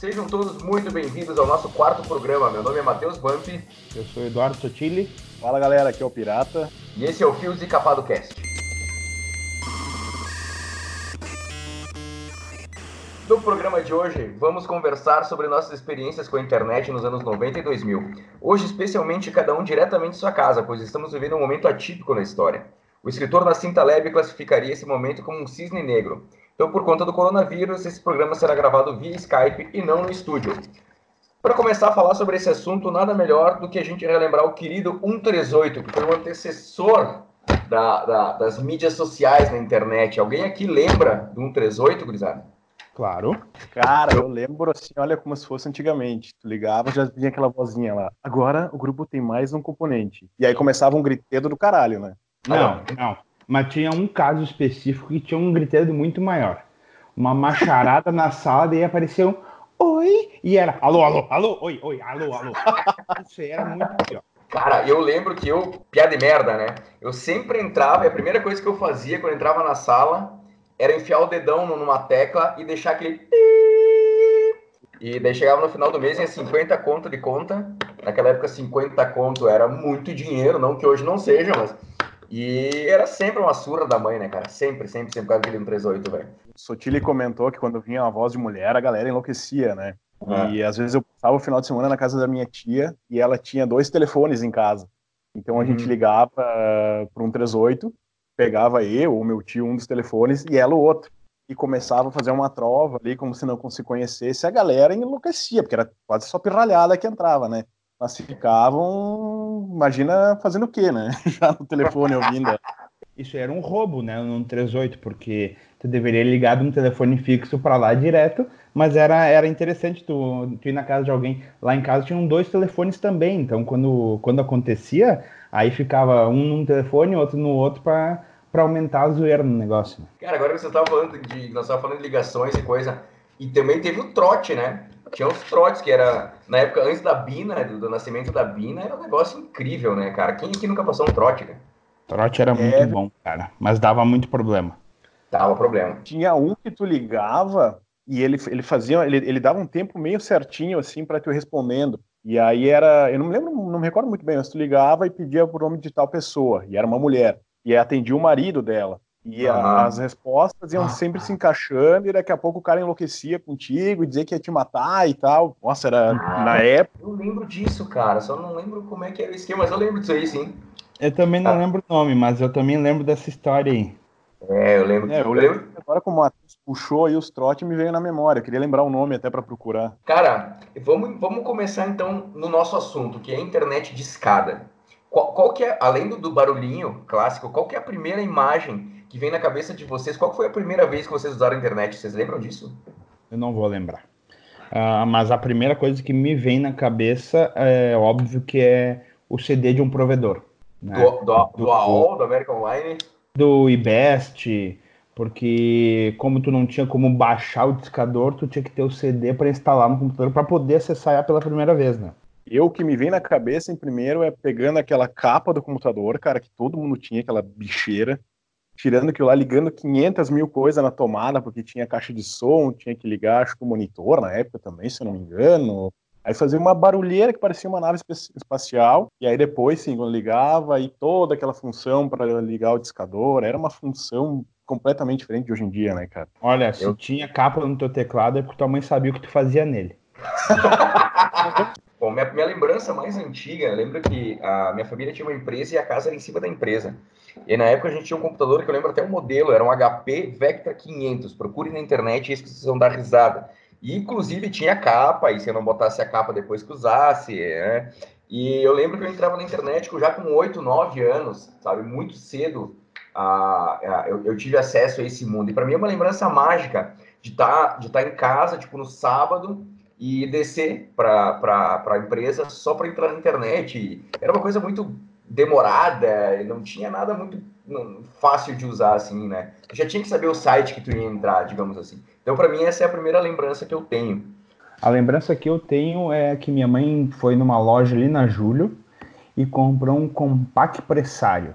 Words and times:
Sejam 0.00 0.26
todos 0.26 0.60
muito 0.60 0.90
bem-vindos 0.90 1.38
ao 1.38 1.46
nosso 1.46 1.68
quarto 1.70 2.06
programa. 2.06 2.50
Meu 2.50 2.62
nome 2.62 2.78
é 2.78 2.82
Matheus 2.82 3.16
Vamp. 3.16 3.46
Eu 3.94 4.04
sou 4.04 4.24
Eduardo 4.26 4.56
Sotile. 4.56 5.06
Fala 5.40 5.58
galera, 5.60 5.88
aqui 5.88 6.02
é 6.02 6.06
o 6.06 6.10
Pirata. 6.10 6.68
E 6.96 7.04
esse 7.04 7.22
é 7.22 7.26
o 7.26 7.32
Fios 7.32 7.62
e 7.62 7.66
Capado 7.66 8.02
Cast. 8.02 8.34
No 13.28 13.40
programa 13.40 13.80
de 13.82 13.94
hoje, 13.94 14.34
vamos 14.38 14.66
conversar 14.66 15.24
sobre 15.24 15.46
nossas 15.46 15.72
experiências 15.72 16.28
com 16.28 16.36
a 16.36 16.40
internet 16.40 16.90
nos 16.90 17.04
anos 17.04 17.22
90 17.22 17.60
e 17.60 17.62
2000. 17.62 18.12
Hoje, 18.40 18.66
especialmente, 18.66 19.30
cada 19.30 19.54
um 19.54 19.62
diretamente 19.62 20.10
de 20.10 20.18
sua 20.18 20.32
casa, 20.32 20.62
pois 20.62 20.82
estamos 20.82 21.12
vivendo 21.12 21.36
um 21.36 21.40
momento 21.40 21.68
atípico 21.68 22.14
na 22.14 22.20
história. 22.20 22.66
O 23.02 23.08
escritor 23.08 23.44
Nassim 23.44 23.72
Taleb 23.72 24.10
classificaria 24.10 24.72
esse 24.72 24.84
momento 24.84 25.22
como 25.22 25.40
um 25.40 25.46
cisne 25.46 25.82
negro. 25.82 26.26
Então, 26.54 26.70
por 26.70 26.84
conta 26.84 27.04
do 27.04 27.12
coronavírus, 27.12 27.84
esse 27.84 28.00
programa 28.00 28.34
será 28.34 28.54
gravado 28.54 28.96
via 28.96 29.16
Skype 29.16 29.70
e 29.72 29.82
não 29.82 30.02
no 30.02 30.10
estúdio. 30.10 30.56
Para 31.42 31.54
começar 31.54 31.88
a 31.88 31.92
falar 31.92 32.14
sobre 32.14 32.36
esse 32.36 32.48
assunto, 32.48 32.90
nada 32.90 33.12
melhor 33.12 33.60
do 33.60 33.68
que 33.68 33.78
a 33.78 33.84
gente 33.84 34.06
relembrar 34.06 34.46
o 34.46 34.54
querido 34.54 34.98
138, 35.04 35.82
que 35.82 35.92
foi 35.92 36.04
o 36.04 36.14
antecessor 36.14 37.22
da, 37.68 38.04
da, 38.06 38.32
das 38.34 38.58
mídias 38.62 38.94
sociais 38.94 39.50
na 39.50 39.58
internet. 39.58 40.18
Alguém 40.18 40.44
aqui 40.44 40.66
lembra 40.66 41.30
do 41.34 41.42
138, 41.42 42.06
gurizada? 42.06 42.46
Claro. 42.94 43.36
Cara, 43.72 44.14
eu 44.14 44.28
lembro 44.28 44.70
assim, 44.70 44.94
olha 44.96 45.16
como 45.16 45.36
se 45.36 45.44
fosse 45.44 45.68
antigamente. 45.68 46.32
Tu 46.40 46.48
ligava, 46.48 46.92
já 46.92 47.04
vinha 47.04 47.28
aquela 47.28 47.48
vozinha 47.48 47.92
lá. 47.92 48.12
Agora 48.22 48.70
o 48.72 48.78
grupo 48.78 49.04
tem 49.04 49.20
mais 49.20 49.52
um 49.52 49.60
componente. 49.60 50.30
E 50.38 50.46
aí 50.46 50.54
começava 50.54 50.96
um 50.96 51.02
gritedo 51.02 51.48
do 51.48 51.56
caralho, 51.56 51.98
né? 51.98 52.14
Não, 52.46 52.82
não. 52.96 53.16
Mas 53.46 53.72
tinha 53.72 53.90
um 53.90 54.06
caso 54.06 54.42
específico 54.42 55.08
que 55.08 55.20
tinha 55.20 55.38
um 55.38 55.52
gritedo 55.52 55.92
muito 55.92 56.20
maior. 56.20 56.62
Uma 57.16 57.34
macharada 57.34 58.10
na 58.10 58.30
sala, 58.30 58.74
e 58.74 58.82
apareceu 58.82 59.30
um 59.30 59.84
oi, 59.84 60.30
e 60.42 60.56
era 60.56 60.78
alô, 60.80 61.04
alô, 61.04 61.26
alô, 61.30 61.58
oi, 61.60 61.78
oi, 61.82 62.00
alô, 62.00 62.32
alô. 62.32 62.52
Isso 63.24 63.42
era 63.42 63.64
muito 63.64 63.94
pior. 64.06 64.22
Cara, 64.48 64.86
eu 64.86 65.00
lembro 65.00 65.34
que 65.34 65.48
eu, 65.48 65.84
piada 65.90 66.16
de 66.16 66.24
merda, 66.24 66.56
né? 66.56 66.66
Eu 67.00 67.12
sempre 67.12 67.60
entrava, 67.60 68.04
e 68.04 68.08
a 68.08 68.10
primeira 68.10 68.40
coisa 68.40 68.62
que 68.62 68.68
eu 68.68 68.76
fazia 68.76 69.18
quando 69.18 69.32
eu 69.32 69.36
entrava 69.36 69.64
na 69.64 69.74
sala 69.74 70.38
era 70.78 70.94
enfiar 70.94 71.20
o 71.20 71.26
dedão 71.26 71.66
numa 71.66 71.98
tecla 71.98 72.54
e 72.58 72.64
deixar 72.64 72.92
aquele. 72.92 73.20
E 75.00 75.18
daí 75.18 75.34
chegava 75.34 75.60
no 75.60 75.68
final 75.68 75.90
do 75.90 76.00
mês 76.00 76.18
em 76.18 76.26
50 76.26 76.76
conto 76.78 77.08
de 77.08 77.18
conta. 77.18 77.68
Naquela 78.02 78.30
época, 78.30 78.48
50 78.48 79.04
conto 79.06 79.48
era 79.48 79.68
muito 79.68 80.14
dinheiro, 80.14 80.58
não 80.58 80.76
que 80.76 80.86
hoje 80.86 81.04
não 81.04 81.18
seja, 81.18 81.52
mas. 81.56 81.74
E 82.36 82.88
era 82.88 83.06
sempre 83.06 83.40
uma 83.40 83.54
surra 83.54 83.86
da 83.86 83.96
mãe, 83.96 84.18
né, 84.18 84.28
cara? 84.28 84.48
Sempre, 84.48 84.88
sempre, 84.88 85.12
sempre 85.12 85.22
por 85.22 85.28
causa 85.28 85.42
daquele 85.42 85.58
138, 85.58 86.10
velho. 86.10 86.28
Sotile 86.56 87.00
comentou 87.00 87.52
que 87.52 87.60
quando 87.60 87.80
vinha 87.80 88.02
uma 88.02 88.10
voz 88.10 88.32
de 88.32 88.38
mulher, 88.38 88.74
a 88.74 88.80
galera 88.80 89.08
enlouquecia, 89.08 89.76
né? 89.76 89.94
E 90.50 90.60
às 90.60 90.76
vezes 90.76 90.94
eu 90.94 91.02
passava 91.02 91.36
o 91.36 91.40
final 91.40 91.60
de 91.60 91.68
semana 91.68 91.88
na 91.88 91.96
casa 91.96 92.18
da 92.18 92.26
minha 92.26 92.44
tia 92.44 92.92
e 93.08 93.20
ela 93.20 93.38
tinha 93.38 93.64
dois 93.64 93.88
telefones 93.88 94.42
em 94.42 94.50
casa. 94.50 94.88
Então 95.36 95.56
a 95.56 95.58
uhum. 95.60 95.66
gente 95.66 95.84
ligava 95.84 96.32
uh, 96.32 97.08
para 97.12 97.22
um 97.22 97.30
38 97.30 97.92
pegava 98.36 98.82
eu 98.82 99.14
ou 99.14 99.24
meu 99.24 99.40
tio 99.40 99.64
um 99.64 99.76
dos 99.76 99.86
telefones 99.86 100.44
e 100.50 100.58
ela 100.58 100.74
o 100.74 100.80
outro. 100.80 101.10
E 101.48 101.54
começava 101.54 102.08
a 102.08 102.12
fazer 102.12 102.30
uma 102.30 102.48
trova 102.48 102.98
ali, 103.00 103.14
como 103.14 103.34
se 103.34 103.44
não 103.44 103.70
se 103.70 103.84
conhecesse, 103.84 104.46
a 104.46 104.50
galera 104.50 104.94
enlouquecia, 104.94 105.62
porque 105.62 105.74
era 105.74 105.90
quase 106.06 106.26
só 106.26 106.38
pirralhada 106.38 106.96
que 106.96 107.06
entrava, 107.06 107.48
né? 107.48 107.64
Mas 108.04 108.16
ficavam, 108.18 109.68
imagina, 109.72 110.38
fazendo 110.42 110.64
o 110.64 110.68
quê, 110.68 110.92
né? 110.92 111.10
Já 111.26 111.56
no 111.58 111.64
telefone 111.66 112.14
ouvindo. 112.14 112.58
Isso 113.16 113.36
era 113.36 113.50
um 113.50 113.60
roubo, 113.60 114.02
né, 114.02 114.20
no 114.20 114.44
38, 114.44 114.98
porque 114.98 115.56
tu 115.78 115.88
deveria 115.88 116.22
ligar 116.22 116.56
de 116.56 116.64
um 116.64 116.70
telefone 116.70 117.16
fixo 117.16 117.58
para 117.58 117.76
lá 117.76 117.94
direto, 117.94 118.46
mas 118.74 118.96
era, 118.96 119.24
era 119.24 119.46
interessante 119.46 120.02
tu, 120.04 120.58
tu 120.60 120.68
ir 120.68 120.72
na 120.72 120.82
casa 120.82 121.04
de 121.04 121.10
alguém. 121.10 121.44
Lá 121.62 121.74
em 121.74 121.80
casa 121.80 122.04
tinham 122.04 122.26
dois 122.26 122.48
telefones 122.48 122.98
também, 122.98 123.40
então 123.40 123.64
quando, 123.64 124.18
quando 124.20 124.40
acontecia, 124.40 125.24
Aí 125.54 125.70
ficava 125.70 126.26
um 126.26 126.44
num 126.48 126.66
telefone, 126.66 127.14
outro 127.14 127.38
no 127.38 127.50
outro 127.50 127.80
para 127.80 128.24
para 128.50 128.62
aumentar 128.62 129.02
a 129.02 129.10
zoeira 129.10 129.42
no 129.42 129.56
negócio. 129.56 130.00
Né? 130.00 130.06
Cara, 130.20 130.36
agora 130.36 130.52
que 130.52 130.60
você 130.60 130.66
estava 130.66 130.86
falando 130.86 131.16
de. 131.18 131.48
Nós 131.50 131.64
estávamos 131.64 131.82
falando 131.82 131.96
de 131.98 132.02
ligações 132.02 132.54
e 132.54 132.62
coisa. 132.62 133.02
E 133.38 133.46
também 133.48 133.80
teve 133.80 134.00
o 134.00 134.12
trote, 134.12 134.54
né? 134.54 134.88
Tinha 135.14 135.28
os 135.28 135.42
trotes, 135.44 135.80
que 135.80 135.90
era. 135.90 136.34
Na 136.48 136.58
época 136.58 136.82
antes 136.82 137.00
da 137.00 137.14
Bina, 137.14 137.64
do, 137.64 137.78
do 137.78 137.88
nascimento 137.88 138.32
da 138.32 138.44
Bina, 138.44 138.82
era 138.82 138.96
um 138.96 139.02
negócio 139.02 139.38
incrível, 139.38 139.94
né, 139.94 140.10
cara? 140.10 140.34
Quem 140.34 140.50
aqui 140.50 140.66
nunca 140.66 140.84
passou 140.84 141.08
um 141.08 141.12
trote, 141.12 141.44
né? 141.44 141.56
Trote 142.06 142.42
era 142.42 142.54
muito 142.54 142.74
é... 142.74 142.86
bom, 142.86 143.10
cara. 143.22 143.50
Mas 143.58 143.78
dava 143.78 144.04
muito 144.04 144.28
problema. 144.28 144.76
Dava 145.30 145.54
problema. 145.54 146.00
Tinha 146.04 146.34
um 146.34 146.54
que 146.54 146.70
tu 146.70 146.84
ligava 146.84 147.80
e 148.06 148.22
ele, 148.22 148.36
ele 148.48 148.62
fazia. 148.62 149.06
Ele, 149.06 149.16
ele 149.16 149.40
dava 149.40 149.58
um 149.58 149.66
tempo 149.66 149.98
meio 149.98 150.20
certinho, 150.20 150.78
assim, 150.78 151.04
para 151.04 151.20
tu 151.20 151.30
respondendo. 151.30 151.98
E 152.24 152.38
aí 152.38 152.70
era, 152.70 153.12
eu 153.12 153.18
não 153.18 153.26
me 153.26 153.32
lembro, 153.34 153.52
não 153.52 153.78
me 153.78 153.84
recordo 153.84 154.08
muito 154.08 154.24
bem, 154.24 154.38
mas 154.38 154.48
tu 154.48 154.56
ligava 154.56 155.06
e 155.06 155.10
pedia 155.10 155.46
por 155.46 155.60
nome 155.60 155.78
de 155.78 155.92
tal 155.92 156.08
pessoa, 156.08 156.64
e 156.66 156.74
era 156.74 156.86
uma 156.86 156.98
mulher, 156.98 157.38
e 157.62 157.76
atendia 157.76 158.16
o 158.16 158.20
marido 158.20 158.62
dela. 158.62 158.98
E 159.24 159.46
uhum. 159.46 159.56
as 159.56 159.98
respostas 159.98 160.72
iam 160.74 160.88
sempre 160.88 161.20
se 161.20 161.32
encaixando, 161.32 162.08
e 162.08 162.12
daqui 162.12 162.30
a 162.30 162.36
pouco 162.36 162.58
o 162.58 162.62
cara 162.62 162.80
enlouquecia 162.80 163.38
contigo 163.38 164.04
e 164.04 164.06
dizia 164.06 164.24
que 164.24 164.34
ia 164.34 164.38
te 164.38 164.50
matar 164.50 165.08
e 165.08 165.14
tal. 165.14 165.56
Nossa, 165.62 165.88
era 165.88 166.10
ah, 166.10 166.44
na 166.44 166.56
época. 166.58 166.98
Eu 167.02 167.12
lembro 167.12 167.46
disso, 167.46 167.88
cara, 167.88 168.20
só 168.20 168.36
não 168.36 168.54
lembro 168.54 168.82
como 168.82 169.02
é 169.02 169.12
que 169.12 169.22
era 169.22 169.32
o 169.32 169.34
esquema, 169.34 169.62
mas 169.62 169.70
eu 169.70 169.78
lembro 169.78 170.00
disso 170.00 170.12
aí, 170.12 170.26
sim. 170.26 170.54
Eu 171.00 171.10
também 171.10 171.40
não 171.40 171.52
ah. 171.52 171.56
lembro 171.56 171.82
o 171.88 171.92
nome, 171.92 172.14
mas 172.14 172.40
eu 172.40 172.52
também 172.52 172.80
lembro 172.80 173.02
dessa 173.02 173.30
história 173.30 173.72
aí. 173.72 173.96
É, 174.48 174.78
eu 174.78 174.86
lembro. 174.86 175.10
É, 175.10 175.20
eu 175.22 175.32
lembro. 175.32 175.68
Agora, 175.76 176.00
como 176.00 176.18
o 176.18 176.20
Matheus 176.20 176.58
puxou 176.64 177.06
aí 177.06 177.16
os 177.16 177.30
trotes, 177.30 177.66
me 177.66 177.74
veio 177.74 177.92
na 177.92 178.00
memória. 178.00 178.40
Eu 178.40 178.44
queria 178.44 178.60
lembrar 178.60 178.82
o 178.82 178.90
nome 178.90 179.14
até 179.14 179.30
para 179.30 179.42
procurar. 179.42 179.96
Cara, 180.04 180.58
vamos, 180.82 181.18
vamos 181.18 181.44
começar 181.44 181.88
então 181.88 182.30
no 182.34 182.48
nosso 182.48 182.76
assunto, 182.76 183.20
que 183.20 183.32
é 183.32 183.36
a 183.36 183.40
internet 183.40 183.94
de 183.94 184.02
escada. 184.02 184.66
Qual, 185.10 185.32
qual 185.32 185.52
que 185.52 185.62
é, 185.62 185.78
além 185.80 186.08
do, 186.08 186.16
do, 186.16 186.32
barulhinho 186.32 187.04
clássico, 187.06 187.48
qual 187.50 187.66
que 187.66 187.74
é 187.74 187.78
a 187.78 187.82
primeira 187.82 188.20
imagem 188.20 188.93
que 189.08 189.18
vem 189.18 189.30
na 189.30 189.38
cabeça 189.38 189.74
de 189.74 189.84
vocês? 189.84 190.16
Qual 190.16 190.34
foi 190.34 190.46
a 190.46 190.50
primeira 190.50 190.86
vez 190.86 191.06
que 191.06 191.12
vocês 191.12 191.34
usaram 191.34 191.56
a 191.56 191.58
internet? 191.58 191.96
Vocês 191.96 192.14
lembram 192.14 192.38
disso? 192.38 192.76
Eu 193.30 193.38
não 193.38 193.52
vou 193.52 193.66
lembrar. 193.66 194.04
Uh, 194.72 195.06
mas 195.06 195.30
a 195.30 195.38
primeira 195.38 195.76
coisa 195.76 196.02
que 196.02 196.12
me 196.12 196.34
vem 196.34 196.58
na 196.58 196.72
cabeça 196.72 197.52
é 197.54 197.96
óbvio 197.96 198.40
que 198.40 198.60
é 198.60 199.06
o 199.28 199.38
CD 199.38 199.72
de 199.72 199.82
um 199.82 199.90
provedor. 199.90 200.42
Né? 200.82 200.94
Do, 200.94 201.24
do, 201.24 201.24
do, 201.24 201.56
do 201.56 201.70
AOL, 201.70 202.16
do 202.16 202.24
American 202.24 202.56
Online? 202.56 202.98
do 203.36 203.68
IBEST, 203.68 204.78
porque 205.12 206.14
como 206.18 206.40
tu 206.40 206.52
não 206.52 206.64
tinha 206.64 206.86
como 206.86 207.12
baixar 207.12 207.64
o 207.64 207.72
discador, 207.72 208.34
tu 208.34 208.46
tinha 208.46 208.62
que 208.62 208.70
ter 208.70 208.82
o 208.82 208.90
CD 208.90 209.34
para 209.34 209.50
instalar 209.50 209.88
no 209.90 209.98
computador 209.98 210.32
para 210.32 210.44
poder 210.44 210.76
acessar 210.76 211.26
pela 211.26 211.40
primeira 211.40 211.74
vez, 211.74 211.98
né? 211.98 212.12
Eu 212.46 212.70
que 212.70 212.84
me 212.84 212.96
vem 212.96 213.10
na 213.10 213.20
cabeça 213.20 213.72
em 213.72 213.76
primeiro 213.76 214.22
é 214.22 214.30
pegando 214.30 214.78
aquela 214.78 215.08
capa 215.08 215.52
do 215.52 215.60
computador, 215.60 216.18
cara, 216.20 216.38
que 216.38 216.50
todo 216.50 216.78
mundo 216.78 216.96
tinha, 216.96 217.22
aquela 217.22 217.42
bicheira, 217.42 218.20
tirando 218.76 219.10
aquilo 219.10 219.28
lá, 219.28 219.34
ligando 219.34 219.70
500 219.70 220.30
mil 220.30 220.48
coisas 220.48 220.82
na 220.82 220.90
tomada, 220.90 221.40
porque 221.40 221.62
tinha 221.62 221.86
caixa 221.86 222.12
de 222.12 222.22
som, 222.22 222.72
tinha 222.72 222.94
que 222.94 223.08
ligar, 223.08 223.42
acho 223.42 223.56
que 223.56 223.64
o 223.64 223.66
monitor 223.66 224.20
na 224.20 224.32
época 224.32 224.58
também, 224.58 224.88
se 224.90 225.02
eu 225.02 225.06
não 225.06 225.12
me 225.12 225.20
engano, 225.20 225.92
Aí 226.24 226.32
fazia 226.32 226.58
uma 226.58 226.74
barulheira 226.74 227.34
que 227.34 227.38
parecia 227.38 227.68
uma 227.68 227.78
nave 227.78 227.98
espacial, 228.34 229.08
e 229.20 229.26
aí 229.26 229.36
depois, 229.36 229.82
sim, 229.82 229.94
quando 229.94 230.10
ligava, 230.10 230.74
aí 230.74 230.90
toda 230.98 231.34
aquela 231.34 231.52
função 231.52 232.08
para 232.08 232.24
ligar 232.40 232.72
o 232.72 232.78
discador, 232.78 233.44
era 233.44 233.58
uma 233.58 233.68
função 233.68 234.42
completamente 234.64 235.20
diferente 235.20 235.44
de 235.44 235.52
hoje 235.52 235.64
em 235.64 235.68
dia, 235.68 235.94
né, 235.94 236.06
cara? 236.06 236.26
Olha, 236.40 236.72
se 236.72 236.84
eu... 236.84 236.94
tinha 236.94 237.28
capa 237.28 237.60
no 237.60 237.76
teu 237.76 237.90
teclado 237.90 238.38
é 238.38 238.42
porque 238.42 238.56
tua 238.56 238.66
mãe 238.66 238.80
sabia 238.80 239.10
o 239.10 239.14
que 239.14 239.20
tu 239.20 239.28
fazia 239.28 239.66
nele. 239.66 239.98
Bom, 242.00 242.10
minha, 242.10 242.32
minha 242.32 242.46
lembrança 242.46 242.94
mais 242.94 243.18
antiga, 243.18 243.66
eu 243.66 243.76
lembro 243.76 244.00
que 244.00 244.38
a 244.42 244.72
minha 244.72 244.86
família 244.86 245.12
tinha 245.12 245.26
uma 245.26 245.34
empresa 245.34 245.74
e 245.74 245.78
a 245.78 245.84
casa 245.84 246.08
era 246.08 246.16
em 246.16 246.20
cima 246.20 246.40
da 246.40 246.48
empresa. 246.48 246.96
E 247.46 247.56
na 247.56 247.64
época 247.64 247.88
a 247.88 247.90
gente 247.90 248.04
tinha 248.04 248.16
um 248.16 248.22
computador 248.22 248.62
que 248.64 248.70
eu 248.70 248.74
lembro 248.74 248.90
até 248.90 249.02
o 249.02 249.08
modelo, 249.08 249.52
era 249.52 249.62
um 249.62 249.70
HP 249.70 250.34
Vectra 250.38 250.74
500. 250.74 251.34
Procure 251.34 251.70
na 251.70 251.78
internet, 251.78 252.32
isso 252.32 252.42
que 252.42 252.48
vocês 252.48 252.64
vão 252.64 252.78
dar 252.78 252.92
risada. 252.92 253.50
E, 253.82 253.94
inclusive, 253.94 254.48
tinha 254.48 254.74
capa, 254.74 255.30
e 255.30 255.40
se 255.40 255.50
eu 255.50 255.54
não 255.54 255.64
botasse 255.64 256.00
a 256.00 256.08
capa 256.08 256.32
depois 256.32 256.62
que 256.62 256.72
usasse, 256.72 257.34
né? 257.34 257.92
E 258.30 258.62
eu 258.62 258.72
lembro 258.72 258.98
que 258.98 259.04
eu 259.04 259.10
entrava 259.10 259.36
na 259.36 259.42
internet 259.42 259.90
já 259.98 260.10
com 260.10 260.32
8, 260.32 260.62
9 260.62 261.02
anos, 261.02 261.52
sabe? 261.60 261.82
Muito 261.82 262.14
cedo 262.14 262.74
eu, 264.06 264.24
eu, 264.24 264.36
tive 264.36 264.56
acesso 264.56 265.00
a 265.00 265.04
esse 265.04 265.24
mundo. 265.24 265.50
E 265.50 265.54
para 265.54 265.64
mim 265.64 265.74
é 265.74 265.76
uma 265.76 265.86
lembrança 265.86 266.28
mágica 266.28 266.94
de 267.22 267.30
estar 267.30 267.68
tá, 267.68 267.76
de 267.78 267.90
tá 267.90 268.02
em 268.02 268.14
casa, 268.16 268.58
tipo, 268.58 268.76
no 268.76 268.84
sábado, 268.84 269.64
e 269.98 270.26
descer 270.26 270.92
para 270.96 271.82
a 271.86 271.98
empresa 271.98 272.50
só 272.50 272.74
para 272.74 272.88
entrar 272.88 273.12
na 273.12 273.18
internet. 273.18 274.04
Era 274.20 274.32
uma 274.32 274.42
coisa 274.42 274.58
muito 274.58 274.94
demorada, 275.34 276.42
não 276.44 276.62
tinha 276.62 276.88
nada 276.90 277.12
muito 277.12 277.42
fácil 278.20 278.54
de 278.54 278.64
usar, 278.64 278.94
assim, 278.94 279.28
né? 279.28 279.50
Eu 279.68 279.74
já 279.74 279.86
tinha 279.86 280.02
que 280.02 280.08
saber 280.08 280.28
o 280.28 280.34
site 280.34 280.74
que 280.74 280.80
tu 280.80 280.90
ia 280.90 281.04
entrar, 281.04 281.44
digamos 281.44 281.76
assim. 281.76 282.00
Então, 282.22 282.36
para 282.36 282.48
mim, 282.48 282.62
essa 282.62 282.84
é 282.84 282.86
a 282.86 282.90
primeira 282.90 283.20
lembrança 283.20 283.66
que 283.66 283.74
eu 283.74 283.80
tenho. 283.80 284.24
A 284.80 284.88
lembrança 284.88 285.34
que 285.34 285.48
eu 285.48 285.58
tenho 285.58 286.12
é 286.12 286.36
que 286.36 286.52
minha 286.52 286.68
mãe 286.68 287.10
foi 287.18 287.34
numa 287.34 287.58
loja 287.58 287.96
ali 287.96 288.08
na 288.08 288.26
Júlio 288.26 288.76
e 289.36 289.44
comprou 289.44 289.98
um 289.98 290.08
compact 290.08 290.82
pressário. 290.82 291.54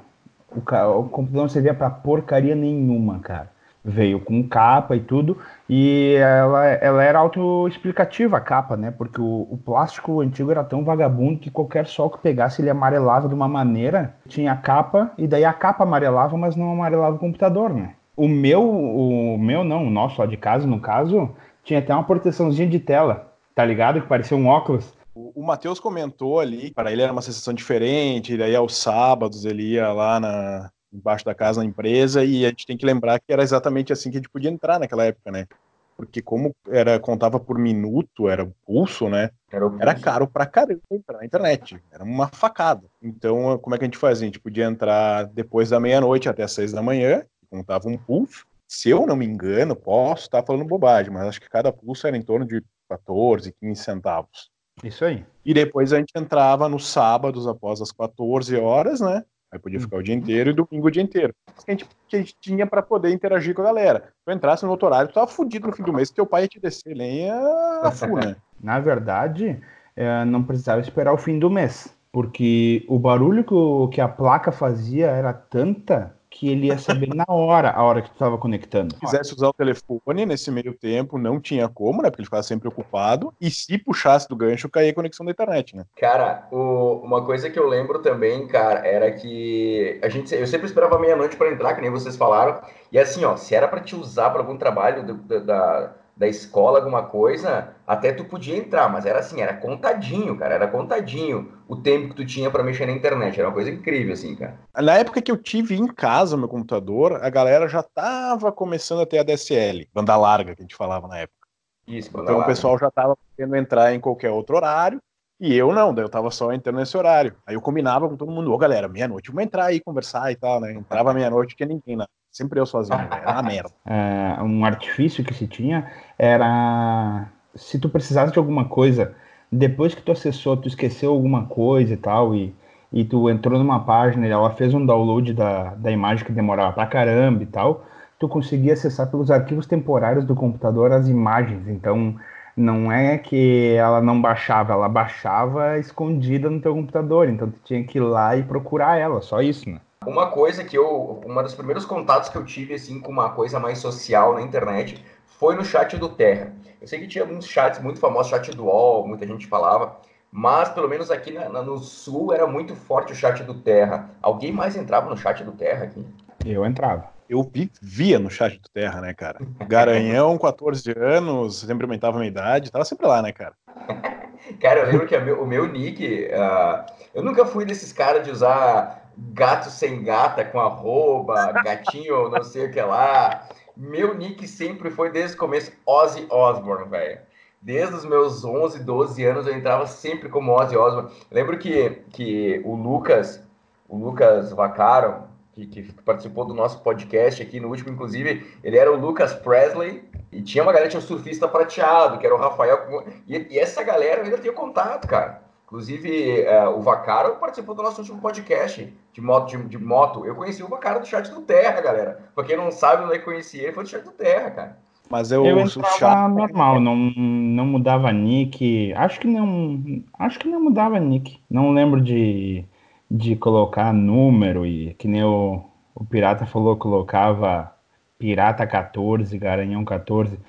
O, 0.50 0.60
o 0.60 1.10
computador 1.10 1.44
não 1.44 1.50
servia 1.50 1.74
para 1.74 1.90
porcaria 1.90 2.56
nenhuma, 2.56 3.20
cara. 3.20 3.50
Veio 3.84 4.20
com 4.20 4.48
capa 4.48 4.96
e 4.96 5.00
tudo, 5.00 5.38
e 5.70 6.16
ela, 6.16 6.66
ela 6.68 7.04
era 7.04 7.20
autoexplicativa 7.20 8.38
a 8.38 8.42
capa, 8.42 8.76
né? 8.76 8.92
Porque 8.92 9.22
o, 9.22 9.48
o, 9.50 9.58
plástico 9.58 10.22
antigo 10.22 10.52
era 10.52 10.64
tão 10.64 10.84
vagabundo 10.84 11.40
que 11.40 11.50
qualquer 11.50 11.88
sol 11.88 12.10
que 12.10 12.20
pegasse 12.20 12.62
ele 12.62 12.70
amarelava 12.70 13.28
de 13.28 13.34
uma 13.34 13.48
maneira, 13.48 14.16
tinha 14.28 14.56
capa, 14.56 15.12
e 15.18 15.28
daí 15.28 15.46
a 15.46 15.54
capa 15.54 15.84
amarelava, 15.84 16.38
mas 16.38 16.56
não 16.56 16.72
amarelava 16.72 17.16
o 17.16 17.20
computador, 17.20 17.74
né? 17.74 17.96
O 18.16 18.28
meu, 18.28 18.70
o 18.70 19.38
meu 19.38 19.64
não, 19.64 19.88
o 19.88 19.90
nosso 19.90 20.20
lá 20.20 20.28
de 20.28 20.36
casa, 20.36 20.68
no 20.68 20.80
caso, 20.80 21.30
tinha 21.64 21.80
até 21.80 21.94
uma 21.94 22.04
proteçãozinha 22.04 22.68
de 22.68 22.80
tela, 22.80 23.34
tá 23.56 23.64
ligado? 23.64 24.02
Que 24.02 24.08
parecia 24.08 24.36
um 24.36 24.48
óculos. 24.48 24.94
O, 25.16 25.42
o 25.42 25.46
Matheus 25.46 25.80
comentou 25.80 26.40
ali, 26.40 26.72
para 26.72 26.92
ele 26.92 27.02
era 27.02 27.14
uma 27.14 27.22
sensação 27.22 27.54
diferente, 27.54 28.36
daí 28.36 28.56
aos 28.56 28.76
sábados 28.76 29.46
ele 29.46 29.74
ia 29.74 29.94
lá 29.94 30.20
na, 30.20 30.70
embaixo 30.92 31.26
da 31.26 31.36
casa 31.36 31.62
na 31.62 31.66
empresa 31.66 32.24
e 32.24 32.46
a 32.46 32.50
gente 32.50 32.66
tem 32.66 32.78
que 32.78 32.86
lembrar 32.86 33.20
que 33.20 33.32
era 33.32 33.44
exatamente 33.44 33.94
assim 33.94 34.10
que 34.10 34.18
a 34.18 34.20
gente 34.20 34.30
podia 34.30 34.50
entrar 34.50 34.80
naquela 34.80 35.06
época, 35.06 35.32
né? 35.32 35.48
Porque 35.96 36.22
como 36.22 36.56
era 36.70 36.98
contava 37.00 37.40
por 37.40 37.60
minuto, 37.60 38.30
era 38.30 38.44
o 38.44 38.54
pulso, 38.66 39.10
né? 39.10 39.32
Era, 39.52 39.70
pulso. 39.70 39.82
era 39.82 39.96
caro 39.96 40.28
pra 40.28 40.46
caramba 40.46 40.82
entrar 40.92 41.18
na 41.18 41.26
internet. 41.26 41.82
Era 41.92 42.04
uma 42.04 42.28
facada. 42.28 42.86
Então, 43.02 43.58
como 43.60 43.76
é 43.76 43.78
que 43.78 43.84
a 43.84 43.88
gente 43.88 43.98
fazia? 43.98 44.26
A 44.26 44.28
gente 44.28 44.40
podia 44.40 44.66
entrar 44.66 45.26
depois 45.26 45.70
da 45.70 45.80
meia-noite 45.80 46.30
até 46.30 46.44
as 46.44 46.54
seis 46.54 46.72
da 46.72 46.82
manhã, 46.82 47.26
contava 47.50 47.90
um 47.90 47.98
pulso. 47.98 48.46
Se 48.68 48.90
eu 48.90 49.06
não 49.06 49.16
me 49.16 49.26
engano, 49.26 49.76
posso 49.76 50.24
estar 50.24 50.44
falando 50.44 50.64
bobagem, 50.64 51.12
mas 51.12 51.28
acho 51.28 51.42
que 51.42 51.50
cada 51.50 51.74
pulso 51.74 52.08
era 52.08 52.16
em 52.16 52.22
torno 52.22 52.46
de 52.46 52.64
14, 52.88 53.54
15 53.60 53.84
centavos. 53.84 54.52
Isso 54.84 55.04
aí. 55.04 55.26
E 55.44 55.54
depois 55.54 55.92
a 55.92 55.98
gente 55.98 56.14
entrava 56.16 56.70
nos 56.70 56.88
sábados 56.88 57.48
após 57.48 57.82
as 57.82 57.92
14 57.92 58.56
horas, 58.56 59.02
né? 59.02 59.24
Aí 59.52 59.58
podia 59.58 59.80
ficar 59.80 59.98
o 59.98 60.04
dia 60.04 60.14
inteiro 60.14 60.52
e 60.52 60.54
domingo 60.54 60.88
o 60.88 60.92
dia 60.92 61.02
inteiro. 61.02 61.34
Que 61.66 61.72
a 61.72 61.74
gente, 61.74 61.88
que 62.08 62.16
a 62.16 62.20
gente 62.20 62.36
tinha 62.40 62.68
para 62.68 62.82
poder 62.82 63.12
interagir 63.12 63.56
com 63.56 63.62
a 63.62 63.66
galera. 63.66 64.14
Se 64.18 64.26
tu 64.26 64.32
entrasse 64.32 64.64
no 64.64 64.72
outro 64.72 64.88
horário, 64.88 65.10
tu 65.10 65.16
tava 65.16 65.28
fudido 65.28 65.68
no 65.68 65.74
fim 65.74 65.84
do 65.84 65.94
mês, 65.94 66.12
teu 66.12 66.26
pai 66.26 66.44
ia 66.44 66.48
te 66.48 66.60
descer 66.60 66.96
lenha 66.96 67.36
a 67.84 67.92
fu, 67.92 68.16
né? 68.16 68.36
Na 68.62 68.80
verdade, 68.80 69.60
é, 69.96 70.24
não 70.26 70.44
precisava 70.44 70.82
esperar 70.82 71.14
o 71.14 71.18
fim 71.18 71.40
do 71.40 71.50
mês. 71.50 71.88
Porque 72.12 72.86
o 72.88 72.98
barulho 73.00 73.44
que, 73.44 73.96
que 73.96 74.02
a 74.02 74.08
placa 74.08 74.52
fazia 74.52 75.08
era 75.08 75.32
tanta 75.32 76.16
que 76.40 76.48
ele 76.48 76.68
ia 76.68 76.78
saber 76.78 77.14
na 77.14 77.26
hora, 77.28 77.70
a 77.72 77.84
hora 77.84 78.02
que 78.02 78.10
tu 78.10 78.14
estava 78.14 78.38
conectando. 78.38 78.96
Se 78.96 79.02
quisesse 79.02 79.34
usar 79.34 79.50
o 79.50 79.54
telefone 79.54 80.26
nesse 80.26 80.50
meio 80.50 80.74
tempo, 80.74 81.18
não 81.18 81.38
tinha 81.38 81.68
como, 81.68 82.02
né? 82.02 82.10
Porque 82.10 82.22
ele 82.22 82.28
ficava 82.28 82.44
sempre 82.44 82.70
ocupado. 82.70 83.34
E 83.42 83.52
se 83.52 83.78
puxasse 83.78 84.26
do 84.30 84.38
gancho, 84.38 84.70
caía 84.70 84.92
a 84.92 84.96
conexão 84.96 85.26
da 85.26 85.34
internet, 85.34 85.76
né? 85.76 85.84
Cara, 85.98 86.48
o, 86.50 87.02
uma 87.04 87.26
coisa 87.26 87.50
que 87.50 87.60
eu 87.60 87.68
lembro 87.68 88.00
também, 88.00 88.48
cara, 88.48 88.88
era 88.88 89.12
que 89.12 90.00
a 90.02 90.08
gente, 90.08 90.34
eu 90.34 90.48
sempre 90.48 90.66
esperava 90.66 90.98
meia-noite 90.98 91.36
para 91.36 91.52
entrar, 91.52 91.76
que 91.76 91.82
nem 91.82 91.92
vocês 91.92 92.16
falaram. 92.16 92.62
E 92.90 92.98
assim, 92.98 93.26
ó, 93.26 93.36
se 93.36 93.54
era 93.54 93.68
para 93.68 93.82
te 93.82 93.94
usar 93.94 94.30
para 94.30 94.40
algum 94.40 94.58
trabalho 94.58 95.06
do, 95.06 95.42
da 95.42 95.94
da 96.20 96.28
escola, 96.28 96.80
alguma 96.80 97.04
coisa, 97.04 97.70
até 97.88 98.12
tu 98.12 98.26
podia 98.26 98.58
entrar, 98.58 98.90
mas 98.90 99.06
era 99.06 99.20
assim, 99.20 99.42
era 99.42 99.54
contadinho, 99.54 100.38
cara, 100.38 100.54
era 100.54 100.68
contadinho 100.68 101.54
o 101.66 101.78
tempo 101.78 102.10
que 102.10 102.16
tu 102.16 102.26
tinha 102.26 102.52
para 102.52 102.62
mexer 102.62 102.86
na 102.86 102.92
internet, 102.92 103.40
era 103.40 103.48
uma 103.48 103.54
coisa 103.54 103.70
incrível, 103.70 104.12
assim, 104.12 104.36
cara. 104.36 104.60
Na 104.76 104.98
época 104.98 105.22
que 105.22 105.32
eu 105.32 105.38
tive 105.38 105.76
em 105.76 105.88
casa 105.88 106.36
meu 106.36 106.50
computador, 106.50 107.24
a 107.24 107.30
galera 107.30 107.70
já 107.70 107.82
tava 107.82 108.52
começando 108.52 109.00
a 109.02 109.06
ter 109.06 109.20
a 109.20 109.24
DSL, 109.24 109.88
banda 109.94 110.18
larga, 110.18 110.54
que 110.54 110.62
a 110.62 110.64
gente 110.66 110.76
falava 110.76 111.08
na 111.08 111.20
época. 111.20 111.48
Isso, 111.88 112.10
Então 112.10 112.24
larga. 112.24 112.42
o 112.42 112.46
pessoal 112.46 112.78
já 112.78 112.92
tava 112.92 113.16
podendo 113.16 113.56
entrar 113.56 113.96
em 113.96 114.00
qualquer 114.02 114.30
outro 114.30 114.58
horário, 114.58 115.00
e 115.40 115.56
eu 115.56 115.72
não, 115.72 115.94
daí 115.94 116.04
eu 116.04 116.10
tava 116.10 116.30
só 116.32 116.52
entrando 116.52 116.80
nesse 116.80 116.98
horário. 116.98 117.34
Aí 117.48 117.56
eu 117.56 117.62
combinava 117.62 118.10
com 118.10 118.18
todo 118.18 118.30
mundo, 118.30 118.52
ô 118.52 118.58
galera, 118.58 118.90
meia-noite, 118.90 119.30
vamos 119.30 119.46
entrar 119.46 119.68
aí, 119.68 119.80
conversar 119.80 120.30
e 120.34 120.36
tal, 120.36 120.60
né? 120.60 120.74
Entrava 120.74 121.14
meia-noite, 121.14 121.56
tinha 121.56 121.66
ninguém 121.70 121.96
lá. 121.96 122.06
Sempre 122.32 122.60
eu 122.60 122.66
sozinho, 122.66 123.00
era 123.00 123.32
uma 123.32 123.44
merda. 123.44 123.70
É, 123.86 124.42
um 124.44 124.64
artifício 124.64 125.24
que 125.24 125.34
se 125.34 125.48
tinha 125.48 125.92
era 126.18 127.28
se 127.56 127.80
tu 127.80 127.90
precisasse 127.90 128.32
de 128.32 128.40
alguma 128.40 128.66
coisa, 128.66 129.16
depois 129.52 129.96
que 129.96 130.02
tu 130.02 130.12
acessou, 130.12 130.56
tu 130.58 130.68
esqueceu 130.68 131.12
alguma 131.12 131.46
coisa 131.46 131.94
e 131.94 131.98
tal, 131.98 132.36
e, 132.36 132.54
e 132.92 133.04
tu 133.04 133.30
entrou 133.30 133.58
numa 133.60 133.84
página 133.84 134.28
e 134.28 134.30
ela 134.30 134.52
fez 134.52 134.74
um 134.74 134.86
download 134.86 135.34
da, 135.34 135.76
da 135.76 135.92
imagem 135.92 136.26
que 136.26 136.32
demorava 136.32 136.74
pra 136.74 136.88
caramba 136.88 137.44
e 137.44 137.46
tal, 137.46 137.86
tu 138.20 138.28
conseguia 138.28 138.74
acessar 138.74 139.10
pelos 139.10 139.32
arquivos 139.32 139.66
temporários 139.66 140.26
do 140.26 140.36
computador 140.36 140.92
as 140.92 141.08
imagens. 141.08 141.68
Então, 141.68 142.16
não 142.56 142.92
é 142.92 143.18
que 143.18 143.74
ela 143.78 144.02
não 144.02 144.22
baixava, 144.22 144.74
ela 144.74 144.90
baixava 144.90 145.78
escondida 145.80 146.50
no 146.50 146.62
teu 146.62 146.74
computador. 146.74 147.30
Então, 147.30 147.50
tu 147.50 147.60
tinha 147.64 147.84
que 147.84 147.98
ir 147.98 148.02
lá 148.02 148.36
e 148.36 148.44
procurar 148.44 148.98
ela, 148.98 149.22
só 149.22 149.42
isso, 149.42 149.70
né? 149.70 149.80
Uma 150.10 150.32
coisa 150.32 150.64
que 150.64 150.76
eu, 150.76 151.22
uma 151.24 151.44
dos 151.44 151.54
primeiros 151.54 151.86
contatos 151.86 152.30
que 152.30 152.36
eu 152.36 152.44
tive 152.44 152.74
assim 152.74 153.00
com 153.00 153.12
uma 153.12 153.30
coisa 153.30 153.60
mais 153.60 153.78
social 153.78 154.34
na 154.34 154.42
internet 154.42 155.06
foi 155.24 155.56
no 155.56 155.64
chat 155.64 155.96
do 155.98 156.10
Terra. 156.10 156.52
Eu 156.82 156.88
sei 156.88 157.00
que 157.00 157.08
tinha 157.08 157.24
muitos 157.24 157.48
chats 157.48 157.80
muito 157.80 158.00
famosos, 158.00 158.32
chat 158.32 158.50
do 158.50 158.66
UOL, 158.66 159.08
muita 159.08 159.28
gente 159.28 159.46
falava, 159.46 159.98
mas 160.32 160.68
pelo 160.70 160.90
menos 160.90 161.12
aqui 161.12 161.32
na, 161.32 161.48
na, 161.48 161.62
no 161.62 161.78
sul 161.78 162.34
era 162.34 162.48
muito 162.48 162.76
forte 162.76 163.14
o 163.14 163.16
chat 163.16 163.44
do 163.44 163.54
Terra. 163.54 164.10
Alguém 164.20 164.52
mais 164.52 164.76
entrava 164.76 165.08
no 165.08 165.16
chat 165.16 165.44
do 165.44 165.52
Terra 165.52 165.84
aqui? 165.84 166.04
Eu 166.44 166.66
entrava. 166.66 167.08
Eu 167.30 167.44
vivia 167.44 168.18
no 168.18 168.32
chat 168.32 168.60
do 168.60 168.70
Terra, 168.74 169.02
né, 169.02 169.14
cara? 169.14 169.38
Garanhão, 169.68 170.36
14 170.42 170.92
anos, 170.98 171.60
sempre 171.60 171.84
aumentava 171.84 172.18
a 172.18 172.20
minha 172.20 172.32
idade, 172.32 172.72
tava 172.72 172.84
sempre 172.84 173.06
lá, 173.06 173.22
né, 173.22 173.32
cara? 173.32 173.54
cara, 174.60 174.80
eu 174.80 174.88
lembro 174.88 175.06
que 175.06 175.16
meu, 175.20 175.44
o 175.44 175.46
meu 175.46 175.68
nick, 175.68 176.30
uh, 176.34 176.84
eu 177.14 177.22
nunca 177.22 177.46
fui 177.46 177.64
desses 177.64 177.94
caras 177.94 178.24
de 178.26 178.32
usar 178.32 178.99
gato 179.34 179.70
sem 179.70 180.04
gata 180.04 180.46
com 180.46 180.60
arroba, 180.60 181.52
gatinho 181.64 182.30
não 182.30 182.44
sei 182.44 182.66
o 182.66 182.72
que 182.72 182.82
lá. 182.82 183.48
Meu 183.76 184.14
nick 184.14 184.48
sempre 184.48 184.90
foi 184.90 185.12
desde 185.12 185.36
o 185.36 185.40
começo 185.40 185.72
Ozzy 185.86 186.26
Osbourne, 186.30 186.90
velho. 186.90 187.20
Desde 187.62 187.96
os 187.96 188.06
meus 188.06 188.46
11, 188.46 188.84
12 188.84 189.26
anos 189.26 189.48
eu 189.48 189.54
entrava 189.54 189.86
sempre 189.86 190.30
como 190.30 190.52
Ozzy 190.54 190.78
Osbourne. 190.78 191.12
Lembro 191.30 191.58
que, 191.58 192.02
que 192.12 192.62
o 192.64 192.76
Lucas, 192.76 193.44
o 193.88 193.98
Lucas 193.98 194.52
Vacaro, 194.52 195.24
que, 195.54 195.66
que 195.66 195.94
participou 196.04 196.46
do 196.46 196.54
nosso 196.54 196.82
podcast 196.82 197.42
aqui 197.42 197.60
no 197.60 197.68
último, 197.68 197.92
inclusive, 197.92 198.46
ele 198.64 198.78
era 198.78 198.92
o 198.92 198.96
Lucas 198.96 199.34
Presley 199.34 200.04
e 200.32 200.42
tinha 200.42 200.64
uma 200.64 200.72
galera, 200.72 200.90
tinha 200.90 201.00
um 201.00 201.04
surfista 201.04 201.48
prateado, 201.48 202.18
que 202.18 202.26
era 202.26 202.36
o 202.36 202.38
Rafael. 202.38 203.04
E, 203.28 203.48
e 203.50 203.60
essa 203.60 203.84
galera 203.84 204.22
eu 204.22 204.26
ainda 204.26 204.38
tenho 204.38 204.54
contato, 204.54 205.08
cara. 205.08 205.49
Inclusive, 205.70 206.42
é, 206.42 206.68
o 206.68 206.82
Vacaro 206.82 207.36
participou 207.36 207.76
do 207.76 207.84
nosso 207.84 208.02
último 208.02 208.20
podcast 208.20 208.92
de 209.14 209.22
moto, 209.22 209.56
de, 209.56 209.64
de, 209.66 209.78
moto. 209.78 210.26
Eu 210.26 210.34
conheci 210.34 210.64
o 210.64 210.68
Vacaro 210.68 211.00
do 211.00 211.06
chat 211.06 211.30
do 211.30 211.42
Terra, 211.42 211.80
galera. 211.80 212.20
Pra 212.34 212.44
quem 212.44 212.58
não 212.58 212.72
sabe, 212.72 213.16
eu 213.16 213.24
conheci 213.24 213.60
ele, 213.60 213.72
foi 213.72 213.84
do 213.84 213.90
chat 213.90 214.04
do 214.04 214.10
Terra, 214.10 214.50
cara. 214.50 214.78
Mas 215.08 215.32
eu, 215.32 215.46
eu 215.46 215.60
entrava 215.60 215.96
chat... 215.96 216.28
normal, 216.30 216.80
não, 216.80 216.96
não 216.96 217.68
mudava 217.68 218.12
nick. 218.12 218.92
Acho 218.96 219.20
que 219.20 219.28
não. 219.28 220.04
Acho 220.18 220.40
que 220.40 220.48
não 220.48 220.60
mudava 220.60 221.00
nick. 221.00 221.40
Não 221.48 221.70
lembro 221.70 222.02
de, 222.02 222.66
de 223.10 223.36
colocar 223.36 223.94
número 223.94 224.66
e 224.66 224.96
que 224.96 225.08
nem 225.08 225.24
o, 225.24 225.64
o 225.94 226.04
Pirata 226.04 226.48
falou, 226.48 226.78
colocava 226.78 227.72
Pirata 228.18 228.66
14, 228.66 229.38
Garanhão 229.38 229.86
14. 229.86 230.40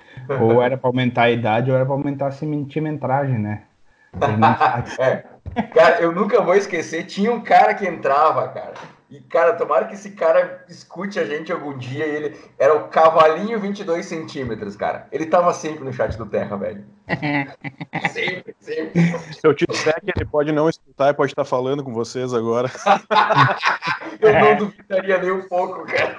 ou 0.41 0.63
era 0.63 0.75
para 0.75 0.89
aumentar 0.89 1.23
a 1.23 1.31
idade 1.31 1.69
ou 1.69 1.75
era 1.77 1.85
para 1.85 1.93
aumentar 1.93 2.25
a 2.25 2.31
centimetragem, 2.31 3.37
né? 3.37 3.65
é. 4.99 5.23
Cara, 5.73 6.01
eu 6.01 6.11
nunca 6.11 6.41
vou 6.41 6.55
esquecer, 6.55 7.05
tinha 7.05 7.31
um 7.31 7.41
cara 7.41 7.73
que 7.73 7.85
entrava, 7.85 8.47
cara. 8.49 8.73
E, 9.11 9.19
cara, 9.19 9.51
tomara 9.57 9.87
que 9.87 9.93
esse 9.93 10.11
cara 10.11 10.63
escute 10.69 11.19
a 11.19 11.25
gente 11.25 11.51
algum 11.51 11.77
dia. 11.77 12.05
Ele 12.05 12.39
era 12.57 12.73
o 12.73 12.87
Cavalinho 12.87 13.59
22 13.59 14.05
centímetros, 14.05 14.77
cara. 14.77 15.05
Ele 15.11 15.25
tava 15.25 15.53
sempre 15.53 15.83
no 15.83 15.91
chat 15.91 16.17
do 16.17 16.25
Terra, 16.25 16.55
velho. 16.55 16.85
sempre, 18.09 18.55
sempre. 18.61 19.01
Se 19.33 19.45
eu 19.45 19.53
te 19.53 19.65
disser 19.67 19.99
que 19.99 20.13
ele 20.15 20.25
pode 20.25 20.53
não 20.53 20.69
escutar 20.69 21.09
e 21.09 21.13
pode 21.13 21.33
estar 21.33 21.43
falando 21.43 21.83
com 21.83 21.93
vocês 21.93 22.33
agora. 22.33 22.71
eu 24.21 24.33
não 24.33 24.55
duvidaria 24.55 25.17
nem 25.17 25.31
um 25.31 25.45
pouco, 25.45 25.85
cara. 25.85 26.15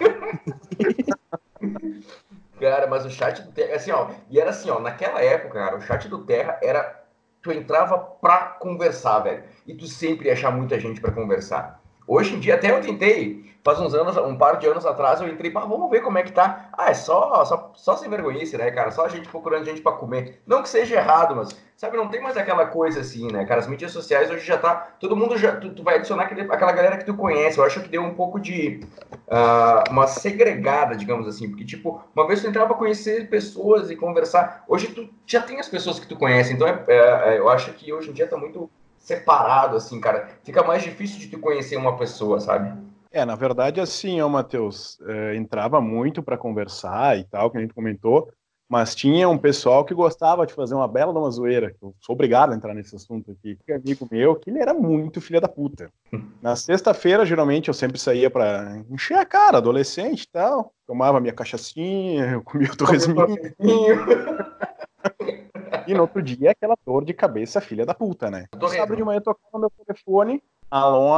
cara, 2.61 2.87
mas 2.89 3.07
o 3.07 3.11
chat 3.11 3.41
do 3.41 3.53
Terra, 3.53 3.75
assim, 3.75 3.91
ó, 3.91 4.11
e 4.29 4.39
era 4.39 4.51
assim, 4.51 4.69
ó, 4.69 4.79
naquela 4.79 5.23
época, 5.23 5.55
cara, 5.55 5.79
o 5.79 5.81
chat 5.81 6.09
do 6.09 6.27
Terra 6.27 6.59
era 6.63 7.02
tu 7.43 7.51
entrava 7.51 7.99
pra 7.99 8.57
conversar, 8.61 9.21
velho. 9.21 9.43
E 9.67 9.75
tu 9.75 9.87
sempre 9.87 10.29
ia 10.29 10.33
achar 10.33 10.51
muita 10.51 10.79
gente 10.79 11.01
para 11.01 11.13
conversar. 11.13 11.83
Hoje 12.07 12.35
em 12.35 12.41
dia, 12.41 12.55
até 12.55 12.71
eu 12.71 12.81
tentei, 12.81 13.52
faz 13.65 13.79
uns 13.81 13.95
anos, 13.95 14.17
um 14.17 14.37
par 14.37 14.59
de 14.59 14.67
anos 14.67 14.85
atrás, 14.85 15.21
eu 15.21 15.29
entrei, 15.29 15.51
para 15.51 15.65
vamos 15.65 15.89
ver 15.91 16.01
como 16.01 16.19
é 16.19 16.23
que 16.23 16.33
tá. 16.33 16.69
Ah, 16.73 16.91
é 16.91 16.95
só, 16.95 17.45
só, 17.45 17.73
só 17.75 17.97
sem 17.97 18.11
vergonhice, 18.11 18.57
né, 18.57 18.71
cara? 18.71 18.91
Só 18.91 19.05
a 19.05 19.09
gente 19.09 19.29
procurando 19.29 19.65
gente 19.65 19.81
para 19.81 19.93
comer. 19.93 20.43
Não 20.47 20.63
que 20.63 20.69
seja 20.69 20.97
errado, 20.97 21.37
mas, 21.37 21.57
sabe, 21.77 21.97
não 21.97 22.09
tem 22.09 22.21
mais 22.21 22.37
aquela 22.37 22.67
coisa 22.67 23.01
assim, 23.01 23.31
né, 23.31 23.45
cara? 23.45 23.61
As 23.61 23.69
mídias 23.69 23.93
sociais 23.93 24.31
hoje 24.31 24.45
já 24.45 24.59
tá. 24.59 24.95
Todo 24.99 25.17
mundo 25.17 25.39
já. 25.39 25.57
Tu, 25.57 25.71
tu 25.71 25.83
vai 25.85 25.97
adicionar 25.97 26.25
aquele, 26.25 26.43
aquela 26.43 26.73
galera 26.73 26.97
que 26.97 27.05
tu 27.05 27.15
conhece. 27.15 27.59
Eu 27.59 27.65
acho 27.65 27.81
que 27.81 27.89
deu 27.89 28.03
um 28.03 28.15
pouco 28.15 28.41
de. 28.41 28.81
Uh, 29.29 29.91
uma 29.91 30.09
segregada, 30.09 30.97
digamos 30.97 31.29
assim. 31.29 31.49
Porque, 31.49 31.65
tipo, 31.65 32.03
uma 32.15 32.27
vez 32.27 32.41
tu 32.41 32.49
entrava 32.49 32.69
pra 32.69 32.77
conhecer 32.77 33.29
pessoas 33.29 33.91
e 33.91 33.97
conversar. 33.97 34.65
Hoje 34.67 34.89
tu 34.89 35.09
já 35.25 35.41
tem 35.41 35.61
as 35.61 35.69
pessoas 35.69 36.01
que 36.01 36.07
tu 36.07 36.17
conhece. 36.17 36.53
Então, 36.53 36.67
é, 36.67 36.85
é, 36.89 37.39
eu 37.39 37.49
acho 37.49 37.73
que 37.75 37.93
hoje 37.93 38.11
em 38.11 38.13
dia 38.13 38.27
tá 38.27 38.37
muito 38.37 38.69
separado, 38.99 39.77
assim, 39.77 40.01
cara. 40.01 40.29
Fica 40.43 40.65
mais 40.65 40.83
difícil 40.83 41.19
de 41.19 41.29
tu 41.29 41.39
conhecer 41.39 41.77
uma 41.77 41.97
pessoa, 41.97 42.41
sabe? 42.41 42.92
É, 43.13 43.25
na 43.27 43.37
verdade, 43.37 43.81
assim, 43.81 44.21
ó, 44.23 44.29
Matheus, 44.29 44.99
é, 45.03 45.37
entrava 45.37 45.81
muito 45.81 46.23
para 46.23 46.39
conversar 46.39 47.19
e 47.19 47.25
tal, 47.25 47.51
que 47.51 47.59
a 47.59 47.61
gente 47.61 47.75
comentou, 47.75 48.33
mas 48.67 48.95
tinha 48.95 49.29
um 49.29 49.37
pessoal 49.37 49.85
que 49.85 49.93
gostava 49.93 50.47
de 50.47 50.55
fazer 50.55 50.75
uma 50.75 50.89
bela 50.89 51.13
de 51.13 51.19
uma 51.19 51.31
zoeira, 51.31 51.73
que 51.73 51.83
eu 51.83 51.95
sou 52.01 52.15
obrigado 52.15 52.53
a 52.53 52.57
entrar 52.57 52.73
nesse 52.73 52.97
assunto 52.97 53.31
aqui. 53.31 53.59
Um 53.69 53.75
amigo 53.75 54.09
meu, 54.11 54.35
que 54.35 54.49
ele 54.49 54.61
era 54.61 54.73
muito 54.73 55.21
filha 55.21 55.43
da 55.43 55.47
puta. 55.47 55.91
Na 56.41 56.57
sexta-feira, 56.57 57.27
geralmente, 57.27 57.69
eu 57.69 57.75
sempre 57.75 57.99
saía 57.99 58.31
para 58.31 58.83
encher 58.91 59.19
a 59.19 59.27
cara, 59.27 59.59
adolescente 59.59 60.23
e 60.23 60.29
tal, 60.29 60.73
tomava 60.87 61.21
minha 61.21 61.35
cachaçinha, 61.35 62.33
eu 62.33 62.43
comia 62.43 62.73
o 62.73 62.77
torresminho. 62.77 63.27
e 65.87 65.93
no 65.93 66.01
outro 66.01 66.23
dia, 66.23 66.53
aquela 66.53 66.79
dor 66.87 67.05
de 67.05 67.13
cabeça 67.13 67.61
filha 67.61 67.85
da 67.85 67.93
puta, 67.93 68.31
né? 68.31 68.47
Sábado 68.71 68.97
de 68.97 69.05
manhã, 69.05 69.19
eu 69.19 69.23
tocava 69.23 69.51
no 69.53 69.61
meu 69.61 69.71
telefone, 69.85 70.43
alô, 70.71 71.13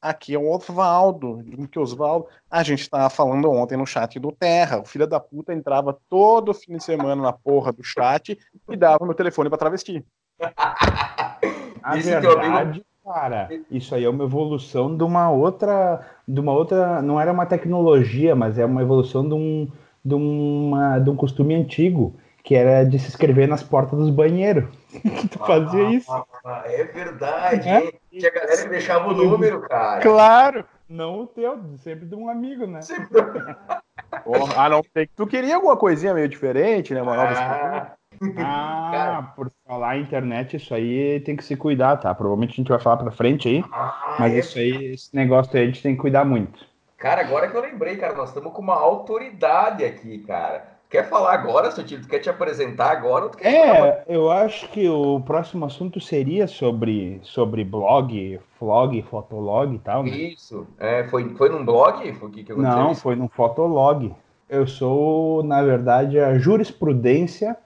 Aqui 0.00 0.34
é 0.34 0.38
o 0.38 0.50
Osvaldo. 0.50 1.44
Que 1.70 1.78
Osvaldo? 1.78 2.26
A 2.50 2.62
gente 2.62 2.80
estava 2.80 3.10
falando 3.10 3.50
ontem 3.50 3.76
no 3.76 3.86
chat 3.86 4.18
do 4.18 4.32
Terra. 4.32 4.80
O 4.80 4.84
filho 4.84 5.06
da 5.06 5.20
puta 5.20 5.52
entrava 5.52 5.98
todo 6.08 6.54
fim 6.54 6.76
de 6.76 6.84
semana 6.84 7.20
na 7.20 7.32
porra 7.32 7.72
do 7.72 7.84
chat 7.84 8.38
e 8.70 8.76
dava 8.76 9.04
meu 9.04 9.14
telefone 9.14 9.50
para 9.50 9.58
travesti. 9.58 10.04
A 11.82 11.96
verdade, 11.96 12.84
cara, 13.04 13.48
isso 13.70 13.94
aí 13.94 14.04
é 14.04 14.08
uma 14.08 14.24
evolução 14.24 14.94
de 14.94 15.02
uma 15.02 15.30
outra, 15.30 16.06
de 16.28 16.38
uma 16.38 16.52
outra, 16.52 17.00
não 17.00 17.18
era 17.18 17.32
uma 17.32 17.46
tecnologia, 17.46 18.36
mas 18.36 18.58
é 18.58 18.64
uma 18.64 18.82
evolução 18.82 19.26
de 19.26 19.34
um, 19.34 19.68
de 20.04 20.14
uma, 20.14 20.98
de 20.98 21.08
um 21.08 21.16
costume 21.16 21.54
antigo 21.54 22.14
que 22.42 22.54
era 22.54 22.84
de 22.84 22.98
se 22.98 23.08
inscrever 23.08 23.48
nas 23.48 23.62
portas 23.62 23.98
dos 23.98 24.10
banheiros. 24.10 24.64
tu 25.30 25.38
fazia 25.38 25.86
ah, 25.86 25.92
isso. 25.92 26.24
É 26.64 26.84
verdade, 26.84 27.68
é? 27.68 27.92
Tinha 28.10 28.30
galera 28.30 28.62
que 28.62 28.68
deixava 28.68 29.08
o 29.08 29.14
número, 29.14 29.60
cara. 29.62 30.00
Claro, 30.00 30.64
não 30.88 31.20
o 31.20 31.26
teu, 31.26 31.58
sempre 31.78 32.06
de 32.06 32.14
um 32.14 32.28
amigo, 32.28 32.66
né? 32.66 32.82
Sempre... 32.82 33.22
Porra, 34.24 34.54
ah, 34.56 34.68
não, 34.68 34.82
tu 35.14 35.26
queria 35.26 35.54
alguma 35.54 35.76
coisinha 35.76 36.12
meio 36.12 36.28
diferente, 36.28 36.92
né? 36.92 37.02
Uma 37.02 37.16
nova 37.16 37.96
ah, 38.36 39.16
ah 39.18 39.32
por 39.34 39.50
falar 39.66 39.98
internet, 39.98 40.56
isso 40.56 40.74
aí 40.74 41.20
tem 41.20 41.36
que 41.36 41.44
se 41.44 41.56
cuidar, 41.56 41.96
tá? 41.96 42.14
Provavelmente 42.14 42.52
a 42.52 42.56
gente 42.56 42.68
vai 42.68 42.80
falar 42.80 42.98
pra 42.98 43.10
frente 43.10 43.48
aí, 43.48 43.64
ah, 43.72 44.16
mas 44.18 44.34
é 44.34 44.38
isso 44.38 44.58
aí, 44.58 44.92
esse 44.92 45.14
negócio 45.14 45.56
aí 45.56 45.62
a 45.62 45.66
gente 45.66 45.82
tem 45.82 45.94
que 45.94 46.00
cuidar 46.00 46.24
muito. 46.24 46.68
Cara, 46.98 47.22
agora 47.22 47.48
que 47.48 47.56
eu 47.56 47.62
lembrei, 47.62 47.96
cara, 47.96 48.14
nós 48.14 48.28
estamos 48.28 48.52
com 48.52 48.60
uma 48.60 48.74
autoridade 48.74 49.84
aqui, 49.84 50.18
cara. 50.18 50.69
Quer 50.90 51.08
falar 51.08 51.34
agora, 51.34 51.70
seu 51.70 51.84
tio? 51.84 52.00
Tu 52.02 52.08
quer 52.08 52.18
te 52.18 52.28
apresentar 52.28 52.90
agora? 52.90 53.30
é, 53.42 54.02
eu 54.08 54.28
acho 54.28 54.68
que 54.70 54.88
o 54.88 55.20
próximo 55.20 55.64
assunto 55.64 56.00
seria 56.00 56.48
sobre, 56.48 57.20
sobre 57.22 57.62
blog, 57.62 58.40
vlog, 58.58 59.00
fotolog 59.02 59.72
e 59.72 59.78
tal. 59.78 60.02
Né? 60.02 60.10
Isso. 60.10 60.66
É, 60.80 61.04
foi, 61.04 61.28
foi 61.36 61.48
num 61.48 61.64
blog? 61.64 62.12
Foi 62.14 62.30
que, 62.32 62.42
que 62.42 62.52
Não, 62.54 62.92
foi 62.96 63.14
num 63.14 63.28
fotolog. 63.28 64.12
Eu 64.48 64.66
sou, 64.66 65.44
na 65.44 65.62
verdade, 65.62 66.18
a 66.18 66.36
jurisprudência 66.36 67.56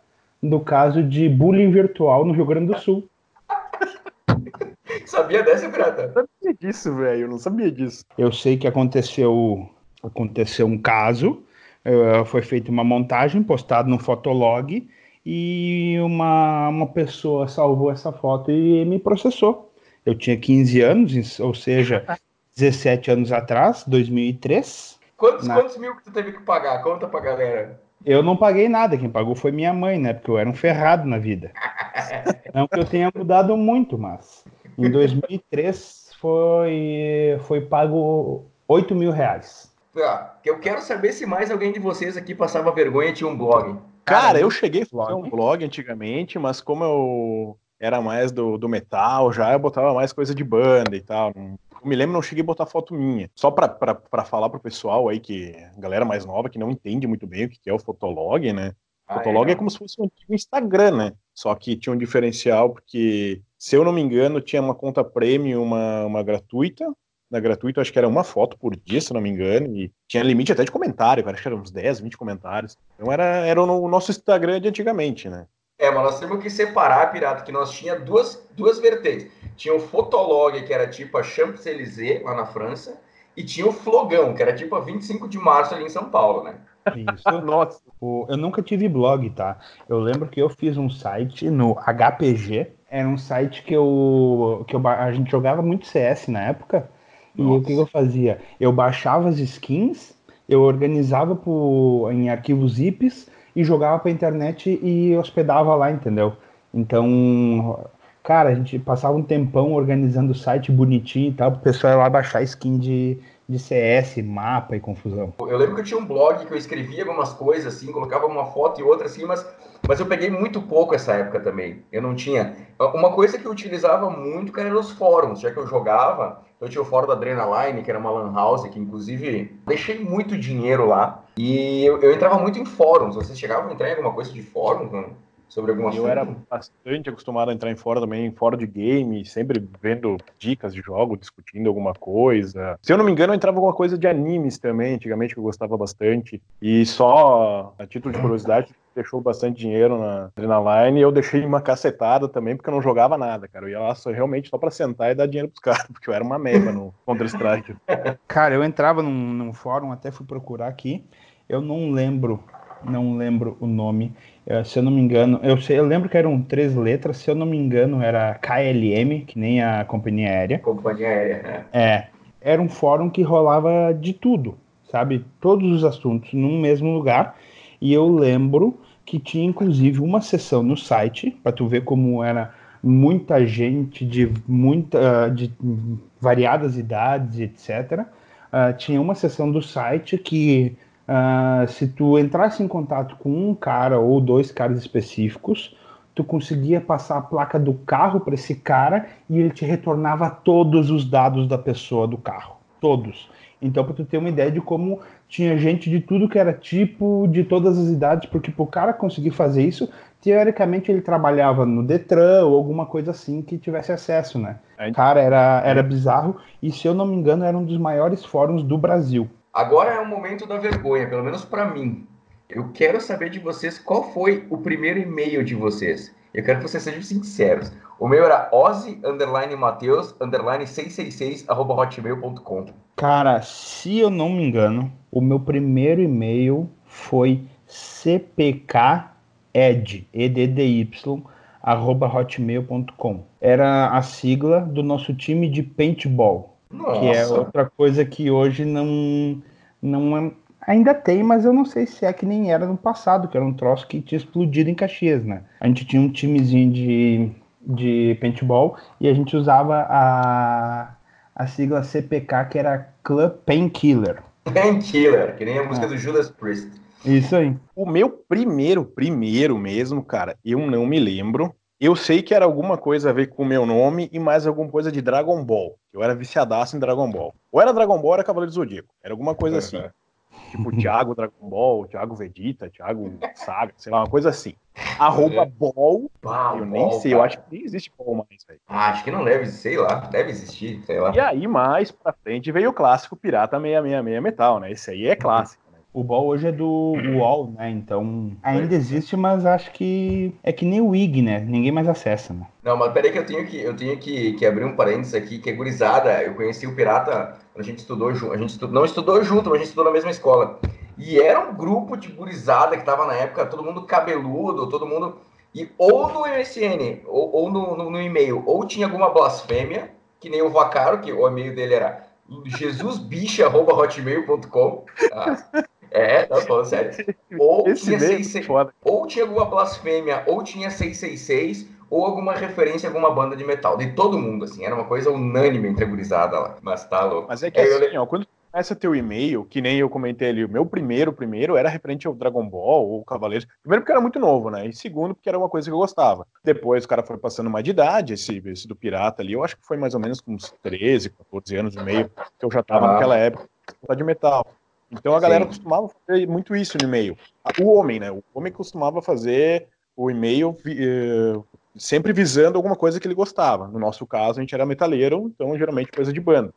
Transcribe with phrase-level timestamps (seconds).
[0.43, 3.09] do caso de bullying virtual no Rio Grande do Sul.
[5.07, 6.13] sabia dessa, Pirata?
[6.15, 7.23] Eu não sabia disso, velho.
[7.23, 8.05] Eu não sabia disso.
[8.19, 9.67] Eu sei que aconteceu,
[10.03, 11.43] aconteceu um caso
[11.85, 14.89] Uh, foi feita uma montagem, postado no Fotolog,
[15.25, 19.73] e uma, uma pessoa salvou essa foto e me processou.
[20.05, 22.05] Eu tinha 15 anos, ou seja,
[22.57, 24.99] 17 anos atrás, 2003.
[25.17, 25.55] Quantos, na...
[25.55, 26.83] quantos mil que tu teve que pagar?
[26.83, 27.81] Conta pra galera.
[28.05, 30.13] Eu não paguei nada, quem pagou foi minha mãe, né?
[30.13, 31.53] Porque eu era um ferrado na vida.
[32.53, 34.45] não que eu tenha mudado muito, mas
[34.77, 39.74] em 2003 foi, foi pago 8 mil reais.
[40.45, 43.79] Eu quero saber se mais alguém de vocês aqui passava vergonha e tinha um blog.
[44.05, 48.69] Cara, eu cheguei a fazer um blog antigamente, mas como eu era mais do, do
[48.69, 51.33] metal já, eu botava mais coisa de banda e tal.
[51.35, 53.31] Eu me lembro, não cheguei a botar foto minha.
[53.35, 57.07] Só pra, pra, pra falar pro pessoal aí, que galera mais nova, que não entende
[57.07, 58.73] muito bem o que é o Fotolog, né?
[59.07, 61.13] Ah, Fotolog é, é como se fosse um antigo Instagram, né?
[61.35, 65.63] Só que tinha um diferencial, porque, se eu não me engano, tinha uma conta premium,
[65.63, 66.91] uma, uma gratuita,
[67.35, 70.23] na gratuito, acho que era uma foto por dia, se não me engano, e tinha
[70.23, 72.79] limite até de comentário, acho que era uns 10, 20 comentários.
[72.95, 75.47] Então era, era o nosso Instagram de antigamente, né?
[75.77, 79.27] É, mas nós temos que separar, Pirata, que nós tinha duas, duas vertentes.
[79.57, 83.01] Tinha o Fotolog, que era tipo a Champs-Élysées, lá na França,
[83.37, 86.45] e tinha o Flogão, que era tipo a 25 de março ali em São Paulo,
[86.45, 86.55] né?
[86.95, 87.41] Isso.
[87.43, 87.81] Nossa.
[88.01, 89.59] Eu nunca tive blog, tá?
[89.89, 92.71] Eu lembro que eu fiz um site no HPG.
[92.89, 96.89] Era um site que eu, que eu, a gente jogava muito CS na época.
[97.37, 98.39] E o que, eu fazia?
[98.61, 100.15] Eu baixava as skins,
[100.49, 106.35] eu organizava por, em arquivos zips e jogava para internet e hospedava lá, entendeu?
[106.73, 107.85] Então,
[108.23, 111.97] cara, a gente passava um tempão organizando o site bonitinho e tal, pro pessoal ir
[111.97, 115.33] lá baixar skin de, de CS, mapa e confusão.
[115.39, 118.47] Eu lembro que eu tinha um blog que eu escrevia algumas coisas assim, colocava uma
[118.47, 119.47] foto e outra assim, mas,
[119.87, 121.83] mas eu peguei muito pouco essa época também.
[121.93, 122.57] Eu não tinha.
[122.79, 126.43] Uma coisa que eu utilizava muito, cara, eram os fóruns, já que eu jogava.
[126.61, 130.39] Eu tinha o fórum da Adrenaline, que era uma lan house, que inclusive deixei muito
[130.39, 131.23] dinheiro lá.
[131.37, 133.17] E eu, eu entrava muito em fóruns.
[133.17, 135.13] Vocês chegavam a entrar em alguma coisa de fórum?
[135.55, 139.65] Sobre alguma Eu era bastante acostumado a entrar em fórum também, fórum de game, sempre
[139.81, 142.77] vendo dicas de jogo, discutindo alguma coisa.
[142.83, 145.45] Se eu não me engano, eu entrava alguma coisa de animes também, antigamente, que eu
[145.45, 146.43] gostava bastante.
[146.61, 151.61] E só, a título de curiosidade, deixou bastante dinheiro na Adrenaline e eu deixei uma
[151.61, 153.67] cacetada também, porque eu não jogava nada, cara.
[153.67, 156.15] Eu ia lá só, realmente só pra sentar e dar dinheiro pros caras, porque eu
[156.15, 157.77] era uma meba no Counter-Strike.
[158.27, 161.05] cara, eu entrava num, num fórum, até fui procurar aqui,
[161.49, 162.43] eu não lembro
[162.87, 164.13] não lembro o nome.
[164.47, 167.31] Uh, se eu não me engano, eu, sei, eu lembro que eram três letras, se
[167.31, 170.59] eu não me engano, era KLM, que nem a companhia aérea.
[170.59, 171.65] Companhia aérea, né?
[171.73, 172.07] É.
[172.41, 174.59] Era um fórum que rolava de tudo,
[174.91, 175.25] sabe?
[175.41, 177.37] Todos os assuntos num mesmo lugar.
[177.81, 182.53] E eu lembro que tinha inclusive uma sessão no site, para tu ver como era
[182.83, 185.51] muita gente de muita de
[186.21, 188.01] variadas idades, etc.
[188.01, 188.07] Uh,
[188.53, 193.55] ah, tinha uma sessão do site que Uh, se tu entrasse em contato com um
[193.55, 195.77] cara ou dois caras específicos,
[196.15, 200.91] tu conseguia passar a placa do carro para esse cara e ele te retornava todos
[200.91, 203.29] os dados da pessoa do carro, todos.
[203.61, 207.27] Então, para tu ter uma ideia de como tinha gente de tudo que era tipo,
[207.29, 209.89] de todas as idades, porque para o cara conseguir fazer isso,
[210.21, 214.57] teoricamente ele trabalhava no Detran ou alguma coisa assim que tivesse acesso, né?
[214.93, 218.63] Cara, era, era bizarro e, se eu não me engano, era um dos maiores fóruns
[218.63, 219.29] do Brasil.
[219.55, 222.09] Agora é o momento da vergonha, pelo menos para mim.
[222.49, 226.13] Eu quero saber de vocês qual foi o primeiro e-mail de vocês.
[226.35, 227.71] Eu quero que vocês sejam sinceros.
[228.01, 232.67] O meu era ozzy, underline Mateus, underline 666, arroba hotmail.com.
[232.97, 239.05] Cara, se eu não me engano, o meu primeiro e-mail foi cpked,
[239.55, 240.91] eddy,
[241.63, 243.25] arroba hotmail.com.
[243.41, 246.54] Era a sigla do nosso time de paintball.
[246.75, 247.01] Nossa.
[247.01, 249.43] Que é outra coisa que hoje não,
[249.81, 250.33] não é,
[250.67, 253.45] Ainda tem, mas eu não sei se é que nem era no passado, que era
[253.45, 255.43] um troço que tinha explodido em Caxias, né?
[255.61, 260.95] A gente tinha um timezinho de, de paintball e a gente usava a,
[261.35, 264.23] a sigla CPK, que era Club Painkiller.
[264.45, 265.89] Painkiller, que nem a música é.
[265.91, 266.71] do Judas Priest.
[267.05, 267.55] Isso aí.
[267.77, 271.55] O meu primeiro, primeiro mesmo, cara, eu não me lembro.
[271.81, 274.71] Eu sei que era alguma coisa a ver com o meu nome e mais alguma
[274.71, 275.77] coisa de Dragon Ball.
[275.93, 277.35] Eu era viciadaço em Dragon Ball.
[277.51, 278.95] Ou era Dragon Ball ou era Cavaleiro do Zodíaco.
[279.03, 279.83] Era alguma coisa assim.
[280.51, 284.55] Tipo Thiago Dragon Ball, Thiago Vegeta, Thiago Saga, sei lá, uma coisa assim.
[284.99, 285.47] Arroba é.
[285.47, 286.03] Ball.
[286.05, 287.23] eu ball, nem sei, cara.
[287.23, 288.61] eu acho que nem existe Ball mais, velho.
[288.69, 291.13] Ah, acho que não deve, sei lá, deve existir, sei lá.
[291.15, 294.71] E aí, mais pra frente, veio o clássico Pirata 666 Metal, né?
[294.71, 295.64] Esse aí é clássico.
[295.95, 297.71] O Ball hoje é do UOL, né?
[297.71, 301.39] Então ainda existe, mas acho que é que nem o IG, né?
[301.39, 302.49] Ninguém mais acessa, né?
[302.65, 305.39] Não, mas peraí que eu tenho que, eu tenho que, que abrir um parênteses aqui,
[305.39, 306.21] que é gurizada.
[306.21, 308.33] Eu conheci o Pirata quando a gente estudou junto.
[308.33, 310.59] A gente estudou, não estudou junto, mas a gente estudou na mesma escola.
[310.99, 315.19] E era um grupo de gurizada que tava na época, todo mundo cabeludo, todo mundo.
[315.55, 320.29] E ou no MSN, ou, ou no, no, no e-mail, ou tinha alguma blasfêmia, que
[320.29, 322.03] nem o Vacaro, que o e-mail dele era
[322.47, 324.85] jesusbicha.hotmail.com.
[325.09, 325.49] Tá?
[325.95, 327.15] É, tá falando sério.
[327.39, 332.89] Ou Esse tinha, 66, é ou tinha alguma blasfêmia, ou tinha 666, ou alguma referência
[332.89, 333.77] a alguma banda de metal.
[333.77, 334.65] De todo mundo, assim.
[334.65, 336.57] Era uma coisa unânime entre a gurizada lá.
[336.63, 337.29] Mas tá louco.
[337.29, 338.03] Mas é que é, assim, eu...
[338.03, 341.69] ó, quando começa teu e-mail, que nem eu comentei ali, o meu primeiro, primeiro era
[341.69, 343.47] referente ao Dragon Ball ou Cavaleiros.
[343.63, 344.67] Primeiro porque era muito novo, né?
[344.67, 346.27] E segundo porque era uma coisa que eu gostava.
[346.43, 349.57] Depois o cara foi passando mais de idade, esse, esse do Pirata ali, eu acho
[349.57, 352.65] que foi mais ou menos com uns 13, 14 anos e meio, que eu já
[352.65, 352.93] tava ah.
[352.95, 353.49] naquela época
[353.97, 354.45] de metal.
[354.99, 355.49] Então a galera Sim.
[355.49, 357.17] costumava fazer muito isso no e-mail.
[357.61, 358.11] O homem, né?
[358.11, 361.41] O homem costumava fazer o e-mail eh,
[361.77, 363.69] sempre visando alguma coisa que ele gostava.
[363.69, 366.53] No nosso caso, a gente era metaleiro, então geralmente coisa de banda.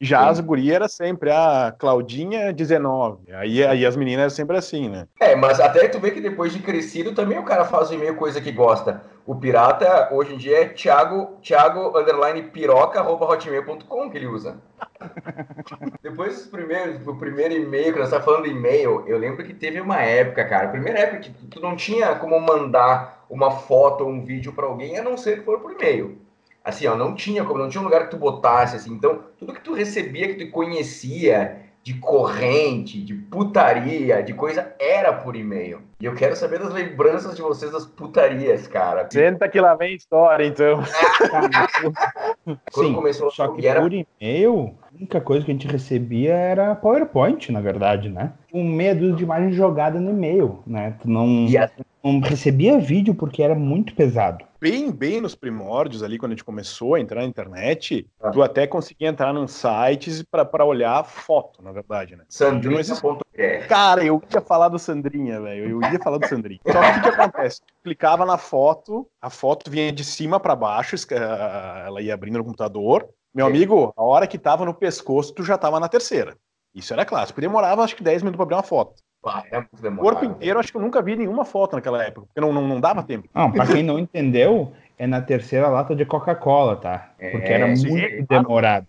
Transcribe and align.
Já 0.00 0.22
Sim. 0.22 0.28
as 0.30 0.40
gurias 0.40 0.76
era 0.76 0.88
sempre 0.88 1.30
a 1.30 1.66
ah, 1.66 1.72
Claudinha 1.72 2.54
19. 2.54 3.30
Aí, 3.34 3.62
aí 3.62 3.84
as 3.84 3.94
meninas 3.96 4.20
eram 4.20 4.30
sempre 4.30 4.56
assim, 4.56 4.88
né? 4.88 5.06
É, 5.20 5.36
mas 5.36 5.60
até 5.60 5.86
tu 5.88 6.00
vê 6.00 6.10
que 6.10 6.22
depois 6.22 6.54
de 6.54 6.60
crescido 6.60 7.14
também 7.14 7.38
o 7.38 7.42
cara 7.42 7.66
faz 7.66 7.90
o 7.90 7.94
e-mail 7.94 8.16
coisa 8.16 8.40
que 8.40 8.50
gosta. 8.50 9.02
O 9.26 9.34
pirata 9.34 10.08
hoje 10.10 10.34
em 10.34 10.38
dia 10.38 10.62
é 10.62 10.68
Thiago, 10.68 11.36
Thiago 11.42 11.98
underline 11.98 12.44
piroca, 12.44 12.98
arroba 12.98 13.26
hotmail.com 13.26 14.10
que 14.10 14.16
ele 14.16 14.26
usa. 14.26 14.56
depois 16.02 16.34
dos 16.34 16.46
primeiros, 16.46 17.06
o 17.06 17.14
primeiro 17.16 17.52
e-mail, 17.52 17.92
que 17.92 17.98
nós 17.98 18.08
estávamos 18.08 18.24
falando 18.24 18.46
e-mail, 18.46 19.04
eu 19.06 19.18
lembro 19.18 19.44
que 19.44 19.52
teve 19.52 19.82
uma 19.82 20.00
época, 20.00 20.46
cara, 20.46 20.68
primeira 20.68 21.00
época 21.00 21.20
que 21.20 21.30
tu 21.30 21.60
não 21.60 21.76
tinha 21.76 22.14
como 22.14 22.40
mandar 22.40 23.26
uma 23.28 23.50
foto 23.50 24.04
ou 24.04 24.10
um 24.10 24.24
vídeo 24.24 24.54
para 24.54 24.64
alguém, 24.64 24.98
a 24.98 25.02
não 25.02 25.18
ser 25.18 25.40
que 25.40 25.44
for 25.44 25.60
por 25.60 25.72
e-mail 25.72 26.29
assim, 26.64 26.86
ó, 26.86 26.96
não 26.96 27.14
tinha 27.14 27.44
como, 27.44 27.58
não 27.58 27.68
tinha 27.68 27.80
um 27.80 27.84
lugar 27.84 28.04
que 28.04 28.10
tu 28.10 28.16
botasse, 28.16 28.76
assim, 28.76 28.92
então, 28.92 29.20
tudo 29.38 29.52
que 29.52 29.60
tu 29.60 29.74
recebia, 29.74 30.28
que 30.28 30.44
tu 30.44 30.50
conhecia 30.50 31.70
de 31.82 31.94
corrente, 31.94 33.00
de 33.02 33.14
putaria, 33.14 34.22
de 34.22 34.34
coisa, 34.34 34.74
era 34.78 35.12
por 35.12 35.34
e-mail. 35.34 35.80
E 35.98 36.04
eu 36.04 36.14
quero 36.14 36.36
saber 36.36 36.58
das 36.58 36.72
lembranças 36.72 37.34
de 37.34 37.42
vocês 37.42 37.72
das 37.72 37.86
putarias, 37.86 38.66
cara. 38.66 39.08
Senta 39.10 39.48
que 39.48 39.60
lá 39.60 39.74
vem 39.74 39.94
história, 39.94 40.44
então. 40.44 40.82
Quando 42.72 42.88
Sim, 42.88 42.94
começou 42.94 43.30
só 43.30 43.48
que 43.48 43.66
era... 43.66 43.80
por 43.80 43.92
e-mail, 43.92 44.74
a 44.82 44.96
única 44.96 45.20
coisa 45.20 45.44
que 45.44 45.50
a 45.50 45.54
gente 45.54 45.66
recebia 45.66 46.34
era 46.34 46.74
PowerPoint, 46.74 47.50
na 47.50 47.60
verdade, 47.60 48.08
né? 48.08 48.32
Um 48.52 48.64
medo 48.64 49.14
de 49.14 49.22
imagem 49.22 49.52
jogada 49.52 49.98
no 49.98 50.10
e-mail, 50.10 50.62
né? 50.66 50.96
Tu 51.00 51.08
não, 51.08 51.46
não 52.04 52.20
recebia 52.20 52.78
vídeo 52.78 53.14
porque 53.14 53.42
era 53.42 53.54
muito 53.54 53.94
pesado 53.94 54.49
bem, 54.60 54.92
bem 54.92 55.20
nos 55.20 55.34
primórdios 55.34 56.02
ali, 56.02 56.18
quando 56.18 56.32
a 56.32 56.34
gente 56.34 56.44
começou 56.44 56.94
a 56.94 57.00
entrar 57.00 57.22
na 57.22 57.26
internet, 57.26 58.08
ah. 58.20 58.30
tu 58.30 58.42
até 58.42 58.66
conseguia 58.66 59.08
entrar 59.08 59.32
num 59.32 59.48
sites 59.48 60.22
para 60.22 60.64
olhar 60.64 61.02
foto, 61.04 61.62
na 61.62 61.72
verdade, 61.72 62.14
né? 62.14 62.24
Sandrinha.é. 62.28 63.58
Cara, 63.66 64.04
eu 64.04 64.22
ia 64.32 64.40
falar 64.42 64.68
do 64.68 64.78
Sandrinha, 64.78 65.40
velho. 65.40 65.70
Eu 65.70 65.92
ia 65.92 65.98
falar 65.98 66.18
do 66.18 66.26
Sandrinha. 66.26 66.60
Só 66.66 66.72
que 66.80 66.90
o 66.90 66.94
que, 66.94 67.00
que 67.00 67.08
acontece? 67.08 67.60
Tu 67.60 67.74
clicava 67.82 68.26
na 68.26 68.36
foto, 68.36 69.08
a 69.20 69.30
foto 69.30 69.70
vinha 69.70 69.90
de 69.90 70.04
cima 70.04 70.38
para 70.38 70.54
baixo, 70.54 70.94
ela 71.10 72.02
ia 72.02 72.12
abrindo 72.12 72.38
no 72.38 72.44
computador. 72.44 73.08
Meu 73.34 73.46
amigo, 73.46 73.92
a 73.96 74.02
hora 74.02 74.26
que 74.26 74.38
tava 74.38 74.64
no 74.64 74.74
pescoço, 74.74 75.32
tu 75.32 75.42
já 75.42 75.56
tava 75.56 75.80
na 75.80 75.88
terceira. 75.88 76.36
Isso 76.74 76.92
era 76.92 77.04
clássico. 77.04 77.40
Demorava 77.40 77.82
acho 77.82 77.96
que 77.96 78.02
10 78.02 78.22
minutos 78.22 78.36
para 78.36 78.44
abrir 78.44 78.56
uma 78.56 78.62
foto. 78.62 79.02
É 79.50 79.58
o 79.58 79.96
corpo 79.96 80.24
inteiro, 80.24 80.58
acho 80.58 80.72
que 80.72 80.78
eu 80.78 80.82
nunca 80.82 81.02
vi 81.02 81.14
nenhuma 81.14 81.44
foto 81.44 81.76
naquela 81.76 82.02
época, 82.02 82.26
porque 82.26 82.40
não, 82.40 82.52
não, 82.52 82.66
não 82.66 82.80
dava 82.80 83.02
tempo. 83.02 83.28
Não, 83.34 83.52
pra 83.52 83.66
quem 83.66 83.82
não 83.82 83.98
entendeu, 83.98 84.72
é 84.98 85.06
na 85.06 85.20
terceira 85.20 85.68
lata 85.68 85.94
de 85.94 86.04
Coca-Cola, 86.06 86.76
tá? 86.76 87.10
Porque 87.18 87.46
é, 87.46 87.52
era 87.52 87.66
muito 87.66 88.26
demorado. 88.26 88.86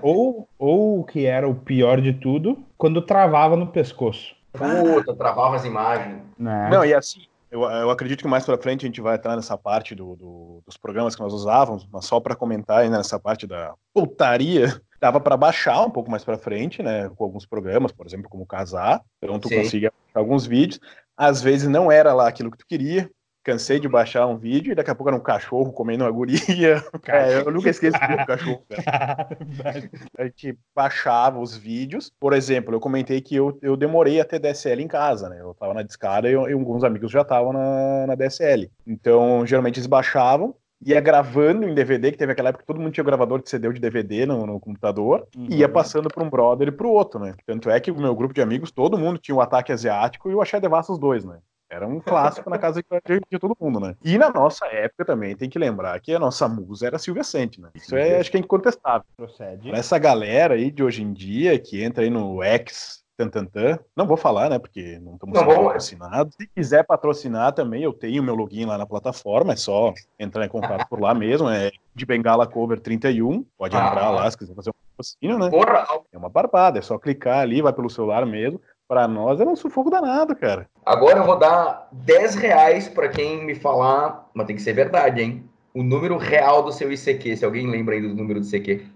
ou, 0.00 0.48
ou 0.58 1.00
o 1.00 1.04
que 1.04 1.26
era 1.26 1.46
o 1.48 1.54
pior 1.54 2.00
de 2.00 2.14
tudo, 2.14 2.58
quando 2.78 3.02
travava 3.02 3.56
no 3.56 3.66
pescoço. 3.66 4.34
Puta, 4.52 5.14
travava 5.14 5.56
as 5.56 5.64
imagens. 5.64 6.22
Né? 6.38 6.68
Não, 6.70 6.84
e 6.84 6.94
assim, 6.94 7.26
eu, 7.50 7.62
eu 7.62 7.90
acredito 7.90 8.22
que 8.22 8.28
mais 8.28 8.44
para 8.44 8.58
frente 8.58 8.84
a 8.84 8.88
gente 8.88 9.00
vai 9.00 9.16
entrar 9.16 9.36
nessa 9.36 9.56
parte 9.56 9.94
do, 9.94 10.16
do, 10.16 10.62
dos 10.66 10.76
programas 10.76 11.14
que 11.14 11.22
nós 11.22 11.32
usávamos, 11.32 11.86
mas 11.90 12.04
só 12.04 12.18
para 12.18 12.34
comentar 12.34 12.78
ainda 12.78 12.98
nessa 12.98 13.18
parte 13.18 13.46
da 13.46 13.74
putaria, 13.94 14.80
dava 15.00 15.20
para 15.20 15.36
baixar 15.36 15.82
um 15.82 15.90
pouco 15.90 16.10
mais 16.10 16.24
para 16.24 16.38
frente, 16.38 16.82
né, 16.82 17.08
com 17.16 17.24
alguns 17.24 17.46
programas, 17.46 17.92
por 17.92 18.06
exemplo, 18.06 18.28
como 18.28 18.46
Casar, 18.46 19.02
então 19.22 19.38
tu 19.38 19.48
Sim. 19.48 19.62
conseguia 19.62 19.92
alguns 20.14 20.46
vídeos, 20.46 20.80
às 21.16 21.42
vezes 21.42 21.68
não 21.68 21.90
era 21.90 22.12
lá 22.12 22.28
aquilo 22.28 22.50
que 22.50 22.58
tu 22.58 22.66
queria, 22.66 23.10
cansei 23.46 23.78
de 23.78 23.88
baixar 23.88 24.26
um 24.26 24.36
vídeo 24.36 24.72
e 24.72 24.74
daqui 24.74 24.90
a 24.90 24.94
pouco 24.94 25.08
era 25.08 25.16
um 25.16 25.22
cachorro 25.22 25.72
comendo 25.72 26.02
uma 26.02 26.10
guria. 26.10 26.82
É, 27.06 27.38
eu 27.38 27.52
nunca 27.52 27.70
esqueço 27.70 27.96
do 27.96 28.26
cachorro. 28.26 28.64
a 30.18 30.24
gente 30.24 30.58
baixava 30.74 31.38
os 31.38 31.56
vídeos. 31.56 32.10
Por 32.18 32.32
exemplo, 32.32 32.74
eu 32.74 32.80
comentei 32.80 33.20
que 33.20 33.36
eu, 33.36 33.56
eu 33.62 33.76
demorei 33.76 34.20
a 34.20 34.24
ter 34.24 34.40
DSL 34.40 34.82
em 34.82 34.88
casa, 34.88 35.28
né? 35.28 35.40
Eu 35.40 35.54
tava 35.54 35.72
na 35.72 35.82
discada 35.82 36.28
e, 36.28 36.32
e 36.32 36.52
alguns 36.52 36.82
amigos 36.82 37.12
já 37.12 37.22
estavam 37.22 37.52
na, 37.52 38.08
na 38.08 38.14
DSL. 38.16 38.68
Então, 38.84 39.46
geralmente 39.46 39.78
eles 39.78 39.86
baixavam 39.86 40.56
ia 40.84 41.00
gravando 41.00 41.68
em 41.68 41.74
DVD, 41.74 42.12
que 42.12 42.18
teve 42.18 42.32
aquela 42.32 42.50
época 42.50 42.62
que 42.62 42.66
todo 42.66 42.80
mundo 42.80 42.92
tinha 42.92 43.04
gravador 43.04 43.42
de 43.42 43.48
CD 43.48 43.66
ou 43.66 43.72
de 43.72 43.80
DVD 43.80 44.26
no, 44.26 44.46
no 44.46 44.60
computador, 44.60 45.26
uhum. 45.36 45.46
e 45.50 45.56
ia 45.56 45.68
passando 45.68 46.08
para 46.08 46.22
um 46.22 46.30
brother 46.30 46.68
e 46.68 46.72
para 46.72 46.86
o 46.86 46.90
outro, 46.90 47.18
né? 47.18 47.34
Tanto 47.46 47.70
é 47.70 47.80
que 47.80 47.90
o 47.90 48.00
meu 48.00 48.14
grupo 48.14 48.34
de 48.34 48.42
amigos, 48.42 48.70
todo 48.70 48.98
mundo 48.98 49.18
tinha 49.18 49.34
o 49.34 49.40
Ataque 49.40 49.72
Asiático 49.72 50.30
e 50.30 50.34
o 50.34 50.40
Axé 50.40 50.60
Devassa 50.60 50.92
os 50.92 50.98
dois, 50.98 51.24
né? 51.24 51.38
Era 51.68 51.86
um 51.86 51.98
clássico 51.98 52.48
na 52.48 52.58
casa 52.58 52.80
de, 52.80 53.20
de, 53.28 53.38
todo 53.40 53.56
mundo, 53.60 53.80
né? 53.80 53.96
E 54.04 54.16
na 54.16 54.30
nossa 54.30 54.66
época 54.66 55.04
também 55.04 55.34
tem 55.34 55.50
que 55.50 55.58
lembrar 55.58 55.98
que 56.00 56.14
a 56.14 56.18
nossa 56.18 56.48
musa 56.48 56.86
era 56.86 56.98
Silvia 56.98 57.24
Sente, 57.24 57.60
né? 57.60 57.70
Isso 57.74 57.96
é, 57.96 58.20
acho 58.20 58.30
que 58.30 58.36
é 58.36 58.40
incontestável. 58.40 59.06
Procede. 59.16 59.70
Essa 59.72 59.98
galera 59.98 60.54
aí 60.54 60.70
de 60.70 60.84
hoje 60.84 61.02
em 61.02 61.12
dia 61.12 61.58
que 61.58 61.82
entra 61.82 62.04
aí 62.04 62.10
no 62.10 62.40
X 62.40 63.04
Tantantan. 63.16 63.78
Não 63.96 64.06
vou 64.06 64.16
falar, 64.16 64.50
né? 64.50 64.58
Porque 64.58 64.98
não 65.00 65.14
estamos 65.14 65.38
sendo 65.38 65.54
patrocinados. 65.54 66.34
Se 66.34 66.46
quiser 66.46 66.84
patrocinar 66.84 67.52
também, 67.52 67.82
eu 67.82 67.92
tenho 67.92 68.22
meu 68.22 68.34
login 68.34 68.66
lá 68.66 68.76
na 68.76 68.86
plataforma, 68.86 69.54
é 69.54 69.56
só 69.56 69.94
entrar 70.18 70.44
em 70.44 70.48
contato 70.48 70.86
por 70.88 71.00
lá 71.00 71.14
mesmo. 71.14 71.48
É 71.48 71.70
de 71.94 72.04
Bengala 72.04 72.46
Cover 72.46 72.78
31. 72.78 73.44
Pode 73.56 73.76
ah. 73.76 73.88
entrar 73.88 74.10
lá 74.10 74.30
se 74.30 74.36
quiser 74.36 74.54
fazer 74.54 74.70
um 74.70 74.74
patrocínio, 74.90 75.38
né? 75.38 75.50
Porra. 75.50 75.86
É 76.12 76.18
uma 76.18 76.28
barbada, 76.28 76.78
é 76.78 76.82
só 76.82 76.98
clicar 76.98 77.38
ali, 77.38 77.62
vai 77.62 77.72
pelo 77.72 77.88
celular 77.88 78.26
mesmo. 78.26 78.60
Para 78.86 79.08
nós 79.08 79.40
era 79.40 79.50
um 79.50 79.56
sufoco 79.56 79.90
danado, 79.90 80.36
cara. 80.36 80.68
Agora 80.84 81.18
eu 81.18 81.24
vou 81.24 81.38
dar 81.38 81.88
10 81.90 82.36
reais 82.36 82.88
para 82.88 83.08
quem 83.08 83.44
me 83.44 83.54
falar, 83.54 84.28
mas 84.32 84.46
tem 84.46 84.54
que 84.54 84.62
ser 84.62 84.74
verdade, 84.74 85.20
hein? 85.20 85.44
O 85.74 85.82
número 85.82 86.16
real 86.16 86.62
do 86.62 86.72
seu 86.72 86.92
ICQ, 86.92 87.36
se 87.36 87.44
alguém 87.44 87.68
lembra 87.68 87.96
aí 87.96 88.00
do 88.00 88.14
número 88.14 88.40
do 88.40 88.46
ICQ. 88.46 88.86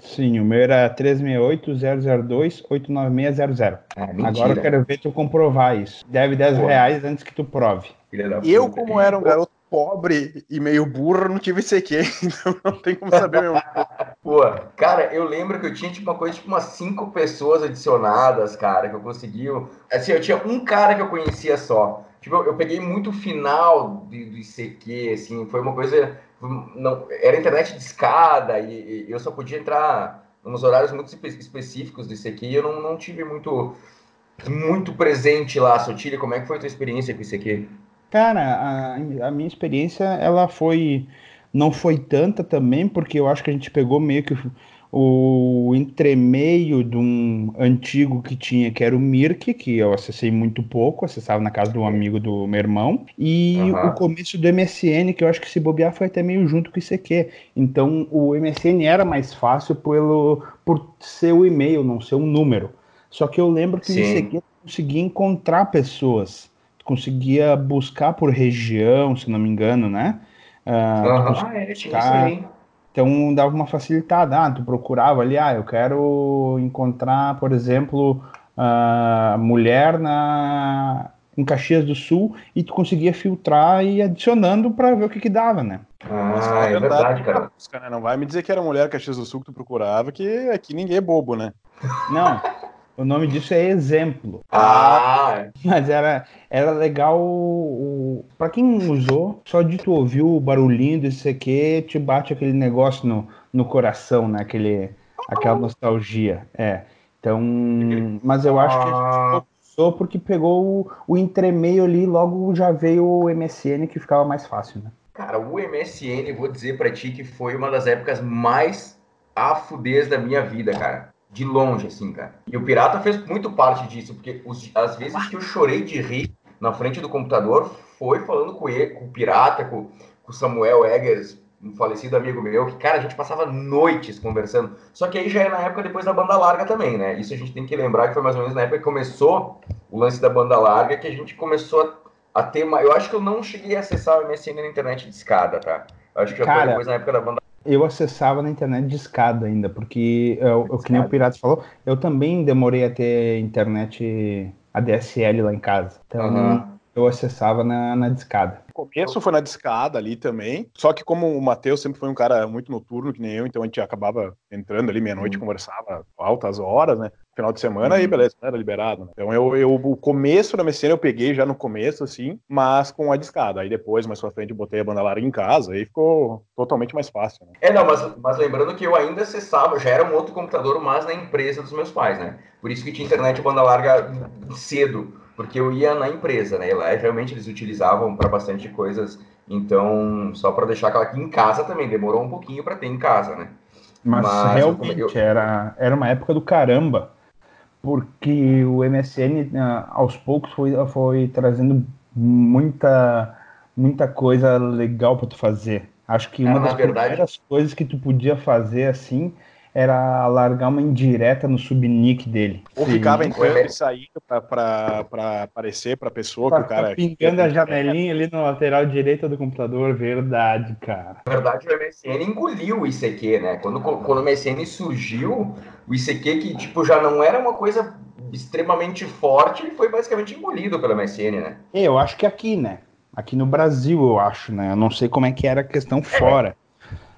Sim, 0.00 0.40
o 0.40 0.44
meu 0.44 0.60
era 0.60 0.88
368-002-89600. 0.94 3.78
Ah, 3.96 4.08
Agora 4.26 4.52
eu 4.52 4.60
quero 4.62 4.84
ver 4.84 4.98
tu 4.98 5.10
comprovar 5.12 5.76
isso. 5.78 6.04
Deve 6.08 6.36
10 6.36 6.58
Pô. 6.58 6.66
reais 6.66 7.04
antes 7.04 7.24
que 7.24 7.34
tu 7.34 7.44
prove. 7.44 7.88
Eu, 8.44 8.68
como 8.68 9.00
era 9.00 9.18
um 9.18 9.22
garoto 9.22 9.50
pobre 9.70 10.44
e 10.50 10.60
meio 10.60 10.84
burro, 10.84 11.30
não 11.30 11.38
tive 11.38 11.62
CQ, 11.62 12.02
então 12.22 12.54
não 12.62 12.72
tem 12.78 12.94
como 12.94 13.10
saber 13.10 13.40
meu. 13.40 13.54
Pô, 14.22 14.42
cara, 14.76 15.04
eu 15.14 15.24
lembro 15.24 15.58
que 15.58 15.64
eu 15.66 15.72
tinha 15.72 15.90
tipo 15.90 16.10
uma 16.10 16.18
coisa, 16.18 16.34
tipo 16.34 16.48
umas 16.48 16.64
cinco 16.64 17.10
pessoas 17.10 17.62
adicionadas, 17.62 18.54
cara, 18.54 18.90
que 18.90 18.94
eu 18.94 19.00
consegui. 19.00 19.46
Assim, 19.90 20.12
eu 20.12 20.20
tinha 20.20 20.36
um 20.46 20.62
cara 20.62 20.94
que 20.94 21.00
eu 21.00 21.08
conhecia 21.08 21.56
só. 21.56 22.04
Tipo, 22.20 22.36
eu, 22.36 22.48
eu 22.48 22.54
peguei 22.54 22.80
muito 22.80 23.08
o 23.08 23.14
final 23.14 23.88
do, 23.88 24.10
do 24.10 24.36
ICQ, 24.36 25.12
assim, 25.14 25.46
foi 25.46 25.62
uma 25.62 25.72
coisa 25.72 26.18
não, 26.48 27.06
era 27.10 27.38
internet 27.38 27.72
de 27.72 27.78
escada 27.78 28.58
e, 28.58 29.06
e, 29.06 29.10
eu 29.10 29.18
só 29.20 29.30
podia 29.30 29.58
entrar 29.58 30.28
nos 30.44 30.64
horários 30.64 30.90
muito 30.92 31.14
específicos 31.14 32.08
disso 32.08 32.26
aqui 32.26 32.46
e 32.46 32.54
eu 32.54 32.62
não, 32.62 32.82
não 32.82 32.96
tive 32.96 33.24
muito 33.24 33.76
muito 34.48 34.92
presente 34.94 35.60
lá, 35.60 35.78
Sotilha, 35.78 36.18
como 36.18 36.34
é 36.34 36.40
que 36.40 36.46
foi 36.46 36.56
a 36.56 36.60
tua 36.60 36.66
experiência 36.66 37.14
com 37.14 37.20
isso 37.20 37.34
aqui? 37.34 37.68
Cara, 38.10 38.40
a, 38.40 38.94
a 39.28 39.30
minha 39.30 39.46
experiência, 39.46 40.04
ela 40.04 40.48
foi, 40.48 41.06
não 41.52 41.70
foi 41.70 41.96
tanta 41.96 42.42
também, 42.42 42.88
porque 42.88 43.20
eu 43.20 43.28
acho 43.28 43.44
que 43.44 43.50
a 43.50 43.52
gente 43.52 43.70
pegou 43.70 44.00
meio 44.00 44.24
que 44.24 44.36
o 44.94 45.72
entremeio 45.74 46.84
de 46.84 46.98
um 46.98 47.54
antigo 47.58 48.20
que 48.20 48.36
tinha, 48.36 48.70
que 48.70 48.84
era 48.84 48.94
o 48.94 49.00
Mirk, 49.00 49.54
que 49.54 49.78
eu 49.78 49.94
acessei 49.94 50.30
muito 50.30 50.62
pouco, 50.62 51.06
acessava 51.06 51.42
na 51.42 51.50
casa 51.50 51.72
de 51.72 51.78
um 51.78 51.86
amigo 51.86 52.20
do 52.20 52.46
meu 52.46 52.58
irmão, 52.58 53.06
e 53.18 53.56
uhum. 53.58 53.86
o 53.86 53.92
começo 53.92 54.36
do 54.36 54.52
MSN, 54.52 55.14
que 55.16 55.24
eu 55.24 55.28
acho 55.28 55.40
que 55.40 55.48
se 55.48 55.58
bobear 55.58 55.94
foi 55.94 56.08
até 56.08 56.22
meio 56.22 56.46
junto 56.46 56.70
com 56.70 56.76
o 56.76 56.78
ICQ. 56.78 57.30
Então 57.56 58.06
o 58.10 58.34
MSN 58.34 58.84
era 58.84 59.02
mais 59.02 59.32
fácil 59.32 59.74
pelo, 59.74 60.42
por 60.62 60.90
ser 61.00 61.32
o 61.32 61.46
e-mail, 61.46 61.82
não 61.82 61.98
ser 61.98 62.16
um 62.16 62.26
número. 62.26 62.70
Só 63.08 63.26
que 63.26 63.40
eu 63.40 63.48
lembro 63.48 63.80
que 63.80 63.92
Sim. 63.92 64.02
o 64.02 64.04
ICQ 64.04 64.42
conseguia 64.62 65.00
encontrar 65.00 65.70
pessoas, 65.70 66.50
conseguia 66.84 67.56
buscar 67.56 68.12
por 68.12 68.30
região, 68.30 69.16
se 69.16 69.30
não 69.30 69.38
me 69.38 69.48
engano, 69.48 69.88
né? 69.88 70.20
Uh, 70.66 70.70
uhum. 70.70 71.34
Ah, 71.46 71.52
é, 71.54 71.72
tinha 71.72 71.98
isso 71.98 72.12
aí 72.12 72.44
então 72.92 73.34
dava 73.34 73.54
uma 73.54 73.66
facilitada. 73.66 74.38
Ah, 74.38 74.50
tu 74.50 74.62
procurava 74.62 75.22
ali, 75.22 75.36
ah, 75.38 75.54
eu 75.54 75.64
quero 75.64 76.58
encontrar, 76.60 77.40
por 77.40 77.50
exemplo, 77.50 78.22
a 78.56 79.36
mulher 79.38 79.98
na 79.98 81.10
em 81.36 81.44
Caxias 81.46 81.84
do 81.86 81.94
Sul 81.94 82.36
e 82.54 82.62
tu 82.62 82.74
conseguia 82.74 83.14
filtrar 83.14 83.82
e 83.82 83.96
ir 83.96 84.02
adicionando 84.02 84.70
para 84.70 84.94
ver 84.94 85.04
o 85.04 85.08
que 85.08 85.18
que 85.18 85.30
dava, 85.30 85.62
né? 85.62 85.80
Ah, 86.10 86.66
é 86.66 86.78
verdade, 86.78 87.22
cara. 87.22 87.50
Né? 87.72 87.90
Não 87.90 88.02
vai 88.02 88.18
me 88.18 88.26
dizer 88.26 88.42
que 88.42 88.52
era 88.52 88.60
mulher 88.60 88.90
Caxias 88.90 89.16
do 89.16 89.24
Sul 89.24 89.40
que 89.40 89.46
tu 89.46 89.52
procurava, 89.52 90.12
que 90.12 90.50
aqui 90.50 90.74
ninguém 90.74 90.98
é 90.98 91.00
bobo, 91.00 91.34
né? 91.34 91.54
Não. 92.10 92.38
O 92.96 93.04
nome 93.04 93.26
disso 93.26 93.54
é 93.54 93.64
exemplo. 93.68 94.44
Ah! 94.50 95.34
É. 95.38 95.50
Mas 95.64 95.88
era, 95.88 96.26
era 96.50 96.72
legal. 96.72 97.18
Para 98.36 98.50
quem 98.50 98.90
usou, 98.90 99.40
só 99.44 99.62
de 99.62 99.78
tu 99.78 99.92
ouvir 99.92 100.22
o 100.22 100.38
barulhinho 100.38 101.00
desse 101.00 101.28
aqui, 101.28 101.82
te 101.82 101.98
bate 101.98 102.32
aquele 102.32 102.52
negócio 102.52 103.06
no, 103.08 103.26
no 103.52 103.64
coração, 103.64 104.28
né? 104.28 104.42
Aquele, 104.42 104.90
aquela 105.28 105.58
nostalgia. 105.58 106.46
É. 106.54 106.82
Então. 107.18 107.40
Mas 108.22 108.44
eu 108.44 108.58
acho 108.58 108.78
que 108.78 108.88
a 108.88 109.42
usou 109.72 109.92
porque 109.92 110.18
pegou 110.18 110.62
o, 110.62 110.90
o 111.08 111.16
entremeio 111.16 111.84
ali, 111.84 112.04
logo 112.04 112.54
já 112.54 112.70
veio 112.70 113.06
o 113.06 113.30
MSN 113.30 113.86
que 113.86 113.98
ficava 113.98 114.22
mais 114.22 114.46
fácil, 114.46 114.82
né? 114.82 114.90
Cara, 115.14 115.38
o 115.38 115.58
MSN, 115.58 116.30
vou 116.36 116.48
dizer 116.48 116.76
para 116.76 116.90
ti 116.90 117.10
que 117.10 117.24
foi 117.24 117.56
uma 117.56 117.70
das 117.70 117.86
épocas 117.86 118.20
mais 118.20 119.00
afudez 119.34 120.08
da 120.08 120.18
minha 120.18 120.42
vida, 120.42 120.72
cara 120.72 121.11
de 121.32 121.44
longe, 121.44 121.86
assim, 121.86 122.12
cara. 122.12 122.34
E 122.46 122.56
o 122.56 122.64
Pirata 122.64 123.00
fez 123.00 123.24
muito 123.26 123.50
parte 123.50 123.88
disso, 123.88 124.14
porque 124.14 124.42
os, 124.44 124.70
as 124.74 124.96
vezes 124.96 125.26
que 125.28 125.36
eu 125.36 125.40
chorei 125.40 125.82
de 125.82 126.00
rir 126.00 126.30
na 126.60 126.72
frente 126.72 127.00
do 127.00 127.08
computador 127.08 127.74
foi 127.98 128.20
falando 128.20 128.54
com, 128.54 128.68
ele, 128.68 128.90
com 128.94 129.06
o 129.06 129.08
Pirata, 129.08 129.64
com, 129.64 129.84
com 130.22 130.30
o 130.30 130.32
Samuel 130.32 130.84
Eggers, 130.84 131.40
um 131.62 131.74
falecido 131.74 132.16
amigo 132.16 132.42
meu, 132.42 132.66
que, 132.66 132.76
cara, 132.76 132.98
a 132.98 133.00
gente 133.00 133.14
passava 133.14 133.46
noites 133.46 134.18
conversando. 134.18 134.76
Só 134.92 135.08
que 135.08 135.16
aí 135.16 135.28
já 135.28 135.42
é 135.42 135.48
na 135.48 135.58
época 135.58 135.84
depois 135.84 136.04
da 136.04 136.12
banda 136.12 136.36
larga 136.36 136.66
também, 136.66 136.98
né? 136.98 137.18
Isso 137.18 137.32
a 137.32 137.36
gente 137.36 137.52
tem 137.52 137.64
que 137.64 137.74
lembrar 137.76 138.08
que 138.08 138.14
foi 138.14 138.22
mais 138.22 138.36
ou 138.36 138.42
menos 138.42 138.54
na 138.54 138.62
época 138.62 138.78
que 138.78 138.84
começou 138.84 139.60
o 139.90 139.98
lance 139.98 140.20
da 140.20 140.28
banda 140.28 140.58
larga, 140.58 140.98
que 140.98 141.06
a 141.06 141.12
gente 141.12 141.34
começou 141.34 141.98
a, 142.34 142.40
a 142.40 142.42
ter 142.42 142.64
mais. 142.64 142.84
Eu 142.84 142.92
acho 142.92 143.08
que 143.08 143.16
eu 143.16 143.20
não 143.20 143.42
cheguei 143.42 143.76
a 143.76 143.80
acessar 143.80 144.20
o 144.20 144.28
MSN 144.28 144.54
na 144.54 144.66
internet 144.66 145.08
de 145.08 145.14
escada, 145.14 145.60
tá? 145.60 145.86
Eu 146.14 146.22
acho 146.22 146.32
que 146.34 146.40
já 146.40 146.44
cara, 146.44 146.58
foi 146.58 146.68
depois 146.68 146.86
na 146.88 146.94
época 146.94 147.12
da 147.12 147.20
banda 147.20 147.41
eu 147.64 147.84
acessava 147.84 148.42
na 148.42 148.50
internet 148.50 148.86
de 148.86 148.96
escada 148.96 149.46
ainda, 149.46 149.68
porque 149.68 150.38
eu, 150.40 150.66
eu, 150.70 150.78
que 150.78 150.92
nem 150.92 151.00
o 151.00 151.08
Piratas 151.08 151.38
falou, 151.38 151.62
eu 151.84 151.96
também 151.96 152.44
demorei 152.44 152.84
a 152.84 152.90
ter 152.90 153.38
internet 153.38 154.52
ADSL 154.72 155.42
lá 155.42 155.54
em 155.54 155.58
casa. 155.58 156.00
Então 156.06 156.34
uhum. 156.34 156.62
eu 156.94 157.06
acessava 157.06 157.62
na, 157.62 157.94
na 157.96 158.08
discada. 158.08 158.61
O 158.74 158.86
começo 158.86 159.20
foi 159.20 159.32
na 159.32 159.40
discada 159.40 159.98
ali 159.98 160.16
também. 160.16 160.70
Só 160.74 160.94
que 160.94 161.04
como 161.04 161.36
o 161.36 161.42
Matheus 161.42 161.82
sempre 161.82 162.00
foi 162.00 162.08
um 162.08 162.14
cara 162.14 162.46
muito 162.46 162.72
noturno, 162.72 163.12
que 163.12 163.20
nem 163.20 163.32
eu, 163.32 163.46
então 163.46 163.62
a 163.62 163.66
gente 163.66 163.80
acabava 163.80 164.34
entrando 164.50 164.88
ali 164.88 164.98
meia-noite, 164.98 165.36
uhum. 165.36 165.42
conversava 165.42 166.06
altas 166.16 166.58
horas, 166.58 166.98
né? 166.98 167.12
Final 167.36 167.52
de 167.52 167.60
semana, 167.60 167.94
aí 167.94 168.04
uhum. 168.04 168.10
beleza, 168.10 168.34
era 168.42 168.56
liberado. 168.56 169.04
Né? 169.04 169.10
Então 169.12 169.32
eu, 169.32 169.56
eu, 169.56 169.74
o 169.74 169.96
começo 169.96 170.56
da 170.56 170.64
MSN 170.64 170.90
eu 170.90 170.98
peguei 170.98 171.34
já 171.34 171.44
no 171.44 171.54
começo, 171.54 172.02
assim, 172.02 172.38
mas 172.48 172.90
com 172.90 173.12
a 173.12 173.16
discada. 173.16 173.60
Aí 173.60 173.68
depois, 173.68 174.06
mais 174.06 174.20
pra 174.20 174.30
frente, 174.30 174.50
eu 174.50 174.56
botei 174.56 174.80
a 174.80 174.84
banda 174.84 175.02
larga 175.02 175.26
em 175.26 175.30
casa, 175.30 175.72
aí 175.72 175.84
ficou 175.84 176.44
totalmente 176.56 176.94
mais 176.94 177.10
fácil. 177.10 177.46
Né? 177.46 177.52
É, 177.60 177.72
não, 177.72 177.86
mas, 177.86 178.16
mas 178.18 178.38
lembrando 178.38 178.74
que 178.74 178.84
eu 178.84 178.94
ainda 178.94 179.22
acessava, 179.22 179.78
já 179.78 179.90
era 179.90 180.04
um 180.04 180.14
outro 180.14 180.34
computador, 180.34 180.80
mas 180.82 181.04
na 181.04 181.14
empresa 181.14 181.62
dos 181.62 181.72
meus 181.72 181.90
pais, 181.90 182.18
né? 182.18 182.38
Por 182.60 182.70
isso 182.70 182.84
que 182.84 182.92
tinha 182.92 183.06
internet 183.06 183.40
banda 183.42 183.62
larga 183.62 184.12
cedo 184.54 185.21
porque 185.36 185.58
eu 185.58 185.72
ia 185.72 185.94
na 185.94 186.08
empresa, 186.08 186.58
né? 186.58 186.70
E 186.70 186.74
lá 186.74 186.88
realmente 186.90 187.34
eles 187.34 187.46
utilizavam 187.46 188.16
para 188.16 188.28
bastante 188.28 188.68
coisas. 188.68 189.18
Então, 189.48 190.32
só 190.34 190.52
para 190.52 190.66
deixar 190.66 190.88
aquela 190.88 191.04
aqui 191.04 191.20
em 191.20 191.28
casa 191.28 191.64
também, 191.64 191.88
demorou 191.88 192.22
um 192.22 192.28
pouquinho 192.28 192.62
para 192.62 192.76
ter 192.76 192.86
em 192.86 192.98
casa, 192.98 193.34
né? 193.36 193.48
Mas, 194.04 194.22
Mas 194.22 194.54
realmente 194.54 195.00
eu... 195.00 195.10
era, 195.14 195.74
era 195.78 195.94
uma 195.94 196.08
época 196.08 196.34
do 196.34 196.40
caramba, 196.40 197.10
porque 197.80 198.64
o 198.64 198.84
MSN 198.84 199.56
ah, 199.56 199.88
aos 199.90 200.16
poucos 200.16 200.52
foi, 200.52 200.72
foi 200.88 201.28
trazendo 201.28 201.86
muita, 202.14 203.36
muita 203.76 204.08
coisa 204.08 204.56
legal 204.58 205.16
para 205.16 205.28
tu 205.28 205.36
fazer. 205.36 205.88
Acho 206.06 206.30
que 206.30 206.44
uma 206.44 206.60
das 206.60 206.74
verdade... 206.74 207.08
primeiras 207.08 207.40
coisas 207.48 207.74
que 207.74 207.84
tu 207.84 207.96
podia 207.96 208.36
fazer 208.36 208.86
assim 208.86 209.32
era 209.74 210.26
largar 210.26 210.68
uma 210.68 210.82
indireta 210.82 211.48
no 211.48 211.58
subnick 211.58 212.28
dele. 212.28 212.62
Ou 212.76 212.84
Sim. 212.84 212.92
ficava 212.92 213.24
entrando 213.24 213.56
e 213.58 213.68
saindo 213.70 214.20
para 214.26 215.42
aparecer 215.42 215.96
para 215.96 216.08
a 216.08 216.10
pessoa 216.10 216.50
pra 216.50 216.58
que 216.58 216.64
o 216.64 216.68
cara. 216.68 216.94
Pingando 216.94 217.40
a 217.40 217.48
janelinha 217.48 218.12
ali 218.12 218.28
na 218.30 218.42
lateral 218.42 218.84
direita 218.84 219.28
do 219.28 219.38
computador, 219.38 219.94
verdade, 219.94 220.76
cara. 220.80 221.22
Na 221.26 221.32
verdade, 221.32 221.66
o 221.66 221.78
MSN 221.78 222.22
engoliu 222.22 222.80
o 222.82 222.86
ICQ, 222.86 223.40
né? 223.40 223.56
Quando, 223.56 223.80
quando 223.80 224.18
o 224.18 224.22
MSN 224.22 224.64
surgiu, 224.66 225.54
o 225.88 225.94
ICQ, 225.94 226.38
que 226.38 226.56
tipo, 226.56 226.84
já 226.84 227.00
não 227.00 227.22
era 227.22 227.38
uma 227.38 227.54
coisa 227.54 227.96
extremamente 228.32 229.04
forte, 229.04 229.62
ele 229.62 229.74
foi 229.74 229.90
basicamente 229.90 230.34
engolido 230.34 230.78
pelo 230.78 230.94
MSN, 230.94 231.40
né? 231.40 231.56
Eu 231.72 231.98
acho 231.98 232.16
que 232.16 232.26
aqui, 232.26 232.56
né? 232.56 232.78
Aqui 233.14 233.36
no 233.36 233.44
Brasil, 233.44 234.00
eu 234.00 234.18
acho, 234.18 234.52
né? 234.52 234.72
Eu 234.72 234.76
não 234.76 234.90
sei 234.90 235.08
como 235.08 235.26
é 235.26 235.32
que 235.32 235.46
era 235.46 235.60
a 235.60 235.64
questão 235.64 235.98
é. 235.98 236.02
fora. 236.02 236.56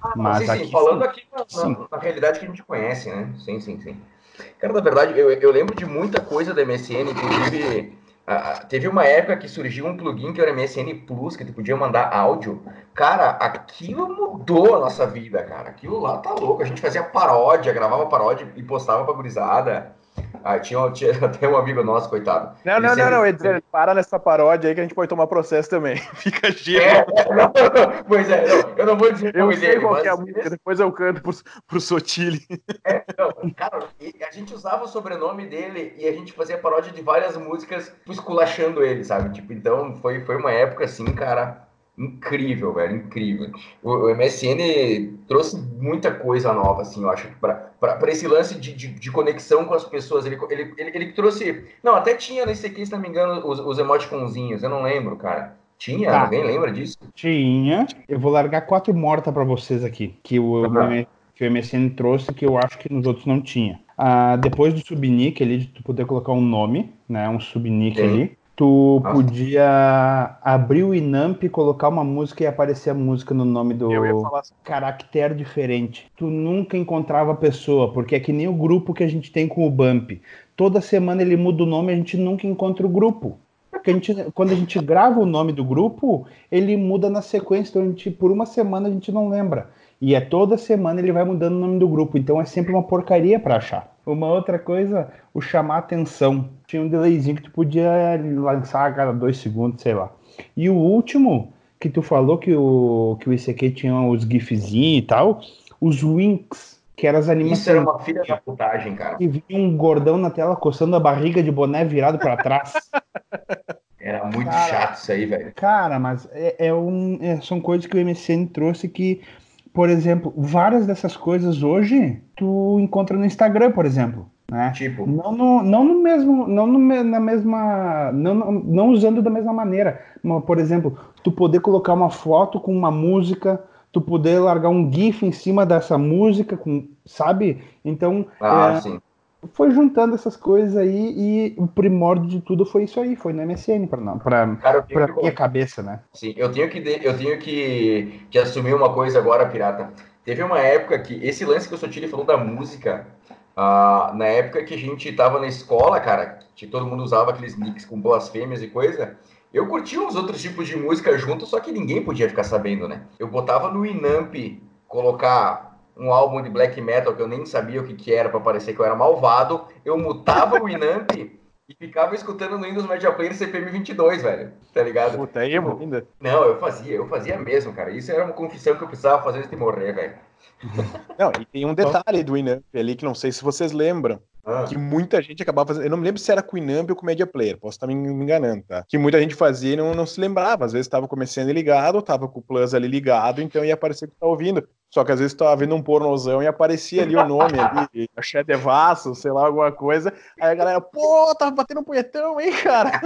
Ah, 0.05 0.13
Mas 0.15 0.45
sim, 0.45 0.49
aqui, 0.51 0.65
sim, 0.65 0.71
falando 0.71 1.03
aqui 1.03 1.23
na, 1.31 1.87
na, 1.91 1.97
realidade 1.97 2.39
que 2.39 2.45
a 2.45 2.47
gente 2.47 2.63
conhece, 2.63 3.09
né? 3.09 3.33
Sim, 3.43 3.59
sim, 3.59 3.79
sim. 3.79 3.97
Cara, 4.59 4.73
na 4.73 4.81
verdade, 4.81 5.17
eu, 5.17 5.31
eu 5.31 5.51
lembro 5.51 5.75
de 5.75 5.85
muita 5.85 6.19
coisa 6.21 6.53
da 6.53 6.63
MSN, 6.65 7.11
inclusive 7.11 7.95
Uh, 8.25 8.65
teve 8.65 8.87
uma 8.87 9.05
época 9.05 9.37
que 9.37 9.47
surgiu 9.47 9.85
um 9.85 9.95
plugin 9.95 10.33
que 10.33 10.41
era 10.41 10.51
MSN 10.51 11.05
Plus, 11.05 11.35
que 11.35 11.45
tu 11.45 11.53
podia 11.53 11.77
mandar 11.77 12.11
áudio. 12.11 12.63
Cara, 12.91 13.29
aquilo 13.29 14.09
mudou 14.09 14.75
a 14.75 14.79
nossa 14.79 15.05
vida, 15.05 15.43
cara. 15.43 15.69
Aquilo 15.69 15.99
lá 15.99 16.17
tá 16.17 16.33
louco. 16.33 16.63
A 16.63 16.65
gente 16.65 16.81
fazia 16.81 17.03
paródia, 17.03 17.71
gravava 17.71 18.07
paródia 18.07 18.51
e 18.55 18.63
postava 18.63 19.05
pra 19.05 19.13
gurizada. 19.13 19.95
Ah, 20.43 20.59
tinha, 20.59 20.91
tinha, 20.91 21.11
até 21.25 21.47
um 21.47 21.57
amigo 21.57 21.83
nosso, 21.83 22.07
coitado. 22.07 22.55
Não, 22.63 22.79
não, 22.79 22.95
não, 22.95 23.09
não, 23.09 23.25
Edson, 23.25 23.59
para 23.71 23.95
nessa 23.95 24.19
paródia 24.19 24.69
aí 24.69 24.75
que 24.75 24.79
a 24.79 24.83
gente 24.83 24.93
pode 24.93 25.09
tomar 25.09 25.25
processo 25.25 25.69
também. 25.69 25.97
Fica 26.15 26.51
giro. 26.51 26.83
É, 26.83 27.03
não, 27.03 28.03
pois 28.07 28.29
é, 28.29 28.47
não, 28.47 28.73
eu 28.77 28.85
não 28.85 28.97
vou 28.97 29.11
dizer 29.11 29.35
eu 29.35 29.51
sei 29.53 29.79
qual 29.79 29.93
mas... 29.93 30.05
é 30.05 30.09
a 30.09 30.15
música, 30.15 30.49
depois 30.49 30.79
eu 30.79 30.91
canto 30.91 31.21
pro, 31.21 31.33
pro 31.67 31.81
Sotile. 31.81 32.45
É, 32.85 33.03
não, 33.17 33.49
cara, 33.53 33.79
a 33.99 34.31
gente 34.31 34.53
usava 34.53 34.83
o 34.83 34.87
sobrenome 34.87 35.47
dele 35.47 35.95
e 35.97 36.07
a 36.07 36.11
gente 36.11 36.31
fazia 36.31 36.57
paródia 36.57 36.91
de 36.91 37.01
várias 37.01 37.35
músicas 37.35 37.91
esculachando 38.07 38.83
ele, 38.83 39.03
sabe? 39.03 39.33
Tipo, 39.33 39.51
então 39.51 39.95
foi, 39.95 40.21
foi 40.21 40.35
uma 40.35 40.51
época 40.51 40.85
assim, 40.85 41.05
cara, 41.05 41.64
incrível, 41.97 42.73
velho, 42.73 42.97
incrível. 42.97 43.51
O, 43.81 44.13
MSN 44.13 45.17
trouxe 45.27 45.57
muita 45.79 46.11
coisa 46.11 46.53
nova, 46.53 46.81
assim, 46.81 47.03
eu 47.03 47.09
acho, 47.09 47.29
para 47.39 48.11
esse 48.11 48.27
lance 48.27 48.59
de, 48.59 48.73
de, 48.73 48.87
de, 48.87 49.11
conexão 49.11 49.65
com 49.65 49.73
as 49.73 49.83
pessoas. 49.83 50.25
Ele, 50.25 50.37
ele, 50.49 50.73
ele, 50.77 50.91
ele, 50.93 51.11
trouxe. 51.13 51.63
Não, 51.83 51.95
até 51.95 52.13
tinha 52.15 52.45
nesse 52.45 52.67
aqui, 52.67 52.85
se 52.85 52.91
não 52.91 52.99
me 52.99 53.07
engano, 53.07 53.47
os, 53.47 53.59
os 53.59 53.79
emoticonzinhos, 53.79 54.63
eu 54.63 54.69
não 54.69 54.83
lembro, 54.83 55.15
cara. 55.15 55.55
Tinha? 55.77 56.09
Tá. 56.09 56.21
Alguém 56.21 56.43
lembra 56.43 56.71
disso? 56.71 56.97
Tinha. 57.13 57.85
Eu 58.07 58.19
vou 58.19 58.31
largar 58.31 58.61
quatro 58.61 58.93
mortas 58.93 59.33
para 59.33 59.43
vocês 59.43 59.83
aqui, 59.83 60.15
que 60.23 60.39
o, 60.39 60.63
uhum. 60.63 61.05
que 61.35 61.45
o 61.45 61.51
MSN 61.51 61.89
trouxe, 61.89 62.33
que 62.33 62.45
eu 62.45 62.57
acho 62.57 62.77
que 62.77 62.91
nos 62.91 63.05
outros 63.05 63.25
não 63.25 63.41
tinha. 63.41 63.79
Ah, 63.97 64.35
depois 64.35 64.73
do 64.73 64.85
subnick 64.85 65.41
ali, 65.41 65.59
de 65.59 65.67
tu 65.67 65.83
poder 65.83 66.05
colocar 66.05 66.33
um 66.33 66.41
nome, 66.41 66.93
né, 67.07 67.29
um 67.29 67.39
subnick 67.39 67.97
Sim. 67.97 68.03
ali, 68.03 68.37
Tu 68.55 69.01
Nossa. 69.03 69.13
podia 69.13 70.37
abrir 70.41 70.83
o 70.83 70.95
Inamp, 70.95 71.43
colocar 71.49 71.89
uma 71.89 72.05
música 72.05 72.43
e 72.43 72.47
aparecer 72.47 72.89
a 72.89 72.93
música 72.93 73.33
no 73.33 73.43
nome 73.43 73.73
do 73.73 73.89
assim. 74.37 74.53
caractere 74.63 75.35
diferente. 75.35 76.09
Tu 76.15 76.27
nunca 76.27 76.77
encontrava 76.77 77.33
a 77.33 77.35
pessoa, 77.35 77.91
porque 77.91 78.15
é 78.15 78.19
que 78.19 78.31
nem 78.31 78.47
o 78.47 78.53
grupo 78.53 78.93
que 78.93 79.03
a 79.03 79.07
gente 79.09 79.29
tem 79.29 79.45
com 79.45 79.67
o 79.67 79.69
Bump. 79.69 80.21
Toda 80.55 80.79
semana 80.79 81.21
ele 81.21 81.35
muda 81.35 81.63
o 81.63 81.65
nome, 81.65 81.91
a 81.91 81.95
gente 81.97 82.15
nunca 82.15 82.47
encontra 82.47 82.85
o 82.85 82.89
grupo. 82.89 83.37
Porque 83.69 83.91
a 83.91 83.93
gente, 83.93 84.31
quando 84.33 84.51
a 84.51 84.55
gente 84.55 84.79
grava 84.79 85.19
o 85.19 85.25
nome 85.25 85.51
do 85.51 85.63
grupo, 85.63 86.25
ele 86.49 86.77
muda 86.77 87.09
na 87.09 87.21
sequência, 87.21 87.71
então 87.71 87.81
a 87.81 87.85
gente, 87.85 88.09
por 88.09 88.31
uma 88.31 88.45
semana 88.45 88.87
a 88.87 88.91
gente 88.91 89.11
não 89.11 89.27
lembra. 89.27 89.69
E 89.99 90.15
é 90.15 90.21
toda 90.21 90.57
semana 90.57 91.01
ele 91.01 91.11
vai 91.11 91.25
mudando 91.25 91.55
o 91.55 91.59
nome 91.59 91.77
do 91.77 91.89
grupo, 91.89 92.17
então 92.17 92.39
é 92.39 92.45
sempre 92.45 92.71
uma 92.71 92.83
porcaria 92.83 93.37
para 93.37 93.57
achar. 93.57 93.94
Uma 94.05 94.27
outra 94.27 94.59
coisa, 94.59 95.11
o 95.33 95.41
chamar 95.41 95.79
atenção. 95.79 96.49
Tinha 96.67 96.81
um 96.81 96.87
delayzinho 96.87 97.35
que 97.35 97.43
tu 97.43 97.51
podia 97.51 97.89
lançar 98.37 98.89
a 98.89 98.93
cada 98.93 99.11
dois 99.11 99.37
segundos, 99.37 99.81
sei 99.81 99.93
lá. 99.93 100.11
E 100.55 100.69
o 100.69 100.75
último, 100.75 101.53
que 101.79 101.89
tu 101.89 102.01
falou 102.01 102.37
que 102.37 102.53
o, 102.53 103.17
que 103.19 103.29
o 103.29 103.33
ICQ 103.33 103.71
tinha 103.71 103.99
os 104.01 104.23
gifzinhos 104.23 105.03
e 105.03 105.07
tal, 105.07 105.41
os 105.79 106.03
winks, 106.03 106.79
que 106.95 107.07
eram 107.07 107.19
as 107.19 107.29
animações. 107.29 107.59
Isso 107.59 107.69
era 107.69 107.81
uma 107.81 107.99
filha 107.99 108.23
da 108.23 108.37
putagem, 108.37 108.95
cara. 108.95 109.17
E 109.19 109.27
vinha 109.27 109.61
um 109.61 109.75
gordão 109.75 110.17
na 110.17 110.29
tela 110.29 110.55
coçando 110.55 110.95
a 110.95 110.99
barriga 110.99 111.43
de 111.43 111.51
boné 111.51 111.83
virado 111.83 112.17
para 112.17 112.37
trás. 112.37 112.73
Era 114.05 114.23
muito 114.23 114.45
cara, 114.45 114.67
chato 114.67 114.97
isso 114.97 115.11
aí, 115.11 115.25
velho. 115.25 115.51
Cara, 115.55 115.97
mas 115.97 116.29
é, 116.31 116.67
é 116.67 116.73
um, 116.73 117.17
é, 117.19 117.41
são 117.41 117.59
coisas 117.59 117.87
que 117.87 117.97
o 117.97 118.05
MSN 118.05 118.45
trouxe 118.45 118.87
que 118.87 119.19
por 119.75 119.89
exemplo, 119.89 120.33
várias 120.37 120.87
dessas 120.87 121.17
coisas 121.17 121.61
hoje 121.61 122.21
tu 122.33 122.79
encontra 122.79 123.17
no 123.17 123.25
Instagram, 123.25 123.73
por 123.73 123.85
exemplo. 123.85 124.25
Né? 124.49 124.71
Tipo. 124.71 125.05
Não 125.05 125.33
no, 125.33 125.61
não 125.61 125.83
no 125.83 126.01
mesmo. 126.01 126.47
Não 126.47 126.65
no, 126.65 126.79
na 127.03 127.19
mesma. 127.19 128.09
Não, 128.13 128.33
não 128.51 128.89
usando 128.89 129.21
da 129.21 129.29
mesma 129.29 129.51
maneira. 129.51 130.01
Mas, 130.23 130.45
por 130.45 130.59
exemplo, 130.59 130.97
tu 131.21 131.31
poder 131.31 131.59
colocar 131.59 131.93
uma 131.93 132.09
foto 132.09 132.57
com 132.57 132.71
uma 132.71 132.89
música, 132.89 133.61
tu 133.91 133.99
poder 133.99 134.39
largar 134.39 134.69
um 134.69 134.91
GIF 134.91 135.25
em 135.25 135.31
cima 135.33 135.65
dessa 135.65 135.97
música, 135.97 136.55
com, 136.55 136.87
sabe? 137.05 137.61
Então. 137.83 138.25
Ah, 138.39 138.75
é, 138.77 138.81
sim 138.81 138.99
foi 139.53 139.71
juntando 139.71 140.15
essas 140.15 140.35
coisas 140.35 140.75
aí 140.77 141.13
e 141.17 141.55
o 141.57 141.67
primórdio 141.67 142.27
de 142.27 142.41
tudo 142.41 142.65
foi 142.65 142.83
isso 142.83 142.99
aí, 142.99 143.15
foi 143.15 143.33
no 143.33 143.45
MSN 143.45 143.87
para 143.87 144.15
para 144.17 144.81
para 144.81 145.13
minha 145.15 145.31
cabeça, 145.31 145.81
né? 145.81 146.01
Sim, 146.13 146.33
eu 146.37 146.51
tenho 146.51 146.69
que 146.69 146.77
eu 147.03 147.17
tenho 147.17 147.37
que, 147.39 148.21
que 148.29 148.37
assumir 148.37 148.73
uma 148.73 148.93
coisa 148.93 149.19
agora, 149.19 149.45
pirata. 149.47 149.91
Teve 150.23 150.41
uma 150.41 150.59
época 150.59 150.97
que 150.99 151.15
esse 151.25 151.45
lance 151.45 151.67
que 151.67 151.75
o 151.75 151.77
Sotile 151.77 152.07
falou 152.07 152.25
da 152.25 152.37
música, 152.37 153.05
uh, 153.55 154.15
na 154.15 154.25
época 154.25 154.63
que 154.63 154.73
a 154.73 154.77
gente 154.77 155.11
tava 155.13 155.39
na 155.39 155.47
escola, 155.47 155.99
cara, 155.99 156.39
que 156.55 156.65
todo 156.65 156.87
mundo 156.87 157.03
usava 157.03 157.31
aqueles 157.31 157.57
nicks 157.57 157.85
com 157.85 158.01
blasfêmias 158.01 158.63
e 158.63 158.67
coisa, 158.67 159.17
eu 159.53 159.67
curtia 159.67 160.01
uns 160.01 160.15
outros 160.15 160.41
tipos 160.41 160.67
de 160.67 160.75
música 160.75 161.17
junto, 161.17 161.45
só 161.45 161.59
que 161.59 161.71
ninguém 161.71 162.03
podia 162.03 162.27
ficar 162.27 162.43
sabendo, 162.43 162.87
né? 162.87 163.03
Eu 163.19 163.27
botava 163.27 163.71
no 163.71 163.85
Inamp 163.85 164.33
colocar 164.87 165.74
um 165.97 166.11
álbum 166.11 166.41
de 166.41 166.49
black 166.49 166.79
metal 166.81 167.15
que 167.15 167.21
eu 167.21 167.27
nem 167.27 167.45
sabia 167.45 167.81
o 167.81 167.85
que, 167.85 167.93
que 167.93 168.13
era 168.13 168.29
para 168.29 168.39
parecer 168.39 168.73
que 168.73 168.79
eu 168.79 168.85
era 168.85 168.95
malvado, 168.95 169.65
eu 169.83 169.97
mutava 169.97 170.61
o 170.61 170.69
Inamp 170.69 171.11
e 171.67 171.73
ficava 171.73 172.13
escutando 172.13 172.57
no 172.57 172.65
Windows 172.65 172.87
Media 172.87 173.11
Player 173.11 173.33
CPM 173.33 173.71
22, 173.71 174.21
velho. 174.21 174.51
Tá 174.73 174.83
ligado? 174.83 175.17
Puta, 175.17 175.43
é 175.43 175.51
emo 175.51 175.77
ainda? 175.79 176.05
Não, 176.19 176.43
eu 176.43 176.59
fazia, 176.59 176.95
eu 176.95 177.07
fazia 177.07 177.39
mesmo, 177.39 177.73
cara. 177.73 177.89
Isso 177.89 178.11
era 178.11 178.23
uma 178.23 178.33
confissão 178.33 178.75
que 178.75 178.83
eu 178.83 178.87
precisava 178.87 179.23
fazer 179.23 179.39
antes 179.39 179.49
de 179.49 179.55
morrer, 179.55 179.93
velho. 179.93 180.13
Não, 181.17 181.31
e 181.39 181.45
tem 181.45 181.65
um 181.65 181.73
detalhe 181.73 182.23
do 182.23 182.37
Inamp 182.37 182.63
ali 182.73 182.95
que 182.95 183.03
não 183.03 183.15
sei 183.15 183.31
se 183.31 183.43
vocês 183.43 183.71
lembram. 183.71 184.21
Ah. 184.45 184.63
Que 184.69 184.77
muita 184.77 185.21
gente 185.23 185.41
acabava 185.41 185.69
fazendo. 185.69 185.85
Eu 185.85 185.89
não 185.89 185.97
me 185.97 186.03
lembro 186.03 186.21
se 186.21 186.31
era 186.31 186.43
com 186.43 186.55
o 186.55 186.59
Inamp 186.59 186.87
ou 186.91 186.95
com 186.95 187.01
o 187.01 187.05
Media 187.05 187.25
Player, 187.25 187.57
posso 187.57 187.77
estar 187.77 187.87
me 187.87 187.95
enganando, 187.95 188.63
tá? 188.63 188.85
Que 188.87 188.95
muita 188.95 189.19
gente 189.19 189.33
fazia 189.33 189.73
e 189.73 189.75
não, 189.75 189.95
não 189.95 190.05
se 190.05 190.21
lembrava. 190.21 190.65
Às 190.65 190.71
vezes 190.71 190.85
estava 190.85 191.07
começando 191.07 191.51
ligado, 191.51 191.97
estava 191.97 192.27
com 192.27 192.39
o 192.39 192.43
Plus 192.43 192.75
ali 192.75 192.87
ligado, 192.87 193.41
então 193.41 193.65
ia 193.65 193.73
aparecer 193.73 194.07
que 194.07 194.15
tá 194.15 194.27
ouvindo. 194.27 194.63
Só 194.95 195.03
que 195.03 195.11
às 195.11 195.19
vezes 195.19 195.33
tava 195.35 195.53
vendo 195.57 195.75
um 195.75 195.83
pornozão 195.83 196.41
e 196.41 196.47
aparecia 196.47 197.03
ali 197.03 197.17
o 197.17 197.27
nome 197.27 197.59
ali, 197.59 198.07
Axé 198.15 198.41
Devasso, 198.45 199.13
sei 199.13 199.29
lá, 199.29 199.45
alguma 199.45 199.69
coisa. 199.69 200.13
Aí 200.39 200.49
a 200.49 200.55
galera, 200.55 200.79
pô, 200.79 201.35
tava 201.37 201.51
batendo 201.51 201.81
um 201.81 201.83
punhetão, 201.83 202.39
hein, 202.39 202.53
cara? 202.63 203.01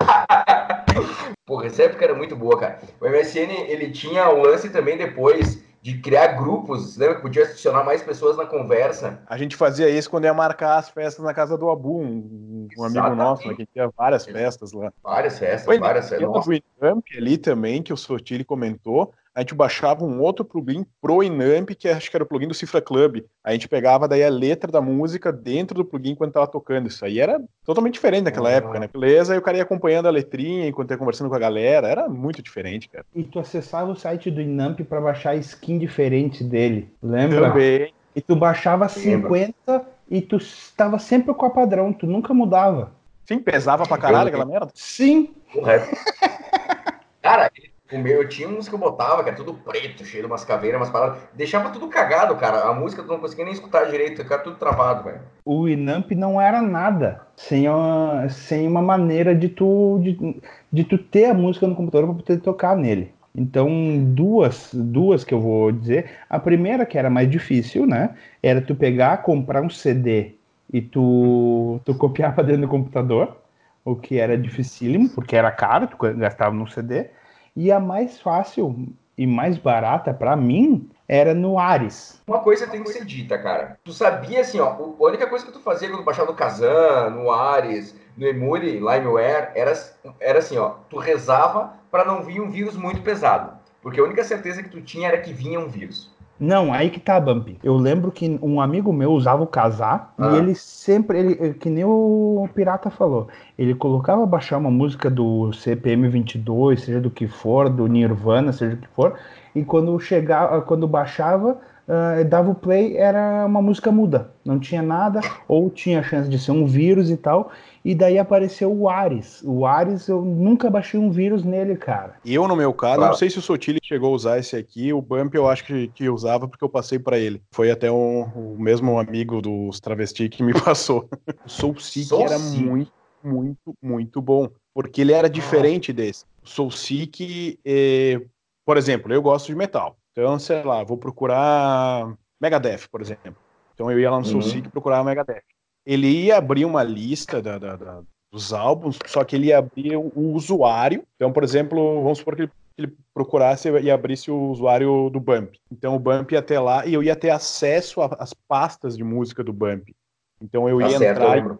Porra, 1.44 1.66
essa 1.66 1.82
época 1.82 2.02
era 2.02 2.14
muito 2.14 2.34
boa, 2.34 2.58
cara. 2.58 2.80
O 2.98 3.06
MSN, 3.06 3.50
ele 3.68 3.90
tinha 3.90 4.26
o 4.30 4.40
lance 4.40 4.70
também 4.70 4.96
depois 4.96 5.62
de 5.82 6.00
criar 6.00 6.28
grupos, 6.28 6.96
lembra 6.96 7.16
que 7.16 7.22
podia 7.22 7.42
adicionar 7.42 7.84
mais 7.84 8.02
pessoas 8.02 8.38
na 8.38 8.46
conversa? 8.46 9.20
A 9.26 9.36
gente 9.36 9.54
fazia 9.54 9.90
isso 9.90 10.08
quando 10.08 10.24
ia 10.24 10.32
marcar 10.32 10.78
as 10.78 10.88
festas 10.88 11.22
na 11.22 11.34
casa 11.34 11.58
do 11.58 11.68
Abu, 11.68 12.00
um, 12.00 12.68
um 12.78 12.84
amigo 12.84 13.14
nosso, 13.14 13.46
né, 13.46 13.54
que 13.54 13.66
tinha 13.66 13.90
várias 13.94 14.24
festas 14.24 14.72
lá. 14.72 14.90
Várias 15.02 15.38
festas, 15.38 15.64
Foi, 15.66 15.78
várias 15.78 16.08
festas. 16.08 16.46
E 16.46 17.18
ali 17.18 17.36
também, 17.36 17.82
que 17.82 17.92
o 17.92 17.98
Sotile 17.98 18.44
comentou, 18.44 19.12
a 19.34 19.40
gente 19.40 19.54
baixava 19.54 20.04
um 20.04 20.20
outro 20.20 20.44
plugin 20.44 20.84
pro 21.00 21.22
Inamp, 21.22 21.70
que 21.70 21.88
acho 21.88 22.10
que 22.10 22.16
era 22.16 22.24
o 22.24 22.26
plugin 22.26 22.48
do 22.48 22.54
Cifra 22.54 22.82
Club. 22.82 23.24
A 23.42 23.52
gente 23.52 23.68
pegava 23.68 24.06
daí 24.06 24.22
a 24.22 24.28
letra 24.28 24.70
da 24.70 24.80
música 24.80 25.32
dentro 25.32 25.76
do 25.76 25.84
plugin 25.84 26.10
enquanto 26.10 26.34
tava 26.34 26.46
tocando. 26.46 26.88
Isso 26.88 27.04
aí 27.04 27.18
era 27.18 27.40
totalmente 27.64 27.94
diferente 27.94 28.24
naquela 28.24 28.50
uhum. 28.50 28.56
época, 28.56 28.80
né? 28.80 28.88
Beleza, 28.92 29.32
aí 29.32 29.38
o 29.38 29.42
cara 29.42 29.56
ia 29.56 29.62
acompanhando 29.62 30.06
a 30.06 30.10
letrinha 30.10 30.68
enquanto 30.68 30.90
ia 30.90 30.98
conversando 30.98 31.30
com 31.30 31.36
a 31.36 31.38
galera. 31.38 31.88
Era 31.88 32.08
muito 32.08 32.42
diferente, 32.42 32.88
cara. 32.88 33.06
E 33.14 33.22
tu 33.24 33.38
acessava 33.38 33.90
o 33.90 33.96
site 33.96 34.30
do 34.30 34.40
Inamp 34.40 34.80
para 34.80 35.00
baixar 35.00 35.34
skin 35.36 35.78
diferente 35.78 36.44
dele. 36.44 36.92
Lembra? 37.02 37.48
Também. 37.48 37.92
E 38.14 38.20
tu 38.20 38.36
baixava 38.36 38.88
50 38.88 39.86
e 40.10 40.20
tu 40.20 40.36
estava 40.36 40.98
sempre 40.98 41.32
com 41.32 41.46
a 41.46 41.50
padrão, 41.50 41.90
tu 41.92 42.06
nunca 42.06 42.34
mudava. 42.34 42.92
Sim, 43.24 43.38
pesava 43.38 43.86
pra 43.86 43.96
caralho 43.96 44.28
aquela 44.28 44.44
merda? 44.44 44.68
Sim. 44.74 45.34
Cara, 47.22 47.50
o 47.96 47.98
meu, 47.98 48.22
eu 48.22 48.28
tinha 48.28 48.48
uns 48.48 48.68
que 48.68 48.74
eu 48.74 48.78
botava, 48.78 49.22
que 49.22 49.28
era 49.28 49.36
tudo 49.36 49.54
preto, 49.54 50.04
cheio 50.04 50.22
de 50.22 50.26
umas 50.26 50.44
caveiras, 50.44 50.80
umas 50.80 50.90
paradas. 50.90 51.18
Deixava 51.34 51.70
tudo 51.70 51.88
cagado, 51.88 52.36
cara. 52.36 52.68
A 52.68 52.74
música 52.74 53.02
tu 53.02 53.08
não 53.08 53.18
conseguia 53.18 53.44
nem 53.44 53.54
escutar 53.54 53.84
direito, 53.90 54.22
ficava 54.22 54.42
tudo 54.42 54.56
travado, 54.56 55.04
velho. 55.04 55.20
O 55.44 55.68
Inamp 55.68 56.10
não 56.12 56.40
era 56.40 56.62
nada 56.62 57.20
sem 57.36 57.68
uma, 57.68 58.28
sem 58.28 58.66
uma 58.66 58.82
maneira 58.82 59.34
de 59.34 59.48
tu, 59.48 60.00
de, 60.02 60.40
de 60.72 60.84
tu 60.84 60.98
ter 60.98 61.26
a 61.26 61.34
música 61.34 61.66
no 61.66 61.74
computador 61.74 62.08
para 62.08 62.22
poder 62.22 62.40
tocar 62.40 62.76
nele. 62.76 63.12
Então, 63.34 63.68
duas, 64.14 64.70
duas 64.72 65.24
que 65.24 65.32
eu 65.32 65.40
vou 65.40 65.72
dizer. 65.72 66.10
A 66.28 66.38
primeira, 66.38 66.84
que 66.84 66.98
era 66.98 67.08
mais 67.08 67.30
difícil, 67.30 67.86
né? 67.86 68.14
Era 68.42 68.60
tu 68.60 68.74
pegar, 68.74 69.22
comprar 69.22 69.62
um 69.62 69.70
CD 69.70 70.34
e 70.72 70.80
tu, 70.80 71.80
tu 71.84 71.94
copiava 71.94 72.42
dentro 72.42 72.62
do 72.62 72.68
computador, 72.68 73.36
o 73.84 73.94
que 73.94 74.18
era 74.18 74.38
dificílimo, 74.38 75.08
porque 75.10 75.36
era 75.36 75.50
caro, 75.50 75.86
tu 75.86 75.96
gastava 75.96 76.54
no 76.54 76.66
CD. 76.68 77.06
E 77.54 77.70
a 77.70 77.78
mais 77.78 78.20
fácil 78.20 78.88
e 79.16 79.26
mais 79.26 79.58
barata 79.58 80.14
para 80.14 80.34
mim 80.34 80.88
era 81.06 81.34
no 81.34 81.58
Ares. 81.58 82.22
Uma 82.26 82.40
coisa 82.40 82.66
tem 82.66 82.82
que 82.82 82.90
ser 82.90 83.04
dita, 83.04 83.38
cara. 83.38 83.78
Tu 83.84 83.92
sabia 83.92 84.40
assim, 84.40 84.58
ó, 84.58 84.68
a 84.68 85.04
única 85.04 85.26
coisa 85.26 85.44
que 85.44 85.52
tu 85.52 85.60
fazia 85.60 85.90
quando 85.90 86.04
baixava 86.04 86.30
no 86.30 86.36
Kazan, 86.36 87.10
no 87.10 87.30
Ares, 87.30 87.94
no 88.16 88.26
Emule, 88.26 88.72
Limeware, 88.72 89.50
era, 89.54 89.72
era 90.18 90.38
assim, 90.38 90.56
ó, 90.56 90.76
tu 90.88 90.96
rezava 90.96 91.74
para 91.90 92.04
não 92.04 92.22
vir 92.22 92.40
um 92.40 92.50
vírus 92.50 92.76
muito 92.76 93.02
pesado. 93.02 93.58
Porque 93.82 94.00
a 94.00 94.04
única 94.04 94.24
certeza 94.24 94.62
que 94.62 94.70
tu 94.70 94.80
tinha 94.80 95.08
era 95.08 95.20
que 95.20 95.32
vinha 95.32 95.60
um 95.60 95.68
vírus. 95.68 96.10
Não, 96.42 96.72
aí 96.72 96.90
que 96.90 96.98
tá, 96.98 97.20
Bump. 97.20 97.56
Eu 97.62 97.76
lembro 97.76 98.10
que 98.10 98.36
um 98.42 98.60
amigo 98.60 98.92
meu 98.92 99.12
usava 99.12 99.44
o 99.44 99.46
casar 99.46 100.12
ah. 100.18 100.32
e 100.32 100.38
ele 100.38 100.56
sempre, 100.56 101.16
ele, 101.16 101.54
que 101.54 101.70
nem 101.70 101.84
o 101.84 102.48
Pirata 102.52 102.90
falou, 102.90 103.28
ele 103.56 103.76
colocava 103.76 104.26
baixar 104.26 104.58
uma 104.58 104.70
música 104.70 105.08
do 105.08 105.52
CPM 105.52 106.08
22, 106.08 106.82
seja 106.82 107.00
do 107.00 107.12
que 107.12 107.28
for, 107.28 107.70
do 107.70 107.86
Nirvana, 107.86 108.52
seja 108.52 108.74
do 108.74 108.82
que 108.82 108.88
for, 108.88 109.14
e 109.54 109.62
quando 109.62 109.96
chegava, 110.00 110.60
quando 110.62 110.88
baixava, 110.88 111.60
uh, 111.86 112.24
dava 112.24 112.50
o 112.50 112.56
play, 112.56 112.96
era 112.96 113.46
uma 113.46 113.62
música 113.62 113.92
muda, 113.92 114.32
não 114.44 114.58
tinha 114.58 114.82
nada, 114.82 115.20
ou 115.46 115.70
tinha 115.70 116.02
chance 116.02 116.28
de 116.28 116.40
ser 116.40 116.50
um 116.50 116.66
vírus 116.66 117.08
e 117.08 117.16
tal, 117.16 117.52
e 117.84 117.94
daí 117.94 118.18
apareceu 118.18 118.72
o 118.72 118.88
Ares. 118.88 119.42
O 119.44 119.66
Ares, 119.66 120.06
eu 120.08 120.22
nunca 120.22 120.70
baixei 120.70 120.98
um 120.98 121.10
vírus 121.10 121.42
nele, 121.42 121.76
cara. 121.76 122.16
Eu, 122.24 122.46
no 122.46 122.54
meu 122.54 122.72
caso, 122.72 122.96
claro. 122.96 123.10
não 123.10 123.18
sei 123.18 123.28
se 123.28 123.38
o 123.38 123.42
Sotile 123.42 123.80
chegou 123.82 124.12
a 124.12 124.16
usar 124.16 124.38
esse 124.38 124.56
aqui, 124.56 124.92
o 124.92 125.02
Bump 125.02 125.34
eu 125.34 125.48
acho 125.48 125.64
que, 125.64 125.88
que 125.88 126.08
usava 126.08 126.46
porque 126.46 126.64
eu 126.64 126.68
passei 126.68 126.98
para 126.98 127.18
ele. 127.18 127.42
Foi 127.50 127.70
até 127.70 127.90
um, 127.90 128.22
o 128.22 128.56
mesmo 128.58 128.98
amigo 128.98 129.42
dos 129.42 129.80
travesti 129.80 130.28
que 130.28 130.42
me 130.42 130.52
passou. 130.62 131.08
O 131.44 131.48
Soul 131.48 131.78
Seek 131.78 132.14
era 132.14 132.38
muito, 132.38 132.92
muito, 133.22 133.74
muito 133.82 134.22
bom, 134.22 134.48
porque 134.72 135.00
ele 135.00 135.12
era 135.12 135.28
diferente 135.28 135.92
desse. 135.92 136.24
O 136.44 136.48
Soul 136.48 136.70
Seek, 136.70 137.58
eh, 137.64 138.20
por 138.64 138.76
exemplo, 138.76 139.12
eu 139.12 139.22
gosto 139.22 139.46
de 139.46 139.56
metal. 139.56 139.96
Então, 140.12 140.38
sei 140.38 140.62
lá, 140.62 140.84
vou 140.84 140.98
procurar 140.98 142.14
Megadeth, 142.40 142.88
por 142.90 143.00
exemplo. 143.00 143.36
Então 143.74 143.90
eu 143.90 143.98
ia 143.98 144.10
lá 144.10 144.18
no 144.20 144.26
uhum. 144.26 144.30
Soul 144.30 144.42
Seek 144.42 144.68
procurar 144.68 145.02
Megadeth 145.02 145.42
ele 145.84 146.08
ia 146.08 146.36
abrir 146.36 146.64
uma 146.64 146.82
lista 146.82 147.42
da, 147.42 147.58
da, 147.58 147.76
da, 147.76 148.02
dos 148.30 148.52
álbuns, 148.52 148.98
só 149.06 149.24
que 149.24 149.36
ele 149.36 149.46
ia 149.48 149.58
abrir 149.58 149.96
o, 149.96 150.12
o 150.14 150.32
usuário. 150.32 151.04
Então, 151.16 151.32
por 151.32 151.44
exemplo, 151.44 152.02
vamos 152.02 152.18
supor 152.18 152.36
que 152.36 152.42
ele, 152.42 152.52
ele, 152.78 152.96
procurasse 153.12 153.68
e 153.68 153.90
abrisse 153.90 154.30
o 154.30 154.50
usuário 154.50 155.10
do 155.10 155.20
Bump. 155.20 155.54
Então, 155.70 155.94
o 155.94 155.98
Bump 155.98 156.32
ia 156.32 156.42
ter 156.42 156.58
lá 156.58 156.86
e 156.86 156.94
eu 156.94 157.02
ia 157.02 157.14
ter 157.14 157.30
acesso 157.30 158.00
às 158.00 158.32
pastas 158.32 158.96
de 158.96 159.04
música 159.04 159.44
do 159.44 159.52
Bump. 159.52 159.94
Então, 160.40 160.68
eu 160.68 160.78
tá 160.78 160.88
ia 160.88 160.98
certo, 160.98 161.20
entrar 161.20 161.58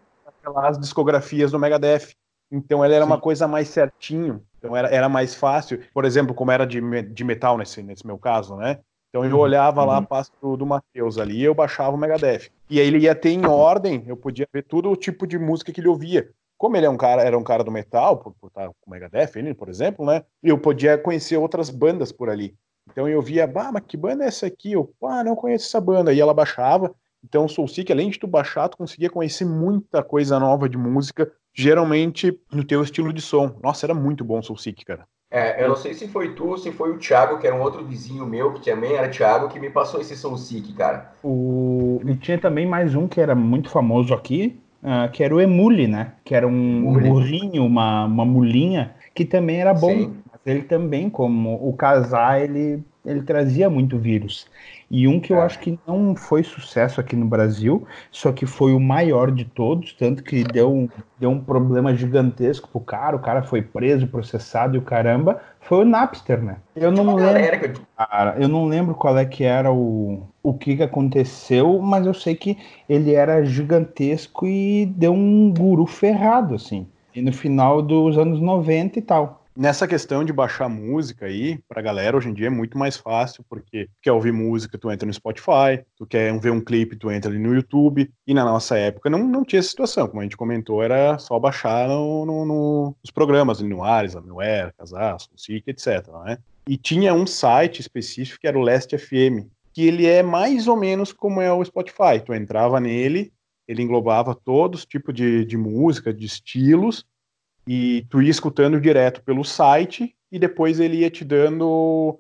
nas 0.55 0.79
discografias 0.79 1.51
do 1.51 1.59
Megadeth. 1.59 2.15
Então, 2.51 2.85
ele 2.85 2.95
era 2.95 3.05
Sim. 3.05 3.11
uma 3.11 3.21
coisa 3.21 3.47
mais 3.47 3.69
certinho. 3.69 4.43
Então, 4.59 4.77
era, 4.77 4.89
era 4.89 5.09
mais 5.09 5.35
fácil. 5.35 5.81
Por 5.93 6.05
exemplo, 6.05 6.35
como 6.35 6.51
era 6.51 6.67
de, 6.67 6.81
de 7.03 7.25
metal 7.25 7.59
nesse, 7.59 7.83
nesse 7.83 8.07
meu 8.07 8.19
caso, 8.19 8.57
né? 8.57 8.79
Então 9.13 9.27
eu 9.27 9.37
uhum. 9.37 9.43
olhava 9.43 9.85
lá 9.85 9.97
a 9.97 9.99
uhum. 9.99 10.07
pasta 10.07 10.35
do, 10.41 10.57
do 10.57 10.65
Matheus 10.65 11.19
ali 11.19 11.37
e 11.37 11.45
eu 11.45 11.55
baixava 11.55 11.95
o 11.95 11.99
Megadeth. 11.99 12.51
E 12.71 12.81
aí 12.81 12.87
ele 12.87 13.01
ia 13.01 13.15
ter 13.15 13.29
em 13.29 13.45
ordem, 13.45 14.03
eu 14.07 14.17
podia 14.17 14.49
ver 14.51 14.63
todo 14.63 14.91
o 14.91 14.97
tipo 14.97 15.27
de 15.27 15.39
música 15.39 15.71
que 15.71 15.83
ele 15.83 15.89
ouvia. 15.89 16.31
Como 16.57 16.79
ele 16.79 16.87
é 16.87 16.89
um 16.89 16.97
cara, 16.97 17.21
era 17.23 17.37
um 17.37 17.45
cara 17.45 17.63
do 17.63 17.71
metal, 17.71 18.17
por, 18.17 18.33
por 18.41 18.47
estar 18.47 18.69
com 18.69 18.75
o 18.87 18.91
Megadeth, 18.91 19.33
ele, 19.37 19.53
por 19.53 19.69
exemplo, 19.69 20.07
né? 20.07 20.25
Eu 20.43 20.57
podia 20.59 20.97
conhecer 20.97 21.37
outras 21.37 21.69
bandas 21.69 22.11
por 22.11 22.31
ali. 22.31 22.57
Então 22.91 23.07
eu 23.07 23.21
via, 23.21 23.47
bah, 23.47 23.71
mas 23.71 23.83
que 23.87 23.99
banda 23.99 24.25
é 24.25 24.29
essa 24.29 24.47
aqui? 24.47 24.73
Eu, 24.73 24.91
ah, 25.03 25.23
não 25.23 25.37
conheço 25.37 25.67
essa 25.67 25.81
banda. 25.81 26.15
E 26.15 26.19
ela 26.19 26.33
baixava. 26.33 26.95
Então 27.23 27.45
o 27.45 27.49
Soulseek, 27.51 27.93
além 27.93 28.09
de 28.09 28.19
tu 28.19 28.27
baixar, 28.27 28.69
tu 28.71 28.79
conseguia 28.79 29.11
conhecer 29.11 29.45
muita 29.45 30.03
coisa 30.03 30.41
nova 30.41 30.69
de 30.71 30.79
música, 30.79 31.31
geralmente 31.55 32.41
no 32.51 32.65
teu 32.65 32.83
estilo 32.83 33.13
de 33.13 33.21
som. 33.21 33.59
Nossa, 33.63 33.85
era 33.85 33.95
muito 33.95 34.25
bom 34.25 34.39
o 34.39 34.43
Soulseek, 34.43 34.87
cara. 34.87 35.07
É, 35.33 35.65
eu 35.65 35.71
não 35.71 35.77
sei 35.77 35.95
se 35.95 36.07
foi 36.07 36.35
tu 36.35 36.49
ou 36.49 36.59
se 36.59 36.71
foi 36.71 36.91
o 36.91 36.99
Thiago, 36.99 37.39
que 37.39 37.47
era 37.47 37.57
um 37.57 37.63
outro 37.63 37.83
vizinho 37.83 38.27
meu, 38.27 38.53
que 38.53 38.71
também 38.71 38.93
era 38.93 39.09
Thiago, 39.09 39.49
que 39.49 39.59
me 39.59 39.71
passou 39.71 39.99
esse 39.99 40.15
Soul 40.15 40.37
Seek, 40.37 40.75
cara. 40.75 41.11
O... 41.25 42.03
E 42.05 42.15
tinha 42.17 42.37
também 42.37 42.67
mais 42.67 42.95
um 42.95 43.09
que 43.09 43.19
era 43.19 43.35
muito 43.35 43.71
famoso 43.71 44.13
aqui, 44.13 44.61
uh, 44.83 45.11
que 45.11 45.25
era 45.25 45.35
o 45.35 45.41
Emule, 45.41 45.89
né? 45.89 46.13
Que 46.23 46.35
era 46.35 46.47
um 46.47 46.93
burrinho, 47.01 47.65
uma, 47.65 48.05
uma 48.05 48.27
mulinha, 48.27 48.95
que 49.15 49.25
também 49.25 49.57
era 49.59 49.73
bom. 49.73 49.89
Sim. 49.89 50.17
Ele 50.45 50.63
também, 50.63 51.09
como 51.09 51.55
o 51.67 51.73
casar, 51.73 52.43
ele, 52.43 52.85
ele 53.07 53.23
trazia 53.23 53.71
muito 53.71 53.97
vírus. 53.97 54.47
E 54.93 55.09
um 55.09 55.19
que 55.19 55.33
eu 55.33 55.39
é. 55.39 55.43
acho 55.47 55.59
que 55.59 55.79
não 55.87 56.15
foi 56.15 56.43
sucesso 56.43 57.01
aqui 57.01 57.17
no 57.17 57.25
Brasil, 57.25 57.87
só 58.11 58.31
que 58.31 58.45
foi 58.45 58.75
o 58.75 58.79
maior 58.79 59.31
de 59.31 59.47
todos, 59.47 59.95
tanto 59.95 60.23
que 60.23 60.45
deu 60.45 60.71
um, 60.71 60.87
deu 61.19 61.31
um 61.31 61.41
problema 61.41 61.95
gigantesco 61.95 62.69
pro 62.69 62.79
cara, 62.79 63.17
o 63.17 63.19
cara 63.19 63.43
foi 63.43 63.63
preso, 63.63 64.07
processado 64.07 64.77
e 64.77 64.79
o 64.79 64.83
caramba, 64.83 65.41
foi 65.61 65.79
o 65.79 65.85
Napster, 65.87 66.43
né? 66.43 66.59
Eu 66.77 66.93
não 66.93 67.17
lembro, 67.17 67.87
cara, 67.97 68.37
eu 68.39 68.49
não 68.49 68.67
lembro 68.67 68.95
qual 68.95 69.17
é 69.17 69.25
que 69.25 69.45
era 69.45 69.73
o, 69.73 70.27
o 70.43 70.53
que, 70.53 70.77
que 70.77 70.83
aconteceu, 70.83 71.79
mas 71.79 72.05
eu 72.05 72.13
sei 72.13 72.35
que 72.35 72.59
ele 72.87 73.15
era 73.15 73.43
gigantesco 73.47 74.47
e 74.47 74.85
deu 74.85 75.15
um 75.15 75.55
guru 75.57 75.87
ferrado, 75.87 76.55
assim. 76.55 76.87
E 77.15 77.23
no 77.23 77.33
final 77.33 77.81
dos 77.81 78.19
anos 78.19 78.41
90 78.41 78.99
e 78.99 79.03
tal. 79.03 79.42
Nessa 79.55 79.87
questão 79.87 80.25
de 80.25 80.33
baixar 80.33 80.67
música 80.67 81.27
aí, 81.27 81.59
pra 81.69 81.83
galera, 81.83 82.17
hoje 82.17 82.31
em 82.31 82.33
dia 82.33 82.47
é 82.47 82.51
muito 82.51 82.79
mais 82.79 82.97
fácil, 82.97 83.45
porque 83.51 83.85
tu 83.85 84.01
quer 84.01 84.13
ouvir 84.13 84.33
música, 84.33 84.79
tu 84.79 84.91
entra 84.91 85.07
no 85.07 85.13
Spotify, 85.13 85.85
tu 85.95 86.07
quer 86.07 86.39
ver 86.41 86.51
um 86.51 86.61
clipe, 86.61 86.97
tu 86.97 87.11
entra 87.11 87.31
ali 87.31 87.39
no 87.39 87.55
YouTube, 87.55 88.11
e 88.27 88.33
na 88.33 88.47
nossa 88.47 88.79
época 88.79 89.11
não, 89.11 89.19
não 89.19 89.45
tinha 89.45 89.61
essa 89.61 89.69
situação, 89.69 90.09
como 90.09 90.21
a 90.21 90.23
gente 90.23 90.39
comentou, 90.39 90.83
era 90.83 91.19
só 91.19 91.39
baixar 91.39 91.87
no, 91.87 92.25
no, 92.25 92.47
no 92.47 92.97
nos 93.03 93.11
programas, 93.11 93.61
ali 93.61 93.69
no 93.69 93.85
Ares, 93.85 94.15
no 94.15 94.41
Air, 94.41 94.73
Casas, 94.75 95.29
SIC, 95.37 95.69
etc, 95.69 96.09
né? 96.25 96.39
E 96.67 96.79
tinha 96.79 97.13
um 97.13 97.27
site 97.27 97.81
específico 97.81 98.41
que 98.41 98.47
era 98.47 98.59
o 98.59 98.63
Last 98.63 98.97
FM, 98.97 99.47
que 99.75 99.87
ele 99.87 100.07
é 100.07 100.23
mais 100.23 100.67
ou 100.67 100.79
menos 100.79 101.13
como 101.13 101.43
é 101.43 101.53
o 101.53 101.63
Spotify, 101.63 102.21
tu 102.25 102.33
entrava 102.33 102.81
nele, 102.81 103.31
ele 103.69 103.83
englobava 103.83 104.35
todos 104.35 104.81
os 104.81 104.87
tipos 104.87 105.15
de, 105.15 105.45
de 105.45 105.59
música, 105.59 106.13
de 106.13 106.25
estilos, 106.25 107.05
e 107.67 108.07
tu 108.11 108.21
ia 108.21 108.31
escutando 108.31 108.81
direto 108.81 109.23
pelo 109.23 109.45
site 109.45 110.15
e 110.31 110.39
depois 110.39 110.81
ele 110.81 110.99
ia 110.99 111.11
te 111.11 111.25
dando 111.25 112.19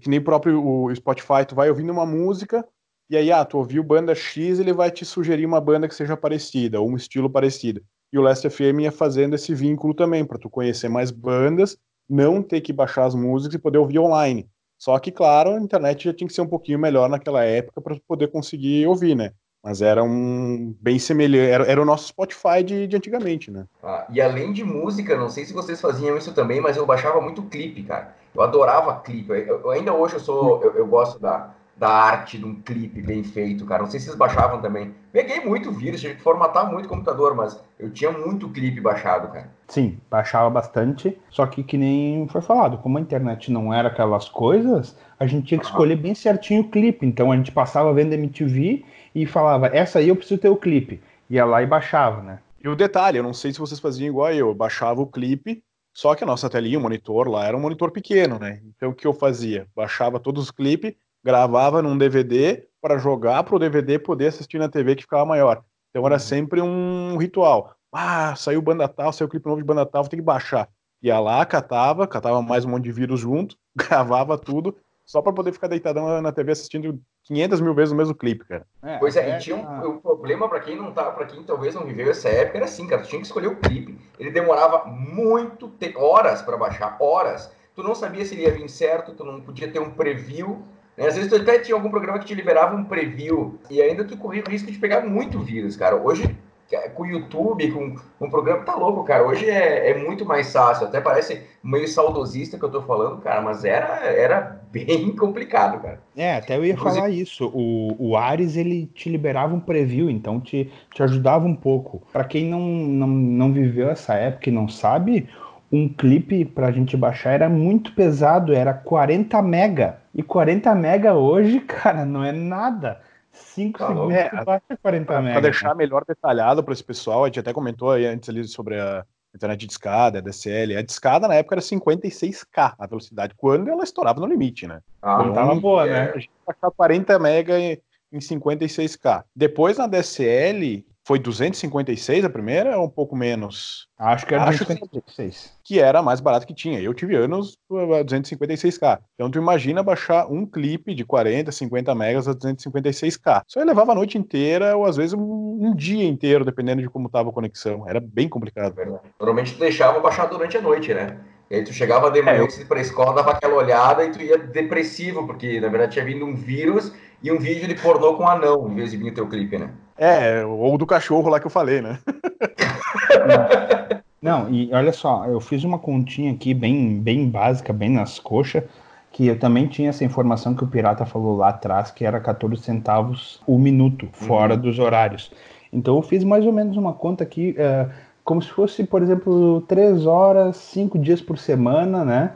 que 0.00 0.08
nem 0.08 0.20
próprio 0.20 0.64
o 0.64 0.94
Spotify, 0.94 1.44
tu 1.46 1.54
vai 1.54 1.68
ouvindo 1.68 1.90
uma 1.90 2.06
música 2.06 2.64
e 3.08 3.16
aí, 3.16 3.30
ah, 3.30 3.44
tu 3.44 3.58
ouviu 3.58 3.84
banda 3.84 4.16
X, 4.16 4.58
ele 4.58 4.72
vai 4.72 4.90
te 4.90 5.04
sugerir 5.04 5.46
uma 5.46 5.60
banda 5.60 5.86
que 5.86 5.94
seja 5.94 6.16
parecida, 6.16 6.80
ou 6.80 6.90
um 6.90 6.96
estilo 6.96 7.30
parecido. 7.30 7.80
E 8.12 8.18
o 8.18 8.20
Last 8.20 8.48
FM 8.50 8.80
ia 8.80 8.90
fazendo 8.90 9.34
esse 9.34 9.54
vínculo 9.54 9.94
também, 9.94 10.24
para 10.24 10.38
tu 10.38 10.50
conhecer 10.50 10.88
mais 10.88 11.12
bandas, 11.12 11.78
não 12.08 12.42
ter 12.42 12.60
que 12.60 12.72
baixar 12.72 13.04
as 13.04 13.14
músicas 13.14 13.54
e 13.54 13.62
poder 13.62 13.78
ouvir 13.78 14.00
online. 14.00 14.48
Só 14.76 14.98
que, 14.98 15.12
claro, 15.12 15.50
a 15.50 15.60
internet 15.60 16.04
já 16.04 16.12
tinha 16.12 16.26
que 16.26 16.34
ser 16.34 16.40
um 16.40 16.48
pouquinho 16.48 16.80
melhor 16.80 17.08
naquela 17.08 17.44
época 17.44 17.80
para 17.80 17.96
poder 18.08 18.28
conseguir 18.28 18.86
ouvir, 18.86 19.14
né? 19.14 19.32
Mas 19.66 19.82
era 19.82 20.00
um 20.00 20.72
bem 20.80 20.96
semelhante, 20.96 21.50
era, 21.50 21.64
era 21.64 21.82
o 21.82 21.84
nosso 21.84 22.06
Spotify 22.06 22.62
de, 22.64 22.86
de 22.86 22.94
antigamente, 22.94 23.50
né? 23.50 23.66
Ah, 23.82 24.06
e 24.08 24.20
além 24.20 24.52
de 24.52 24.62
música, 24.62 25.16
não 25.16 25.28
sei 25.28 25.44
se 25.44 25.52
vocês 25.52 25.80
faziam 25.80 26.16
isso 26.16 26.32
também, 26.32 26.60
mas 26.60 26.76
eu 26.76 26.86
baixava 26.86 27.20
muito 27.20 27.42
clipe, 27.42 27.82
cara. 27.82 28.14
Eu 28.32 28.42
adorava 28.42 29.00
clipe. 29.00 29.28
Eu, 29.28 29.62
eu, 29.62 29.70
ainda 29.72 29.92
hoje 29.92 30.14
eu 30.14 30.20
sou, 30.20 30.62
eu, 30.62 30.72
eu, 30.74 30.86
gosto 30.86 31.18
da, 31.18 31.50
da 31.76 31.88
arte 31.88 32.38
de 32.38 32.44
um 32.44 32.54
clipe 32.54 33.02
bem 33.02 33.22
feito, 33.22 33.66
cara. 33.66 33.82
Não 33.82 33.90
sei 33.90 34.00
se 34.00 34.06
vocês 34.06 34.16
baixavam 34.16 34.62
também. 34.62 34.94
Peguei 35.12 35.40
muito 35.40 35.70
vírus, 35.70 36.00
tive 36.00 36.14
que 36.14 36.22
formatar 36.22 36.70
muito 36.70 36.86
o 36.86 36.88
computador, 36.88 37.34
mas 37.34 37.62
eu 37.78 37.90
tinha 37.90 38.10
muito 38.10 38.48
clipe 38.48 38.80
baixado, 38.80 39.28
cara. 39.28 39.50
Sim, 39.68 39.98
baixava 40.10 40.48
bastante. 40.48 41.18
Só 41.28 41.46
que 41.46 41.62
que 41.62 41.76
nem 41.76 42.26
foi 42.28 42.40
falado, 42.40 42.78
como 42.78 42.96
a 42.96 43.00
internet 43.00 43.52
não 43.52 43.74
era 43.74 43.88
aquelas 43.88 44.28
coisas, 44.28 44.96
a 45.20 45.26
gente 45.26 45.48
tinha 45.48 45.60
que 45.60 45.66
escolher 45.66 45.96
bem 45.96 46.14
certinho 46.14 46.62
o 46.62 46.70
clipe. 46.70 47.04
Então 47.04 47.30
a 47.30 47.36
gente 47.36 47.52
passava 47.52 47.92
vendo 47.92 48.14
MTV 48.14 48.84
e 49.14 49.26
falava, 49.26 49.66
essa 49.66 49.98
aí 49.98 50.08
eu 50.08 50.16
preciso 50.16 50.40
ter 50.40 50.48
o 50.48 50.56
clipe. 50.56 51.02
Ia 51.28 51.44
lá 51.44 51.62
e 51.62 51.66
baixava, 51.66 52.22
né? 52.22 52.38
E 52.62 52.68
o 52.68 52.74
detalhe, 52.74 53.18
eu 53.18 53.22
não 53.22 53.34
sei 53.34 53.52
se 53.52 53.58
vocês 53.58 53.78
faziam 53.78 54.08
igual 54.08 54.32
eu, 54.32 54.48
eu 54.48 54.54
baixava 54.54 55.00
o 55.00 55.06
clipe, 55.06 55.62
só 55.94 56.14
que 56.14 56.24
a 56.24 56.26
nossa 56.26 56.48
telinha, 56.50 56.78
o 56.78 56.82
monitor 56.82 57.28
lá, 57.28 57.46
era 57.46 57.56
um 57.56 57.60
monitor 57.60 57.90
pequeno, 57.90 58.38
né? 58.38 58.60
Então 58.64 58.90
o 58.90 58.94
que 58.94 59.06
eu 59.06 59.12
fazia? 59.12 59.66
Baixava 59.74 60.20
todos 60.20 60.44
os 60.44 60.50
clipes, 60.50 60.94
gravava 61.26 61.82
num 61.82 61.98
DVD 61.98 62.68
para 62.80 62.98
jogar 62.98 63.42
para 63.42 63.56
o 63.56 63.58
DVD 63.58 63.98
poder 63.98 64.28
assistir 64.28 64.58
na 64.60 64.68
TV 64.68 64.94
que 64.94 65.02
ficava 65.02 65.26
maior. 65.26 65.60
Então 65.90 66.06
era 66.06 66.14
uhum. 66.14 66.20
sempre 66.20 66.62
um 66.62 67.16
ritual. 67.16 67.74
Ah, 67.92 68.36
saiu 68.36 68.62
banda 68.62 68.86
tal, 68.86 69.12
saiu 69.12 69.28
clipe 69.28 69.44
novo 69.44 69.60
de 69.60 69.66
banda 69.66 69.84
tal, 69.84 70.04
vou 70.04 70.10
ter 70.10 70.16
que 70.16 70.22
baixar. 70.22 70.68
Ia 71.02 71.18
lá, 71.18 71.44
catava, 71.44 72.06
catava 72.06 72.40
mais 72.40 72.64
um 72.64 72.70
monte 72.70 72.84
de 72.84 72.92
vírus 72.92 73.18
junto, 73.18 73.56
gravava 73.74 74.38
tudo 74.38 74.76
só 75.04 75.20
para 75.20 75.32
poder 75.32 75.52
ficar 75.52 75.66
deitadão 75.66 76.22
na 76.22 76.30
TV 76.30 76.52
assistindo 76.52 77.00
500 77.24 77.60
mil 77.60 77.74
vezes 77.74 77.92
o 77.92 77.96
mesmo 77.96 78.14
clipe, 78.14 78.44
cara. 78.44 78.64
É, 78.84 78.98
pois 78.98 79.16
é, 79.16 79.30
é, 79.30 79.36
e 79.36 79.38
tinha 79.40 79.56
um, 79.56 79.90
um 79.90 79.98
problema 79.98 80.48
para 80.48 80.60
quem 80.60 80.76
não 80.76 80.92
tá, 80.92 81.10
para 81.10 81.26
quem 81.26 81.42
talvez 81.42 81.74
não 81.74 81.84
viveu 81.84 82.10
essa 82.10 82.28
época, 82.28 82.58
era 82.58 82.66
assim, 82.66 82.86
cara, 82.86 83.02
tu 83.02 83.08
tinha 83.08 83.20
que 83.20 83.26
escolher 83.26 83.48
o 83.48 83.56
clipe. 83.56 83.98
Ele 84.18 84.30
demorava 84.30 84.84
muito 84.84 85.68
tempo, 85.68 86.00
horas 86.00 86.40
para 86.42 86.56
baixar, 86.56 86.96
horas. 87.00 87.52
Tu 87.74 87.82
não 87.82 87.94
sabia 87.96 88.24
se 88.24 88.34
ele 88.34 88.42
ia 88.42 88.52
vir 88.52 88.68
certo, 88.68 89.12
tu 89.12 89.24
não 89.24 89.40
podia 89.40 89.70
ter 89.70 89.80
um 89.80 89.90
preview. 89.90 90.64
Né? 90.96 91.06
Às 91.06 91.16
vezes 91.16 91.30
tu 91.30 91.36
até 91.36 91.58
tinha 91.58 91.74
algum 91.74 91.90
programa 91.90 92.18
que 92.18 92.26
te 92.26 92.34
liberava 92.34 92.76
um 92.76 92.84
preview 92.84 93.58
e 93.70 93.82
ainda 93.82 94.04
tu 94.04 94.16
corria 94.16 94.42
o 94.46 94.50
risco 94.50 94.70
de 94.70 94.78
pegar 94.78 95.02
muito 95.02 95.40
vírus, 95.40 95.76
cara. 95.76 95.96
Hoje 95.96 96.36
é, 96.72 96.88
com 96.88 97.04
o 97.04 97.06
YouTube, 97.06 97.70
com, 97.70 97.94
o 98.18 98.28
programa, 98.28 98.64
tá 98.64 98.74
louco, 98.74 99.04
cara. 99.04 99.24
Hoje 99.24 99.48
é, 99.48 99.90
é 99.90 99.98
muito 99.98 100.24
mais 100.24 100.52
fácil. 100.52 100.86
Até 100.86 101.00
parece 101.00 101.42
meio 101.62 101.86
saudosista 101.86 102.58
que 102.58 102.64
eu 102.64 102.70
tô 102.70 102.82
falando, 102.82 103.20
cara, 103.20 103.40
mas 103.40 103.64
era, 103.64 104.00
era 104.04 104.60
bem 104.72 105.14
complicado, 105.14 105.80
cara. 105.80 106.00
É, 106.16 106.36
até 106.36 106.56
eu 106.56 106.64
ia 106.64 106.72
Inclusive... 106.72 107.00
falar 107.00 107.10
isso. 107.12 107.50
O, 107.54 107.94
o 107.98 108.16
Ares, 108.16 108.56
ele 108.56 108.86
te 108.86 109.08
liberava 109.08 109.54
um 109.54 109.60
preview, 109.60 110.10
então 110.10 110.40
te, 110.40 110.70
te 110.92 111.02
ajudava 111.02 111.46
um 111.46 111.54
pouco. 111.54 112.02
Para 112.12 112.24
quem 112.24 112.46
não, 112.46 112.60
não, 112.60 113.06
não 113.06 113.52
viveu 113.52 113.88
essa 113.88 114.14
época 114.14 114.48
e 114.48 114.52
não 114.52 114.68
sabe, 114.68 115.28
um 115.70 115.88
clipe 115.88 116.44
pra 116.44 116.72
gente 116.72 116.96
baixar 116.96 117.32
era 117.32 117.48
muito 117.48 117.92
pesado, 117.92 118.52
era 118.52 118.72
40 118.74 119.40
mega. 119.42 119.98
E 120.16 120.22
40 120.22 120.74
mega 120.74 121.14
hoje, 121.14 121.60
cara, 121.66 122.04
não 122.04 122.24
é 122.24 122.32
nada. 122.32 123.00
5 123.32 123.78
Tá 123.78 123.86
segundos 123.88 124.16
tu 124.30 124.44
baixa 124.46 124.76
40 124.82 125.04
Pra 125.04 125.20
mega. 125.20 125.40
deixar 125.42 125.74
melhor 125.74 126.04
detalhado 126.08 126.64
para 126.64 126.72
esse 126.72 126.82
pessoal, 126.82 127.24
a 127.24 127.26
gente 127.26 127.40
até 127.40 127.52
comentou 127.52 127.90
aí 127.90 128.06
antes 128.06 128.28
ali 128.30 128.42
sobre 128.44 128.80
a 128.80 129.04
internet 129.34 129.66
de 129.66 129.72
escada, 129.72 130.18
a 130.18 130.22
DSL. 130.22 130.74
A 130.74 130.80
de 130.82 130.90
escada 130.90 131.28
na 131.28 131.34
época 131.34 131.56
era 131.56 131.60
56k 131.60 132.74
a 132.78 132.86
velocidade, 132.86 133.34
quando 133.36 133.68
ela 133.68 133.84
estourava 133.84 134.18
no 134.20 134.26
limite, 134.26 134.66
né? 134.66 134.80
Ah, 135.02 135.22
Não 135.22 135.34
tava 135.34 135.54
boa, 135.54 135.86
é. 135.86 135.90
né? 135.90 136.12
A 136.14 136.18
gente 136.18 136.30
baixava 136.46 136.72
40 136.74 137.18
mega 137.18 137.58
em 137.58 137.78
em 138.12 138.18
56k. 138.20 139.24
Depois 139.34 139.76
na 139.76 139.86
DSL 139.88 140.86
foi 141.06 141.20
256 141.20 142.24
a 142.24 142.28
primeira 142.28 142.76
ou 142.76 142.86
um 142.86 142.90
pouco 142.90 143.14
menos? 143.14 143.86
Acho 143.96 144.26
que 144.26 144.34
era 144.34 144.42
Acho 144.42 144.66
que- 144.66 144.74
256. 144.74 145.52
que 145.62 145.78
era 145.78 146.00
a 146.00 146.02
mais 146.02 146.20
barata 146.20 146.44
que 146.44 146.52
tinha. 146.52 146.80
Eu 146.80 146.92
tive 146.92 147.14
anos 147.14 147.56
a 147.70 148.02
256k. 148.02 148.98
Então 149.14 149.30
tu 149.30 149.38
imagina 149.38 149.84
baixar 149.84 150.26
um 150.26 150.44
clipe 150.44 150.94
de 150.96 151.04
40, 151.04 151.52
50 151.52 151.94
megas 151.94 152.26
a 152.26 152.34
256k. 152.34 153.42
Isso 153.46 153.58
aí 153.58 153.64
levava 153.64 153.92
a 153.92 153.94
noite 153.94 154.18
inteira 154.18 154.76
ou 154.76 154.84
às 154.84 154.96
vezes 154.96 155.12
um, 155.14 155.58
um 155.60 155.74
dia 155.76 156.04
inteiro, 156.04 156.44
dependendo 156.44 156.82
de 156.82 156.90
como 156.90 157.08
tava 157.08 157.30
a 157.30 157.32
conexão. 157.32 157.88
Era 157.88 158.00
bem 158.00 158.28
complicado. 158.28 158.74
Normalmente 159.20 159.54
tu 159.54 159.60
deixava 159.60 160.00
baixar 160.00 160.26
durante 160.26 160.56
a 160.56 160.60
noite, 160.60 160.92
né? 160.92 161.20
E 161.50 161.54
aí 161.54 161.64
tu 161.64 161.72
chegava 161.72 162.10
de 162.10 162.20
manhã 162.22 162.44
É, 162.44 162.64
pra 162.64 162.80
escola, 162.80 163.14
dava 163.14 163.32
aquela 163.32 163.54
olhada 163.54 164.04
e 164.04 164.10
tu 164.10 164.20
ia 164.20 164.36
depressivo, 164.36 165.26
porque 165.26 165.60
na 165.60 165.68
verdade 165.68 165.92
tinha 165.92 166.04
vindo 166.04 166.24
um 166.24 166.34
vírus 166.34 166.92
e 167.22 167.30
um 167.30 167.38
vídeo 167.38 167.68
de 167.68 167.74
pornô 167.74 168.14
com 168.14 168.28
anão, 168.28 168.70
em 168.70 168.74
vez 168.74 168.90
de 168.90 168.96
vir 168.96 169.10
o 169.10 169.14
teu 169.14 169.28
clipe, 169.28 169.56
né? 169.56 169.70
É, 169.96 170.44
ou 170.44 170.76
do 170.76 170.86
cachorro 170.86 171.30
lá 171.30 171.40
que 171.40 171.46
eu 171.46 171.50
falei, 171.50 171.80
né? 171.80 171.98
Não, 174.20 174.50
e 174.50 174.72
olha 174.72 174.92
só, 174.92 175.24
eu 175.26 175.40
fiz 175.40 175.62
uma 175.62 175.78
continha 175.78 176.32
aqui 176.32 176.52
bem, 176.52 176.98
bem 176.98 177.28
básica, 177.28 177.72
bem 177.72 177.90
nas 177.90 178.18
coxas, 178.18 178.64
que 179.12 179.28
eu 179.28 179.38
também 179.38 179.68
tinha 179.68 179.90
essa 179.90 180.04
informação 180.04 180.54
que 180.54 180.64
o 180.64 180.66
Pirata 180.66 181.06
falou 181.06 181.36
lá 181.36 181.50
atrás, 181.50 181.90
que 181.92 182.04
era 182.04 182.18
14 182.18 182.60
centavos 182.62 183.40
o 183.46 183.58
minuto, 183.58 184.08
fora 184.12 184.56
dos 184.56 184.78
horários. 184.78 185.30
Então 185.72 185.96
eu 185.96 186.02
fiz 186.02 186.24
mais 186.24 186.44
ou 186.44 186.52
menos 186.52 186.76
uma 186.76 186.92
conta 186.92 187.22
aqui, 187.24 187.54
eh, 187.56 187.88
como 188.26 188.42
se 188.42 188.50
fosse, 188.50 188.84
por 188.84 189.02
exemplo, 189.02 189.62
3 189.62 190.04
horas, 190.04 190.56
5 190.56 190.98
dias 190.98 191.22
por 191.22 191.38
semana, 191.38 192.04
né? 192.04 192.32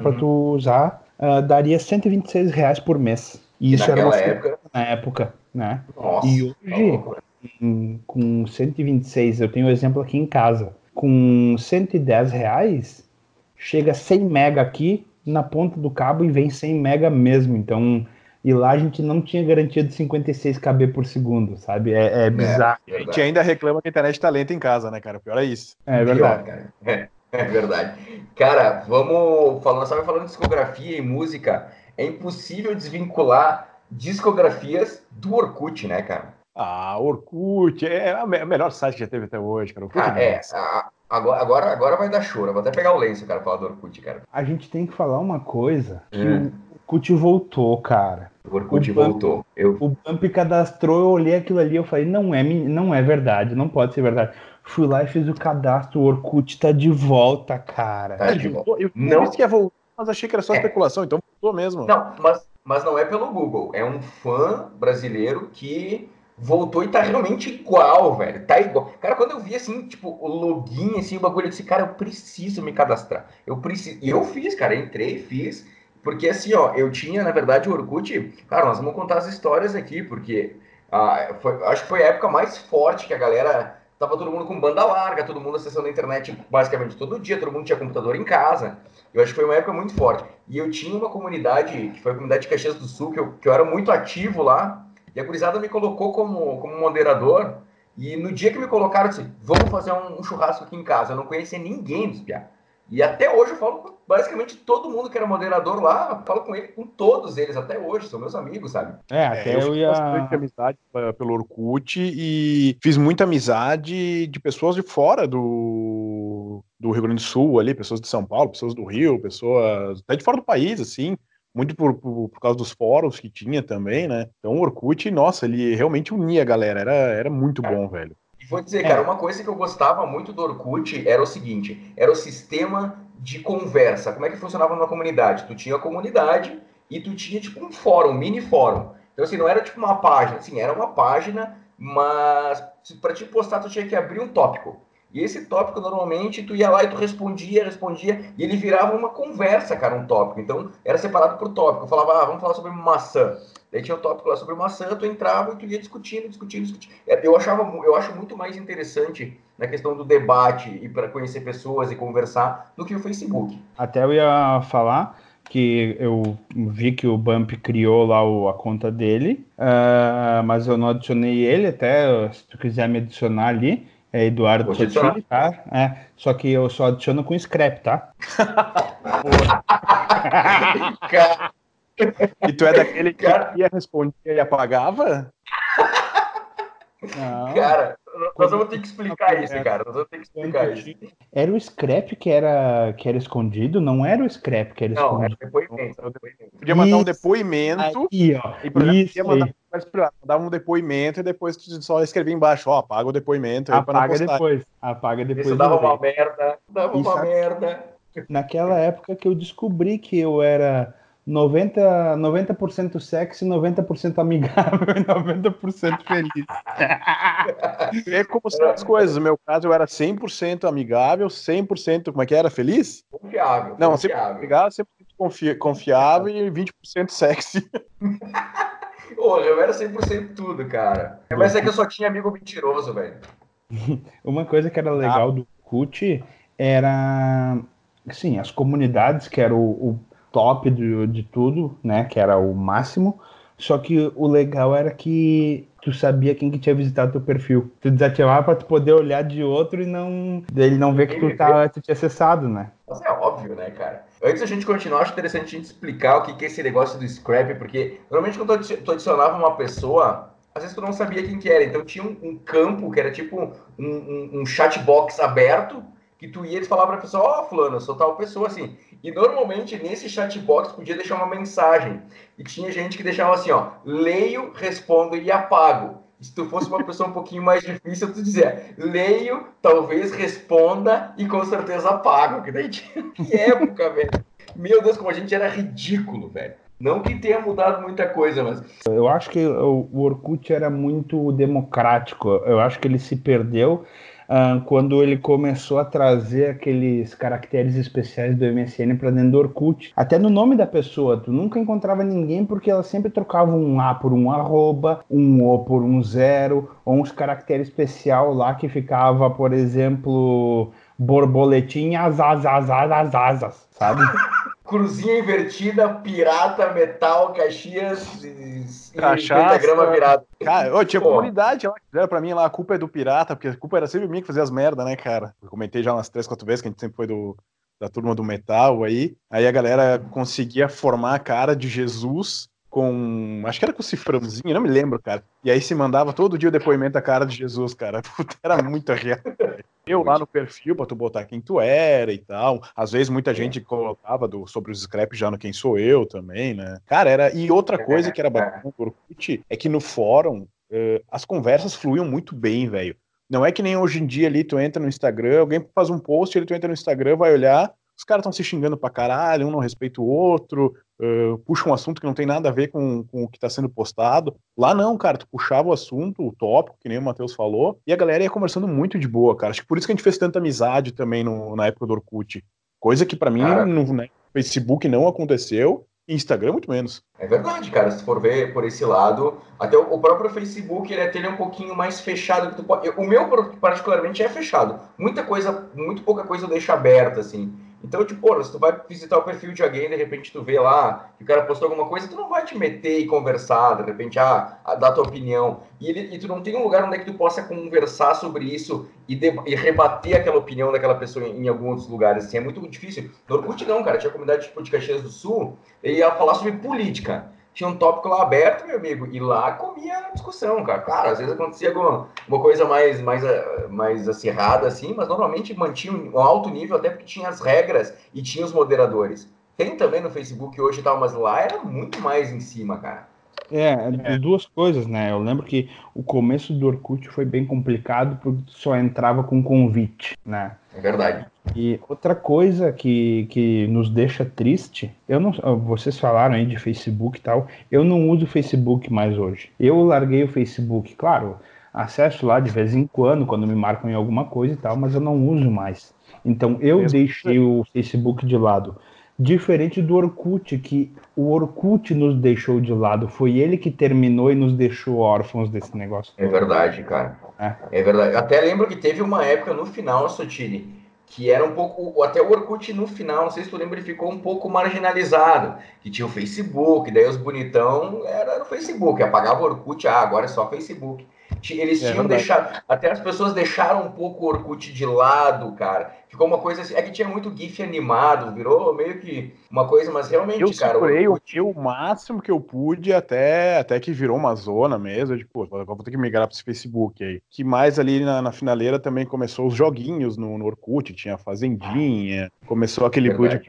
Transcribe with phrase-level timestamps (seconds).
[0.00, 3.42] para tu usar, ah, daria 126 reais por mês.
[3.60, 5.82] E isso era uma época, na época, né?
[5.96, 6.98] nossa, E tá hoje, né?
[7.58, 13.04] com- com 126, eu tenho um exemplo aqui em casa, com 110 reais,
[13.56, 17.56] chega 100 mega aqui na ponta do cabo e vem 100 mega mesmo.
[17.56, 18.06] Então,
[18.44, 21.92] e lá a gente não tinha garantia de 56 KB por segundo, sabe?
[21.92, 22.78] É, é bizarro.
[22.88, 25.20] A gente ainda reclama que a internet tá lenta em casa, né, cara?
[25.20, 25.76] Pior é isso.
[25.86, 26.44] É, Pior, verdade.
[26.44, 26.72] cara.
[26.84, 28.26] É, é verdade.
[28.36, 35.86] Cara, vamos falando, sabe falando de discografia e música, é impossível desvincular discografias do Orkut,
[35.86, 36.34] né, cara?
[36.54, 39.86] Ah, Orkut, é a melhor site que já teve até hoje, cara.
[39.86, 40.40] Orkut Ah, é,
[41.08, 42.48] agora, agora, agora vai dar choro.
[42.48, 44.22] Eu vou até pegar o lenço, cara, falar do Orkut, cara.
[44.32, 46.52] A gente tem que falar uma coisa, que Hum.
[46.86, 48.30] Orkut voltou, cara.
[48.50, 49.46] O Orkut O Bump- voltou.
[49.56, 53.54] Eu, O Bump cadastrou, eu olhei aquilo ali, eu falei, não é, não é verdade,
[53.54, 54.32] não pode ser verdade.
[54.64, 58.16] Fui lá e fiz o cadastro, o Orkut tá de volta, cara.
[58.16, 58.78] Tá de voltou.
[58.78, 59.22] Eu Não.
[59.24, 60.56] disse que ia voltar, mas achei que era só É.
[60.56, 61.86] especulação, então voltou mesmo.
[61.86, 63.70] Não, mas, mas não é pelo Google.
[63.74, 66.08] É um fã brasileiro que
[66.38, 68.44] voltou e tá realmente igual, velho.
[68.46, 68.92] Tá igual.
[69.00, 71.88] Cara, quando eu vi assim, tipo, o login, assim, o bagulho, eu disse, cara, eu
[71.94, 73.26] preciso me cadastrar.
[73.46, 73.98] Eu preciso.
[74.02, 75.66] E eu fiz, cara, entrei, fiz.
[76.02, 78.20] Porque assim, ó, eu tinha, na verdade, o Orkut.
[78.48, 80.56] Cara, nós vamos contar as histórias aqui, porque
[80.90, 83.80] ah, foi- acho que foi a época mais forte que a galera.
[83.98, 87.52] Tava todo mundo com banda larga, todo mundo acessando a internet basicamente todo dia, todo
[87.52, 88.78] mundo tinha computador em casa.
[89.14, 90.24] Eu acho que foi uma época muito forte.
[90.48, 93.32] E eu tinha uma comunidade, que foi a comunidade de Caxias do Sul, que eu,
[93.40, 94.84] que eu era muito ativo lá,
[95.14, 97.58] e a gurizada me colocou como, como moderador,
[97.96, 100.82] e no dia que me colocaram, eu disse, vamos fazer um, um churrasco aqui em
[100.82, 101.12] casa.
[101.12, 102.48] Eu não conhecia ninguém dos piá.
[102.90, 106.42] E até hoje eu falo com basicamente todo mundo que era moderador lá, eu falo
[106.42, 108.98] com ele, com todos eles até hoje, são meus amigos, sabe?
[109.10, 110.36] É, É, até eu eu, fiz bastante ia.
[110.36, 117.02] amizade eh, pelo Orkut e fiz muita amizade de pessoas de fora do, do Rio
[117.02, 120.36] Grande do Sul ali, pessoas de São Paulo, pessoas do Rio, pessoas até de fora
[120.38, 121.16] do país, assim,
[121.54, 124.28] muito por, por, por causa dos fóruns que tinha também, né?
[124.38, 128.16] Então o Orkut, nossa, ele realmente unia a galera, era, era muito bom, velho.
[128.42, 128.88] E vou dizer, É.
[128.88, 132.98] cara, uma coisa que eu gostava muito do Orkut era o seguinte: era o sistema
[133.18, 134.12] de conversa.
[134.12, 135.44] Como é que funcionava numa comunidade?
[135.46, 138.90] Tu tinha a comunidade e tu tinha tipo um fórum, um mini fórum.
[139.12, 142.60] Então, assim, não era tipo uma página, assim, era uma página, mas
[143.00, 144.80] para te postar, tu tinha que abrir um tópico.
[145.14, 149.10] E esse tópico, normalmente, tu ia lá e tu respondia, respondia, e ele virava uma
[149.10, 150.40] conversa, cara, um tópico.
[150.40, 151.84] Então, era separado por tópico.
[151.84, 153.36] Eu falava, ah, vamos falar sobre maçã.
[153.70, 156.92] Daí tinha o tópico lá sobre maçã, tu entrava e tu ia discutindo, discutindo, discutindo.
[157.06, 161.40] É, Eu, achava, eu acho muito mais interessante na questão do debate e para conhecer
[161.40, 163.58] pessoas e conversar do que o Facebook.
[163.76, 168.90] Até eu ia falar que eu vi que o Bump criou lá o- a conta
[168.90, 174.26] dele, ah, mas eu não adicionei ele, até se tu quiser me adicionar ali, é
[174.26, 174.74] Eduardo Vou.
[174.74, 175.62] Sotile, tá?
[175.72, 178.12] É, só que eu só adiciono com scrap, tá?
[182.48, 183.52] E tu é daquele que Cara.
[183.54, 185.30] ia respondia e apagava?
[187.16, 187.54] Não.
[187.54, 187.96] cara,
[188.38, 189.82] nós vamos ter que explicar isso, cara.
[189.84, 190.94] Nós vamos ter que explicar isso.
[191.32, 193.80] Era o scrap que era, que era escondido?
[193.80, 195.38] Não era o scrap que era Não, é escondido.
[195.40, 196.02] depoimento.
[196.10, 196.58] depoimento.
[196.58, 198.54] Podia mandar um depoimento Aí, ó.
[198.62, 200.10] e por exemplo, Isso mandar, aí.
[200.20, 204.62] mandava um depoimento e depois só escrevia embaixo, ó, apaga o depoimento não Apaga depois.
[204.80, 205.46] Apaga depois.
[205.46, 207.84] Isso dava uma merda, dava Isso uma é- merda.
[208.28, 210.94] naquela época que eu descobri que eu era
[211.26, 216.46] 90%, 90 sexy, 90% amigável e 90% feliz.
[218.08, 219.16] é como são as coisas.
[219.16, 222.50] No meu caso, eu era 100% amigável, 100%, como é que era?
[222.50, 223.04] Feliz?
[223.10, 223.76] Confiável.
[223.78, 224.34] Não, confiável.
[224.34, 227.70] 100% amigável, 100% confi confiável e 20% sexy.
[229.14, 231.20] Pô, eu era 100% tudo, cara.
[231.30, 233.16] Mas é que eu só tinha amigo mentiroso, velho.
[234.24, 235.32] Uma coisa que era legal ah.
[235.32, 236.24] do CUT
[236.58, 237.58] era,
[238.10, 240.00] sim, as comunidades, que era o, o
[240.32, 242.04] top de, de tudo, né?
[242.04, 243.20] Que era o máximo.
[243.58, 247.70] Só que o legal era que tu sabia quem que tinha visitado teu perfil.
[247.80, 251.36] Tu desativava para tu poder olhar de outro e não ele não ver que tu,
[251.36, 252.70] tá, tu tinha acessado, né?
[252.90, 254.04] Isso é óbvio, né, cara?
[254.22, 256.98] Antes da gente continuar, acho interessante a gente explicar o que, que é esse negócio
[256.98, 261.38] do scrap, porque normalmente quando tu adicionava uma pessoa, às vezes tu não sabia quem
[261.38, 261.64] que era.
[261.64, 265.82] Então tinha um, um campo que era tipo um, um, um chatbox aberto,
[266.22, 268.76] que tu ia e falava pra pessoa, ó, oh, fulano, eu sou tal pessoa, assim.
[269.02, 272.00] E normalmente nesse chatbox podia deixar uma mensagem.
[272.38, 275.98] E tinha gente que deixava assim, ó, leio, respondo e apago.
[276.20, 281.26] Se tu fosse uma pessoa um pouquinho mais difícil, tu dizia, leio, talvez responda e
[281.26, 282.44] com certeza apago.
[282.44, 283.02] Que daí tinha...
[283.10, 284.10] Que época, velho.
[284.54, 286.54] Meu Deus, como a gente era ridículo, velho.
[286.78, 288.62] Não que tenha mudado muita coisa, mas.
[288.86, 292.28] Eu acho que o Orkut era muito democrático.
[292.44, 293.84] Eu acho que ele se perdeu
[294.32, 299.92] uh, quando ele começou a trazer aqueles caracteres especiais do MSN para dentro do Orkut.
[299.94, 303.94] Até no nome da pessoa, tu nunca encontrava ninguém porque ela sempre trocava um A
[303.94, 309.28] por um arroba, um O por um zero, ou uns caracteres especial lá que ficava,
[309.28, 314.00] por exemplo, borboletinha, asas, asas, asas, sabe?
[314.64, 318.64] Cruzinha invertida, pirata, metal, Caxias e
[318.96, 319.58] Cachaça.
[319.58, 320.24] grama virado.
[320.42, 321.08] Cara, oh, tinha Pô.
[321.08, 323.76] comunidade lá que fizeram pra mim lá, a culpa é do pirata, porque a culpa
[323.76, 325.34] era sempre minha que fazia as merda, né, cara?
[325.42, 327.36] Eu comentei já umas três, quatro vezes que a gente sempre foi do,
[327.80, 329.16] da turma do metal aí.
[329.30, 333.42] Aí a galera conseguia formar a cara de Jesus com.
[333.44, 335.22] Acho que era com cifrãozinho, não me lembro, cara.
[335.44, 338.00] E aí se mandava todo dia o depoimento da cara de Jesus, cara.
[338.16, 339.18] Puta, era muito real.
[339.86, 342.62] Eu lá no perfil pra tu botar quem tu era e tal.
[342.74, 346.54] Às vezes muita gente colocava do, sobre os scraps já no quem sou eu também,
[346.54, 346.78] né?
[346.86, 347.34] Cara, era.
[347.34, 351.74] E outra coisa que era bacana do Orkut é que no fórum uh, as conversas
[351.74, 352.96] fluíam muito bem, velho.
[353.28, 355.98] Não é que nem hoje em dia ali tu entra no Instagram, alguém faz um
[355.98, 359.46] post, ele tu entra no Instagram, vai olhar, os caras estão se xingando pra caralho,
[359.46, 362.68] um não respeita o outro, uh, puxa um assunto que não tem nada a ver
[362.68, 364.34] com, com o que está sendo postado.
[364.56, 367.92] Lá não, cara, tu puxava o assunto, o tópico, que nem o Matheus falou, e
[367.92, 369.50] a galera ia conversando muito de boa, cara.
[369.50, 371.94] Acho que por isso que a gente fez tanta amizade também no, na época do
[371.94, 372.44] Orkut.
[372.78, 377.02] Coisa que para mim no né, Facebook não aconteceu, e Instagram muito menos.
[377.18, 377.90] É verdade, cara.
[377.90, 381.36] Se for ver por esse lado, até o próprio Facebook ele é, ele é um
[381.36, 382.50] pouquinho mais fechado.
[382.50, 382.88] Que tu pode...
[382.90, 383.28] O meu
[383.60, 384.80] particularmente é fechado.
[384.98, 387.52] Muita coisa, muito pouca coisa eu deixo aberta assim.
[387.84, 390.58] Então, tipo, porra, se tu vai visitar o perfil de alguém, de repente tu vê
[390.58, 393.82] lá que o cara postou alguma coisa, tu não vai te meter e conversar, de
[393.82, 395.62] repente, ah, dar tua opinião.
[395.80, 398.44] E, ele, e tu não tem um lugar onde é que tu possa conversar sobre
[398.44, 402.26] isso e, de, e rebater aquela opinião daquela pessoa em, em, alguns lugares.
[402.26, 403.10] Assim, é muito difícil.
[403.28, 403.98] No Orkut não, cara.
[403.98, 408.08] Tinha comunidade tipo, de Caxias do Sul e ia falar sobre política tinha um tópico
[408.08, 410.80] lá aberto, meu amigo, e lá comia discussão, cara.
[410.80, 415.54] Claro, às vezes acontecia alguma uma coisa mais, mais, eh, mais acirrada, assim, mas normalmente
[415.54, 419.28] mantinha um alto nível, até porque tinha as regras e tinha os moderadores.
[419.56, 423.08] Tem também no Facebook hoje e tal, mas lá era muito mais em cima, cara.
[423.50, 425.10] É, é, duas coisas, né?
[425.10, 430.16] Eu lembro que o começo do Orkut foi bem complicado porque só entrava com convite,
[430.24, 430.56] né?
[430.74, 431.26] É verdade.
[431.54, 437.18] E outra coisa que, que nos deixa triste, eu não, vocês falaram aí de Facebook
[437.18, 439.50] e tal, eu não uso o Facebook mais hoje.
[439.58, 441.36] Eu larguei o Facebook, claro,
[441.74, 444.94] acesso lá de vez em quando, quando me marcam em alguma coisa e tal, mas
[444.94, 445.92] eu não uso mais.
[446.24, 448.76] Então eu deixei o Facebook de lado.
[449.18, 453.08] Diferente do Orkut, que o Orkut nos deixou de lado.
[453.08, 456.12] Foi ele que terminou e nos deixou órfãos desse negócio.
[456.16, 457.18] É verdade, cara.
[457.38, 458.16] É, é verdade.
[458.16, 460.66] Até lembro que teve uma época no final, Sotiri,
[461.06, 462.02] que era um pouco.
[462.02, 465.58] Até o Orkut no final, não sei se tu lembra, ele ficou um pouco marginalizado.
[465.80, 469.02] Que tinha o Facebook, daí os bonitão era no Facebook.
[469.02, 471.06] Apagava o Orkut, ah, agora é só Facebook.
[471.50, 472.62] Eles é tinham deixado.
[472.68, 475.92] Até as pessoas deixaram um pouco o Orkut de lado, cara.
[476.08, 476.74] Ficou uma coisa assim.
[476.74, 480.78] É que tinha muito GIF animado, virou meio que uma coisa, mas realmente, eu cara.
[480.78, 481.40] Eu Orkut...
[481.40, 485.16] o máximo que eu pude, até, até que virou uma zona mesmo.
[485.16, 487.22] Tipo, vou ter que migrar para esse Facebook aí.
[487.30, 492.30] Que mais ali na, na, finaleira também começou os joguinhos no, no Orkut, tinha Fazendinha,
[492.46, 493.40] começou aquele Buddy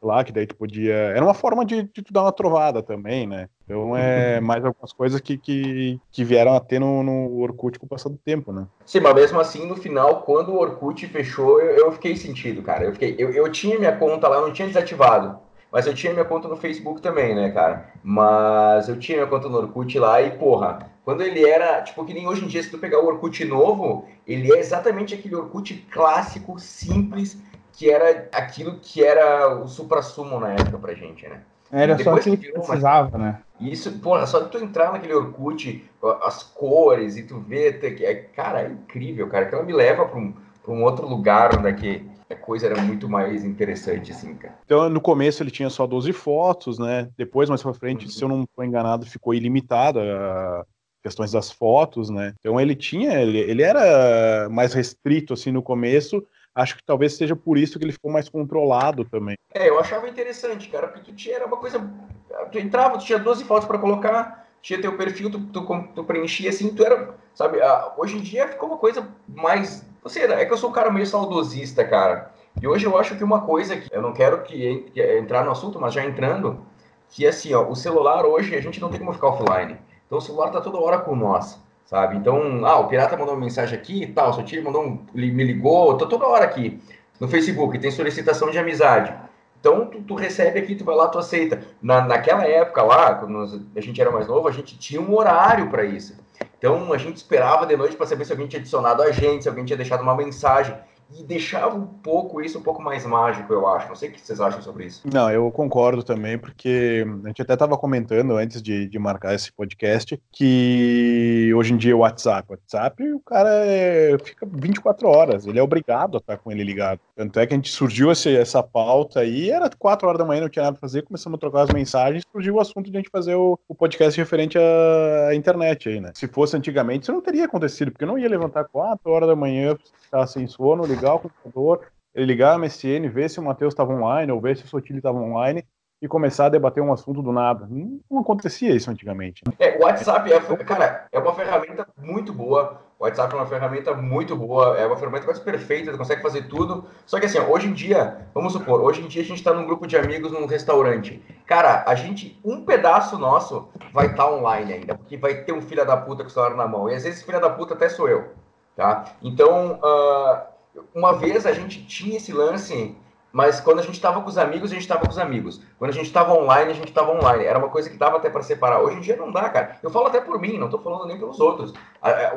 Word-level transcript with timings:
lá, 0.00 0.22
que 0.22 0.32
daí 0.32 0.46
tu 0.46 0.54
podia. 0.54 0.94
Era 0.94 1.24
uma 1.24 1.34
forma 1.34 1.64
de, 1.64 1.82
de 1.82 2.02
tu 2.02 2.12
dar 2.12 2.22
uma 2.22 2.32
trovada 2.32 2.82
também, 2.82 3.26
né? 3.26 3.48
Então 3.72 3.96
é 3.96 4.38
mais 4.38 4.62
algumas 4.62 4.92
coisas 4.92 5.18
que, 5.18 5.38
que, 5.38 5.98
que 6.10 6.22
vieram 6.22 6.54
a 6.54 6.60
ter 6.60 6.78
no, 6.78 7.02
no 7.02 7.40
Orkut 7.40 7.78
com 7.78 7.86
o 7.86 7.88
passar 7.88 8.10
do 8.10 8.18
tempo, 8.18 8.52
né? 8.52 8.66
Sim, 8.84 9.00
mas 9.00 9.14
mesmo 9.14 9.40
assim, 9.40 9.66
no 9.66 9.76
final, 9.76 10.22
quando 10.22 10.50
o 10.52 10.58
Orkut 10.58 11.06
fechou, 11.06 11.58
eu, 11.58 11.86
eu 11.86 11.92
fiquei 11.92 12.14
sentido, 12.14 12.62
cara. 12.62 12.84
Eu, 12.84 12.92
fiquei, 12.92 13.16
eu, 13.18 13.30
eu 13.30 13.50
tinha 13.50 13.78
minha 13.78 13.96
conta 13.96 14.28
lá, 14.28 14.36
eu 14.36 14.42
não 14.42 14.52
tinha 14.52 14.68
desativado. 14.68 15.38
Mas 15.70 15.86
eu 15.86 15.94
tinha 15.94 16.12
minha 16.12 16.26
conta 16.26 16.48
no 16.48 16.56
Facebook 16.56 17.00
também, 17.00 17.34
né, 17.34 17.50
cara? 17.50 17.90
Mas 18.04 18.90
eu 18.90 18.98
tinha 18.98 19.16
minha 19.16 19.28
conta 19.28 19.48
no 19.48 19.56
Orkut 19.56 19.98
lá 19.98 20.20
e, 20.20 20.32
porra, 20.32 20.90
quando 21.02 21.22
ele 21.22 21.48
era, 21.48 21.80
tipo, 21.80 22.04
que 22.04 22.12
nem 22.12 22.28
hoje 22.28 22.44
em 22.44 22.48
dia, 22.48 22.62
se 22.62 22.70
tu 22.70 22.76
pegar 22.76 23.00
o 23.00 23.06
Orkut 23.06 23.42
novo, 23.46 24.06
ele 24.26 24.52
é 24.52 24.58
exatamente 24.58 25.14
aquele 25.14 25.34
Orkut 25.34 25.74
clássico, 25.90 26.58
simples, 26.58 27.38
que 27.72 27.90
era 27.90 28.28
aquilo 28.32 28.78
que 28.82 29.02
era 29.02 29.56
o 29.56 29.66
supra-sumo 29.66 30.38
na 30.38 30.52
época 30.52 30.76
pra 30.76 30.92
gente, 30.92 31.26
né? 31.26 31.40
Era 31.72 31.98
só 31.98 32.14
aquilo 32.14 32.36
que, 32.36 32.46
que 32.46 32.52
precisava, 32.52 33.16
né? 33.16 33.38
Isso, 33.58 33.90
porra, 33.98 34.26
só 34.26 34.40
de 34.40 34.50
tu 34.50 34.58
entrar 34.58 34.92
naquele 34.92 35.14
Orkut, 35.14 35.82
as 36.22 36.42
cores 36.42 37.16
e 37.16 37.22
tu 37.22 37.40
ver, 37.40 37.80
é, 37.82 38.14
cara, 38.14 38.62
é 38.62 38.70
incrível, 38.70 39.26
cara. 39.28 39.46
Aquela 39.46 39.62
me 39.62 39.72
leva 39.72 40.04
para 40.04 40.18
um, 40.18 40.34
pra 40.62 40.72
um 40.72 40.84
outro 40.84 41.08
lugar 41.08 41.56
onde 41.58 41.68
é 41.68 41.72
que 41.72 42.06
a 42.28 42.34
coisa 42.34 42.66
era 42.66 42.82
muito 42.82 43.08
mais 43.08 43.44
interessante, 43.44 44.10
assim, 44.10 44.34
cara. 44.34 44.58
Então, 44.64 44.88
no 44.90 45.00
começo 45.00 45.42
ele 45.42 45.50
tinha 45.50 45.70
só 45.70 45.86
12 45.86 46.12
fotos, 46.12 46.78
né? 46.78 47.08
Depois, 47.16 47.48
mais 47.48 47.62
pra 47.62 47.72
frente, 47.72 48.04
uhum. 48.04 48.10
se 48.10 48.22
eu 48.22 48.28
não 48.28 48.42
estou 48.42 48.64
enganado, 48.64 49.06
ficou 49.06 49.32
ilimitado 49.32 50.00
a 50.00 50.64
questões 51.02 51.32
das 51.32 51.50
fotos, 51.50 52.10
né? 52.10 52.34
Então 52.38 52.60
ele 52.60 52.76
tinha, 52.76 53.20
ele, 53.20 53.38
ele 53.38 53.62
era 53.62 54.48
mais 54.48 54.72
restrito, 54.72 55.34
assim, 55.34 55.50
no 55.50 55.62
começo, 55.62 56.24
acho 56.54 56.76
que 56.76 56.84
talvez 56.84 57.14
seja 57.14 57.34
por 57.34 57.58
isso 57.58 57.78
que 57.78 57.84
ele 57.84 57.92
ficou 57.92 58.10
mais 58.10 58.28
controlado 58.28 59.04
também. 59.04 59.36
É, 59.54 59.68
eu 59.68 59.78
achava 59.78 60.08
interessante, 60.08 60.68
cara, 60.68 60.88
porque 60.88 61.10
tu 61.10 61.14
tinha, 61.14 61.36
era 61.36 61.46
uma 61.46 61.56
coisa. 61.56 61.90
Tu 62.50 62.58
entrava, 62.58 62.98
tu 62.98 63.04
tinha 63.04 63.18
12 63.18 63.44
fotos 63.44 63.66
para 63.66 63.78
colocar, 63.78 64.46
tinha 64.60 64.80
teu 64.80 64.96
perfil, 64.96 65.30
tu, 65.30 65.40
tu, 65.40 65.88
tu, 65.94 66.04
preenchia 66.04 66.50
assim, 66.50 66.74
tu 66.74 66.84
era. 66.84 67.14
Sabe, 67.34 67.58
hoje 67.96 68.18
em 68.18 68.20
dia 68.20 68.48
ficou 68.48 68.68
uma 68.68 68.78
coisa 68.78 69.08
mais. 69.26 69.86
Você, 70.02 70.20
é 70.20 70.44
que 70.44 70.52
eu 70.52 70.58
sou 70.58 70.70
um 70.70 70.72
cara 70.72 70.90
meio 70.90 71.06
saudosista, 71.06 71.84
cara. 71.84 72.32
E 72.60 72.66
hoje 72.66 72.84
eu 72.84 72.98
acho 72.98 73.16
que 73.16 73.24
uma 73.24 73.42
coisa 73.42 73.76
que 73.76 73.88
eu 73.94 74.02
não 74.02 74.12
quero 74.12 74.42
que, 74.42 74.90
que 74.92 75.18
entrar 75.18 75.44
no 75.44 75.50
assunto, 75.50 75.80
mas 75.80 75.94
já 75.94 76.04
entrando, 76.04 76.66
que 77.08 77.26
assim, 77.26 77.54
ó, 77.54 77.66
o 77.66 77.74
celular 77.74 78.26
hoje 78.26 78.54
a 78.54 78.60
gente 78.60 78.80
não 78.80 78.90
tem 78.90 78.98
como 78.98 79.12
ficar 79.12 79.28
offline. 79.28 79.78
Então 80.06 80.18
o 80.18 80.20
celular 80.20 80.50
tá 80.50 80.60
toda 80.60 80.78
hora 80.78 80.98
com 80.98 81.16
nós 81.16 81.61
sabe? 81.92 82.16
Então, 82.16 82.64
ah, 82.64 82.78
o 82.78 82.88
pirata 82.88 83.18
mandou 83.18 83.34
uma 83.34 83.44
mensagem 83.44 83.78
aqui 83.78 84.04
e 84.04 84.06
tal, 84.06 84.32
seu 84.32 84.42
tio 84.42 84.64
mandou 84.64 84.82
um, 84.82 85.06
me 85.12 85.44
ligou, 85.44 85.94
tô 85.98 86.06
toda 86.06 86.26
hora 86.26 86.42
aqui 86.42 86.80
no 87.20 87.28
Facebook, 87.28 87.78
tem 87.78 87.90
solicitação 87.90 88.50
de 88.50 88.58
amizade. 88.58 89.14
Então, 89.60 89.84
tu, 89.84 90.00
tu, 90.00 90.14
recebe 90.14 90.58
aqui, 90.58 90.74
tu 90.74 90.86
vai 90.86 90.96
lá, 90.96 91.06
tu 91.08 91.18
aceita. 91.18 91.60
Na, 91.82 92.00
naquela 92.00 92.44
época 92.44 92.82
lá, 92.82 93.14
quando 93.16 93.32
nós, 93.32 93.60
a 93.76 93.80
gente 93.82 94.00
era 94.00 94.10
mais 94.10 94.26
novo, 94.26 94.48
a 94.48 94.50
gente 94.50 94.78
tinha 94.78 95.02
um 95.02 95.14
horário 95.14 95.68
para 95.68 95.84
isso. 95.84 96.16
Então, 96.56 96.94
a 96.94 96.96
gente 96.96 97.18
esperava 97.18 97.66
de 97.66 97.76
noite 97.76 97.94
para 97.94 98.06
saber 98.06 98.24
se 98.24 98.32
alguém 98.32 98.46
tinha 98.46 98.58
adicionado 98.58 99.02
a 99.02 99.12
gente, 99.12 99.42
se 99.42 99.48
alguém 99.50 99.66
tinha 99.66 99.76
deixado 99.76 100.00
uma 100.00 100.16
mensagem 100.16 100.74
e 101.18 101.22
deixava 101.22 101.74
um 101.76 101.86
pouco 101.86 102.40
isso 102.40 102.58
um 102.58 102.62
pouco 102.62 102.82
mais 102.82 103.04
mágico, 103.04 103.52
eu 103.52 103.66
acho. 103.68 103.88
Não 103.88 103.94
sei 103.94 104.08
o 104.08 104.12
que 104.12 104.20
vocês 104.20 104.40
acham 104.40 104.62
sobre 104.62 104.86
isso. 104.86 105.02
Não, 105.12 105.30
eu 105.30 105.50
concordo 105.50 106.02
também, 106.02 106.38
porque 106.38 107.04
a 107.24 107.28
gente 107.28 107.42
até 107.42 107.54
estava 107.54 107.76
comentando 107.76 108.36
antes 108.36 108.62
de, 108.62 108.88
de 108.88 108.98
marcar 108.98 109.34
esse 109.34 109.52
podcast 109.52 110.20
que 110.32 111.52
hoje 111.54 111.74
em 111.74 111.76
dia 111.76 111.96
o 111.96 112.00
WhatsApp, 112.00 112.48
o 112.48 112.52
WhatsApp, 112.52 113.12
o 113.12 113.20
cara 113.20 113.50
é, 113.50 114.16
fica 114.22 114.46
24 114.50 115.08
horas, 115.08 115.46
ele 115.46 115.58
é 115.58 115.62
obrigado 115.62 116.16
a 116.16 116.18
estar 116.18 116.36
com 116.38 116.50
ele 116.50 116.64
ligado. 116.64 117.00
Tanto 117.14 117.38
é 117.38 117.46
que 117.46 117.54
a 117.54 117.56
gente 117.56 117.70
surgiu 117.70 118.10
esse, 118.10 118.34
essa 118.34 118.62
pauta 118.62 119.20
aí, 119.20 119.50
era 119.50 119.68
4 119.70 120.08
horas 120.08 120.18
da 120.18 120.24
manhã, 120.24 120.42
não 120.42 120.48
tinha 120.48 120.64
nada 120.64 120.74
para 120.74 120.80
fazer, 120.80 121.02
começamos 121.02 121.36
a 121.36 121.40
trocar 121.40 121.62
as 121.62 121.70
mensagens, 121.70 122.24
surgiu 122.30 122.54
o 122.54 122.60
assunto 122.60 122.90
de 122.90 122.96
a 122.96 123.00
gente 123.00 123.10
fazer 123.10 123.34
o, 123.34 123.58
o 123.68 123.74
podcast 123.74 124.18
referente 124.18 124.58
à 124.58 125.34
internet 125.34 125.88
aí, 125.88 126.00
né? 126.00 126.12
Se 126.14 126.26
fosse 126.26 126.56
antigamente, 126.56 127.02
isso 127.02 127.12
não 127.12 127.20
teria 127.20 127.44
acontecido, 127.44 127.90
porque 127.90 128.04
eu 128.04 128.08
não 128.08 128.18
ia 128.18 128.28
levantar 128.28 128.64
4 128.64 129.10
horas 129.10 129.28
da 129.28 129.36
manhã, 129.36 129.76
ficar 130.00 130.26
sem 130.26 130.46
sono, 130.46 130.84
ligar 130.84 131.01
ligar 131.02 131.14
o 131.14 131.18
computador, 131.18 131.80
ligar 132.14 132.54
a 132.54 132.58
MSN, 132.58 133.08
ver 133.08 133.28
se 133.28 133.40
o 133.40 133.42
Matheus 133.42 133.72
estava 133.72 133.92
online 133.92 134.30
ou 134.30 134.40
ver 134.40 134.56
se 134.56 134.64
o 134.64 134.68
Sotile 134.68 134.98
estava 134.98 135.18
online 135.18 135.64
e 136.00 136.08
começar 136.08 136.46
a 136.46 136.48
debater 136.48 136.82
um 136.82 136.92
assunto 136.92 137.22
do 137.22 137.32
nada. 137.32 137.68
Não, 137.70 138.20
acontecia 138.20 138.74
isso 138.74 138.90
antigamente. 138.90 139.42
É, 139.58 139.78
o 139.78 139.82
WhatsApp, 139.82 140.32
é, 140.32 140.40
cara, 140.64 141.06
é 141.12 141.18
uma 141.18 141.32
ferramenta 141.32 141.86
muito 141.96 142.32
boa. 142.32 142.80
O 142.98 143.04
WhatsApp 143.04 143.32
é 143.32 143.36
uma 143.36 143.46
ferramenta 143.46 143.94
muito 143.94 144.36
boa, 144.36 144.76
é 144.78 144.86
uma 144.86 144.96
ferramenta 144.96 145.24
quase 145.24 145.40
perfeita, 145.40 145.96
consegue 145.96 146.22
fazer 146.22 146.48
tudo. 146.48 146.86
Só 147.06 147.18
que 147.20 147.26
assim, 147.26 147.38
hoje 147.38 147.68
em 147.68 147.72
dia, 147.72 148.26
vamos 148.34 148.52
supor, 148.52 148.80
hoje 148.80 149.00
em 149.00 149.08
dia 149.08 149.22
a 149.22 149.24
gente 149.24 149.38
está 149.38 149.52
num 149.52 149.64
grupo 149.64 149.86
de 149.86 149.96
amigos 149.96 150.32
num 150.32 150.46
restaurante. 150.46 151.22
Cara, 151.46 151.84
a 151.86 151.94
gente, 151.94 152.38
um 152.44 152.64
pedaço 152.64 153.18
nosso 153.18 153.68
vai 153.92 154.06
estar 154.06 154.24
tá 154.24 154.32
online 154.32 154.72
ainda, 154.72 154.96
porque 154.96 155.16
vai 155.16 155.34
ter 155.34 155.52
um 155.52 155.62
filho 155.62 155.86
da 155.86 155.96
puta 155.96 156.24
com 156.24 156.28
o 156.28 156.32
celular 156.32 156.56
na 156.56 156.66
mão. 156.66 156.90
E 156.90 156.94
às 156.94 157.04
vezes 157.04 157.22
filho 157.22 157.40
da 157.40 157.50
puta 157.50 157.74
até 157.74 157.88
sou 157.88 158.08
eu, 158.08 158.32
tá? 158.76 159.04
Então, 159.22 159.80
uh, 159.82 160.51
uma 160.94 161.12
vez 161.14 161.46
a 161.46 161.52
gente 161.52 161.84
tinha 161.86 162.16
esse 162.16 162.32
lance, 162.32 162.94
mas 163.32 163.60
quando 163.60 163.78
a 163.78 163.82
gente 163.82 163.94
estava 163.94 164.20
com 164.20 164.28
os 164.28 164.36
amigos, 164.36 164.70
a 164.70 164.74
gente 164.74 164.82
estava 164.82 165.00
com 165.00 165.10
os 165.10 165.18
amigos. 165.18 165.62
Quando 165.78 165.90
a 165.90 165.94
gente 165.94 166.06
estava 166.06 166.34
online, 166.34 166.70
a 166.70 166.74
gente 166.74 166.88
estava 166.88 167.12
online. 167.12 167.44
Era 167.44 167.58
uma 167.58 167.70
coisa 167.70 167.88
que 167.88 167.96
dava 167.96 168.18
até 168.18 168.28
para 168.28 168.42
separar. 168.42 168.82
Hoje 168.82 168.98
em 168.98 169.00
dia 169.00 169.16
não 169.16 169.32
dá, 169.32 169.48
cara. 169.48 169.76
Eu 169.82 169.90
falo 169.90 170.08
até 170.08 170.20
por 170.20 170.38
mim, 170.38 170.58
não 170.58 170.66
estou 170.66 170.80
falando 170.80 171.06
nem 171.06 171.18
pelos 171.18 171.40
outros. 171.40 171.72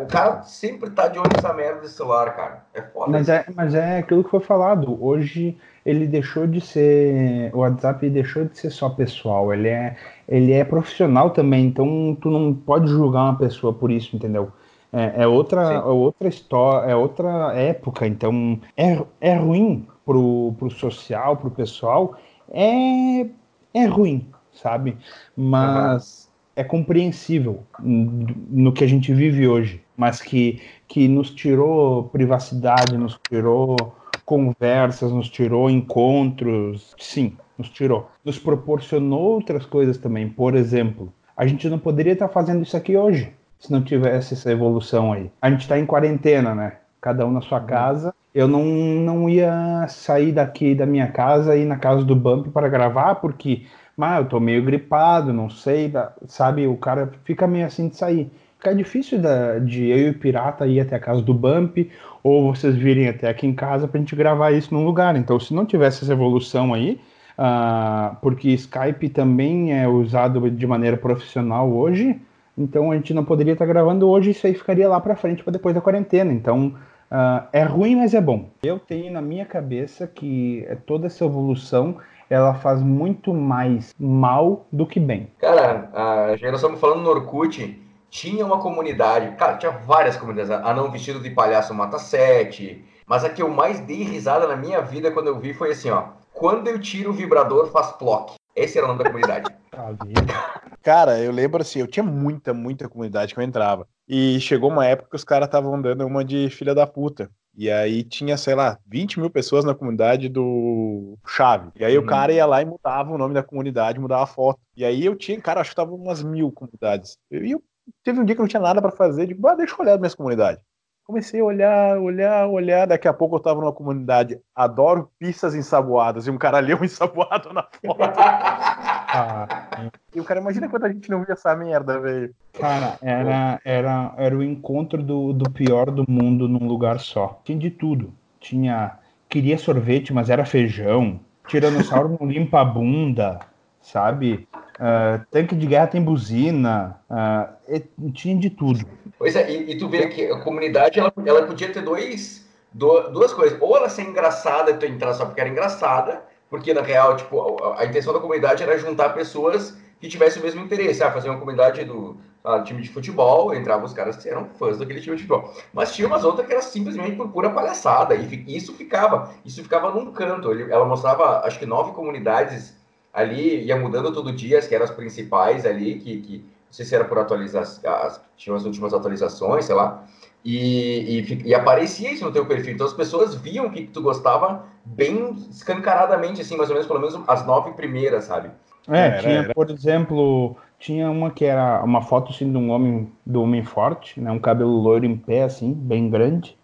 O 0.01 0.05
cara 0.05 0.41
sempre 0.43 0.89
tá 0.89 1.09
de 1.09 1.19
olho 1.19 1.29
nessa 1.35 1.53
merda 1.53 1.81
desse 1.81 1.95
celular, 1.95 2.33
cara. 2.33 2.63
É 2.73 2.81
foda. 2.81 3.11
Mas 3.11 3.27
é, 3.27 3.45
mas 3.53 3.75
é 3.75 3.97
aquilo 3.99 4.23
que 4.23 4.29
foi 4.29 4.39
falado. 4.39 4.97
Hoje 5.03 5.57
ele 5.85 6.07
deixou 6.07 6.47
de 6.47 6.61
ser. 6.61 7.53
O 7.53 7.59
WhatsApp 7.59 8.09
deixou 8.09 8.45
de 8.45 8.57
ser 8.57 8.69
só 8.69 8.89
pessoal. 8.89 9.53
Ele 9.53 9.67
é, 9.67 9.97
ele 10.29 10.53
é 10.53 10.63
profissional 10.63 11.29
também. 11.31 11.65
Então 11.65 12.17
tu 12.21 12.29
não 12.29 12.53
pode 12.53 12.87
julgar 12.87 13.23
uma 13.23 13.37
pessoa 13.37 13.73
por 13.73 13.91
isso, 13.91 14.15
entendeu? 14.15 14.49
É, 14.95 15.23
é 15.23 15.27
outra, 15.27 15.61
é 15.73 15.79
outra 15.79 16.29
história, 16.29 16.89
é 16.89 16.95
outra 16.95 17.53
época, 17.53 18.07
então 18.07 18.57
é, 18.77 18.97
é 19.19 19.35
ruim 19.35 19.85
pro, 20.05 20.55
pro 20.57 20.71
social, 20.71 21.35
pro 21.35 21.51
pessoal, 21.51 22.15
é, 22.49 23.27
é 23.73 23.85
ruim, 23.87 24.25
sabe? 24.53 24.97
Mas 25.35 26.29
uhum. 26.29 26.53
é 26.55 26.63
compreensível 26.63 27.61
no 27.77 28.71
que 28.71 28.85
a 28.85 28.87
gente 28.87 29.13
vive 29.13 29.45
hoje, 29.45 29.83
mas 29.97 30.21
que, 30.21 30.61
que 30.87 31.09
nos 31.09 31.29
tirou 31.29 32.05
privacidade, 32.05 32.97
nos 32.97 33.19
tirou 33.27 33.75
conversas, 34.23 35.11
nos 35.11 35.27
tirou 35.29 35.69
encontros, 35.69 36.95
sim, 36.97 37.35
nos 37.57 37.69
tirou. 37.69 38.09
Nos 38.23 38.39
proporcionou 38.39 39.33
outras 39.33 39.65
coisas 39.65 39.97
também, 39.97 40.29
por 40.29 40.55
exemplo, 40.55 41.11
a 41.35 41.45
gente 41.45 41.67
não 41.69 41.77
poderia 41.77 42.13
estar 42.13 42.29
fazendo 42.29 42.63
isso 42.63 42.77
aqui 42.77 42.95
hoje 42.95 43.33
se 43.59 43.71
não 43.71 43.81
tivesse 43.81 44.33
essa 44.33 44.51
evolução 44.51 45.13
aí. 45.13 45.31
A 45.41 45.49
gente 45.49 45.61
está 45.61 45.77
em 45.77 45.85
quarentena, 45.85 46.53
né? 46.53 46.73
Cada 47.01 47.25
um 47.25 47.31
na 47.31 47.41
sua 47.41 47.59
uhum. 47.59 47.65
casa. 47.65 48.13
Eu 48.33 48.47
não, 48.47 48.63
não 48.65 49.29
ia 49.29 49.85
sair 49.87 50.31
daqui 50.31 50.75
da 50.75 50.85
minha 50.85 51.07
casa 51.07 51.55
e 51.55 51.61
ir 51.61 51.65
na 51.65 51.77
casa 51.77 52.03
do 52.03 52.15
Bump 52.15 52.47
para 52.47 52.67
gravar, 52.67 53.15
porque, 53.15 53.63
mas 53.95 54.19
eu 54.19 54.25
tô 54.25 54.39
meio 54.39 54.63
gripado, 54.63 55.31
não 55.31 55.49
sei, 55.49 55.91
sabe? 56.27 56.67
O 56.67 56.75
cara 56.75 57.11
fica 57.23 57.47
meio 57.47 57.65
assim 57.65 57.87
de 57.87 57.95
sair. 57.95 58.29
Fica 58.57 58.75
difícil 58.75 59.21
da, 59.21 59.59
de 59.59 59.85
eu 59.85 59.97
e 59.97 60.09
o 60.09 60.13
Pirata 60.15 60.67
ir 60.67 60.79
até 60.79 60.95
a 60.95 60.99
casa 60.99 61.21
do 61.21 61.33
Bump, 61.33 61.89
ou 62.23 62.53
vocês 62.53 62.75
virem 62.75 63.07
até 63.07 63.29
aqui 63.29 63.45
em 63.45 63.53
casa 63.53 63.87
para 63.87 63.99
a 63.99 64.01
gente 64.01 64.15
gravar 64.15 64.51
isso 64.51 64.73
num 64.73 64.83
lugar. 64.83 65.15
Então, 65.15 65.39
se 65.39 65.53
não 65.53 65.65
tivesse 65.65 66.03
essa 66.03 66.11
evolução 66.11 66.73
aí, 66.73 66.99
uh, 67.37 68.15
porque 68.21 68.49
Skype 68.49 69.09
também 69.09 69.79
é 69.79 69.87
usado 69.87 70.49
de 70.49 70.67
maneira 70.67 70.97
profissional 70.97 71.71
hoje, 71.71 72.19
então 72.57 72.91
a 72.91 72.95
gente 72.95 73.13
não 73.13 73.25
poderia 73.25 73.53
estar 73.53 73.65
gravando 73.65 74.09
hoje, 74.09 74.31
isso 74.31 74.47
aí 74.47 74.53
ficaria 74.53 74.87
lá 74.87 74.99
para 74.99 75.15
frente 75.15 75.43
para 75.43 75.53
depois 75.53 75.75
da 75.75 75.81
quarentena. 75.81 76.31
Então 76.31 76.75
uh, 77.11 77.47
é 77.51 77.63
ruim, 77.63 77.95
mas 77.95 78.13
é 78.13 78.21
bom. 78.21 78.49
Eu 78.63 78.79
tenho 78.79 79.11
na 79.11 79.21
minha 79.21 79.45
cabeça 79.45 80.07
que 80.07 80.67
toda 80.85 81.07
essa 81.07 81.25
evolução 81.25 81.97
ela 82.29 82.53
faz 82.55 82.81
muito 82.81 83.33
mais 83.33 83.93
mal 83.99 84.65
do 84.71 84.85
que 84.85 84.99
bem. 84.99 85.27
Cara, 85.37 85.89
a 85.93 86.35
geração 86.35 86.75
falando 86.77 87.01
no 87.01 87.09
Orkut 87.09 87.81
tinha 88.09 88.45
uma 88.45 88.59
comunidade, 88.59 89.35
cara, 89.35 89.57
tinha 89.57 89.71
várias 89.71 90.15
comunidades. 90.15 90.51
A 90.51 90.73
não 90.73 90.89
vestido 90.89 91.19
de 91.19 91.29
palhaço 91.29 91.73
mata 91.73 91.99
sete. 91.99 92.83
Mas 93.05 93.23
a 93.23 93.29
que 93.29 93.41
eu 93.41 93.49
mais 93.49 93.79
dei 93.81 94.03
risada 94.03 94.47
na 94.47 94.55
minha 94.55 94.81
vida 94.81 95.11
quando 95.11 95.27
eu 95.27 95.39
vi 95.39 95.53
foi 95.53 95.71
assim, 95.71 95.89
ó. 95.89 96.05
Quando 96.33 96.67
eu 96.67 96.79
tiro 96.79 97.11
o 97.11 97.13
vibrador, 97.13 97.67
faz 97.67 97.91
plock. 97.91 98.33
Esse 98.55 98.77
era 98.77 98.85
o 98.85 98.89
nome 98.89 99.03
da 99.03 99.09
comunidade. 99.09 99.53
Cara, 100.85 101.19
eu 101.19 101.31
lembro 101.31 101.63
assim, 101.63 101.79
eu 101.79 101.87
tinha 101.87 102.03
muita, 102.03 102.53
muita 102.53 102.87
comunidade 102.87 103.33
que 103.33 103.39
eu 103.39 103.43
entrava. 103.43 103.87
E 104.07 104.39
chegou 104.39 104.69
uma 104.69 104.85
época 104.85 105.09
que 105.09 105.15
os 105.15 105.23
caras 105.23 105.47
estavam 105.47 105.81
dando 105.81 106.05
uma 106.05 106.23
de 106.23 106.47
filha 106.51 106.75
da 106.75 106.85
puta. 106.85 107.27
E 107.57 107.71
aí 107.71 108.03
tinha, 108.03 108.37
sei 108.37 108.53
lá, 108.53 108.77
20 108.85 109.19
mil 109.19 109.31
pessoas 109.31 109.65
na 109.65 109.73
comunidade 109.73 110.29
do 110.29 111.17
Chave. 111.25 111.71
E 111.75 111.83
aí 111.83 111.97
uhum. 111.97 112.03
o 112.03 112.05
cara 112.05 112.31
ia 112.31 112.45
lá 112.45 112.61
e 112.61 112.65
mudava 112.65 113.11
o 113.11 113.17
nome 113.17 113.33
da 113.33 113.41
comunidade, 113.41 113.99
mudava 113.99 114.25
a 114.25 114.27
foto. 114.27 114.59
E 114.77 114.85
aí 114.85 115.03
eu 115.03 115.15
tinha, 115.15 115.41
cara, 115.41 115.59
acho 115.59 115.71
que 115.71 115.75
tava 115.75 115.91
umas 115.91 116.21
mil 116.21 116.51
comunidades. 116.51 117.17
E 117.31 117.49
eu, 117.49 117.63
teve 118.03 118.19
um 118.19 118.23
dia 118.23 118.35
que 118.35 118.41
eu 118.41 118.43
não 118.43 118.49
tinha 118.49 118.61
nada 118.61 118.79
para 118.79 118.91
fazer, 118.91 119.25
digo, 119.25 119.47
ah, 119.47 119.55
deixa 119.55 119.73
eu 119.73 119.79
olhar 119.79 119.93
as 119.93 119.99
minhas 119.99 120.13
comunidades. 120.13 120.61
Comecei 121.05 121.39
a 121.39 121.43
olhar, 121.43 121.99
olhar, 121.99 122.47
olhar. 122.47 122.87
Daqui 122.87 123.07
a 123.07 123.13
pouco 123.13 123.35
eu 123.35 123.39
tava 123.39 123.61
numa 123.61 123.71
comunidade. 123.71 124.39
Adoro 124.55 125.11
pizzas 125.19 125.53
ensaboadas. 125.53 126.25
E 126.25 126.31
um 126.31 126.37
cara 126.37 126.57
leu 126.59 126.83
ensaboado 126.83 127.53
na 127.53 127.61
foto. 127.61 128.01
ah, 128.17 129.47
e 130.15 130.19
o 130.19 130.23
cara, 130.23 130.39
imagina 130.39 130.67
quanta 130.67 130.91
gente 130.91 131.07
não 131.11 131.23
via 131.23 131.33
essa 131.33 131.55
merda, 131.55 131.99
velho. 131.99 132.33
Cara, 132.53 132.97
era, 133.03 133.61
era, 133.63 134.13
era 134.17 134.35
o 134.35 134.41
encontro 134.41 135.03
do, 135.03 135.31
do 135.31 135.47
pior 135.51 135.91
do 135.91 136.09
mundo 136.09 136.47
num 136.47 136.67
lugar 136.67 136.99
só. 136.99 137.39
Tinha 137.43 137.59
de 137.59 137.69
tudo. 137.69 138.11
Tinha. 138.39 138.97
Queria 139.29 139.59
sorvete, 139.59 140.11
mas 140.11 140.31
era 140.31 140.43
feijão. 140.43 141.19
Tiranossauro 141.47 142.17
não 142.19 142.27
limpa 142.27 142.61
a 142.61 142.65
bunda, 142.65 143.39
sabe? 143.79 144.47
Uh, 144.75 145.25
tanque 145.31 145.55
de 145.55 145.65
guerra 145.67 145.87
tem 145.87 146.01
buzina, 146.01 146.99
uh, 147.09 148.11
tinha 148.11 148.35
de 148.35 148.49
tudo. 148.49 148.85
Pois 149.17 149.35
é, 149.35 149.49
e, 149.49 149.71
e, 149.71 149.77
tu 149.77 149.87
vê 149.87 150.07
que 150.07 150.29
a 150.29 150.39
comunidade 150.41 150.99
ela, 150.99 151.13
ela 151.25 151.47
podia 151.47 151.71
ter 151.71 151.81
dois, 151.81 152.45
do, 152.73 153.09
duas 153.09 153.33
coisas. 153.33 153.57
Ou 153.61 153.77
ela 153.77 153.87
ser 153.87 154.01
engraçada 154.01 154.71
e 154.71 154.77
tu 154.77 154.85
entrar 154.85 155.13
só 155.13 155.25
porque 155.25 155.39
era 155.39 155.49
engraçada, 155.49 156.23
porque 156.49 156.73
na 156.73 156.81
real, 156.81 157.15
tipo, 157.15 157.63
a, 157.63 157.81
a 157.81 157.85
intenção 157.85 158.13
da 158.13 158.19
comunidade 158.19 158.63
era 158.63 158.77
juntar 158.77 159.09
pessoas 159.09 159.77
que 159.99 160.09
tivessem 160.09 160.41
o 160.41 160.45
mesmo 160.45 160.61
interesse. 160.61 161.01
Ah, 161.01 161.11
fazer 161.11 161.29
uma 161.29 161.39
comunidade 161.39 161.85
do 161.85 162.17
ah, 162.43 162.59
time 162.61 162.81
de 162.81 162.89
futebol, 162.89 163.55
entravam 163.55 163.85
os 163.85 163.93
caras 163.93 164.17
que 164.17 164.27
eram 164.27 164.49
fãs 164.59 164.77
daquele 164.77 164.99
time 164.99 165.15
de 165.15 165.23
futebol. 165.23 165.53
Mas 165.73 165.95
tinha 165.95 166.05
umas 166.05 166.25
outras 166.25 166.45
que 166.45 166.51
era 166.51 166.61
simplesmente 166.61 167.15
por 167.15 167.29
pura 167.29 167.49
palhaçada. 167.49 168.13
E 168.13 168.43
isso 168.57 168.73
ficava, 168.73 169.33
isso 169.45 169.63
ficava 169.63 169.89
num 169.91 170.11
canto. 170.11 170.51
ela 170.51 170.85
mostrava, 170.85 171.45
acho 171.45 171.57
que 171.57 171.65
nove 171.65 171.93
comunidades 171.93 172.75
ali, 173.15 173.63
ia 173.63 173.77
mudando 173.77 174.13
todo 174.13 174.33
dia, 174.33 174.59
as 174.59 174.67
que 174.67 174.75
eram 174.75 174.83
as 174.83 174.91
principais 174.91 175.65
ali, 175.65 175.95
que, 175.95 176.17
que 176.21 176.37
não 176.39 176.71
sei 176.71 176.85
se 176.85 176.93
era 176.93 177.05
por 177.05 177.17
atualização, 177.17 177.81
tinha 178.35 178.53
as 178.53 178.65
últimas 178.65 178.93
atualizações, 178.93 179.63
sei 179.63 179.73
lá. 179.73 180.03
E, 180.43 181.21
e, 181.21 181.41
e, 181.45 181.55
aparecia 181.55 182.11
isso 182.11 182.23
no 182.23 182.31
teu 182.31 182.45
perfil. 182.45 182.73
Então 182.73 182.85
as 182.85 182.93
pessoas 182.93 183.33
viam 183.33 183.69
que 183.69 183.87
tu 183.87 184.01
gostava 184.01 184.65
bem 184.83 185.33
escancaradamente, 185.49 186.41
assim, 186.41 186.55
mais 186.55 186.69
ou 186.69 186.75
menos, 186.75 186.87
pelo 186.87 186.99
menos 186.99 187.19
as 187.27 187.43
nove 187.47 187.71
primeiras, 187.71 188.25
sabe? 188.25 188.51
É, 188.87 189.07
era, 189.07 189.17
tinha, 189.19 189.39
era. 189.39 189.53
por 189.53 189.71
exemplo, 189.71 190.55
tinha 190.77 191.09
uma 191.09 191.31
que 191.31 191.45
era 191.45 191.83
uma 191.83 192.01
foto 192.01 192.31
assim 192.31 192.51
de 192.51 192.57
um 192.57 192.69
homem, 192.69 193.11
do 193.25 193.41
homem 193.41 193.63
forte, 193.63 194.19
né? 194.19 194.29
Um 194.29 194.37
cabelo 194.37 194.77
loiro 194.77 195.05
em 195.05 195.17
pé, 195.17 195.43
assim, 195.43 195.73
bem 195.73 196.09
grande. 196.09 196.55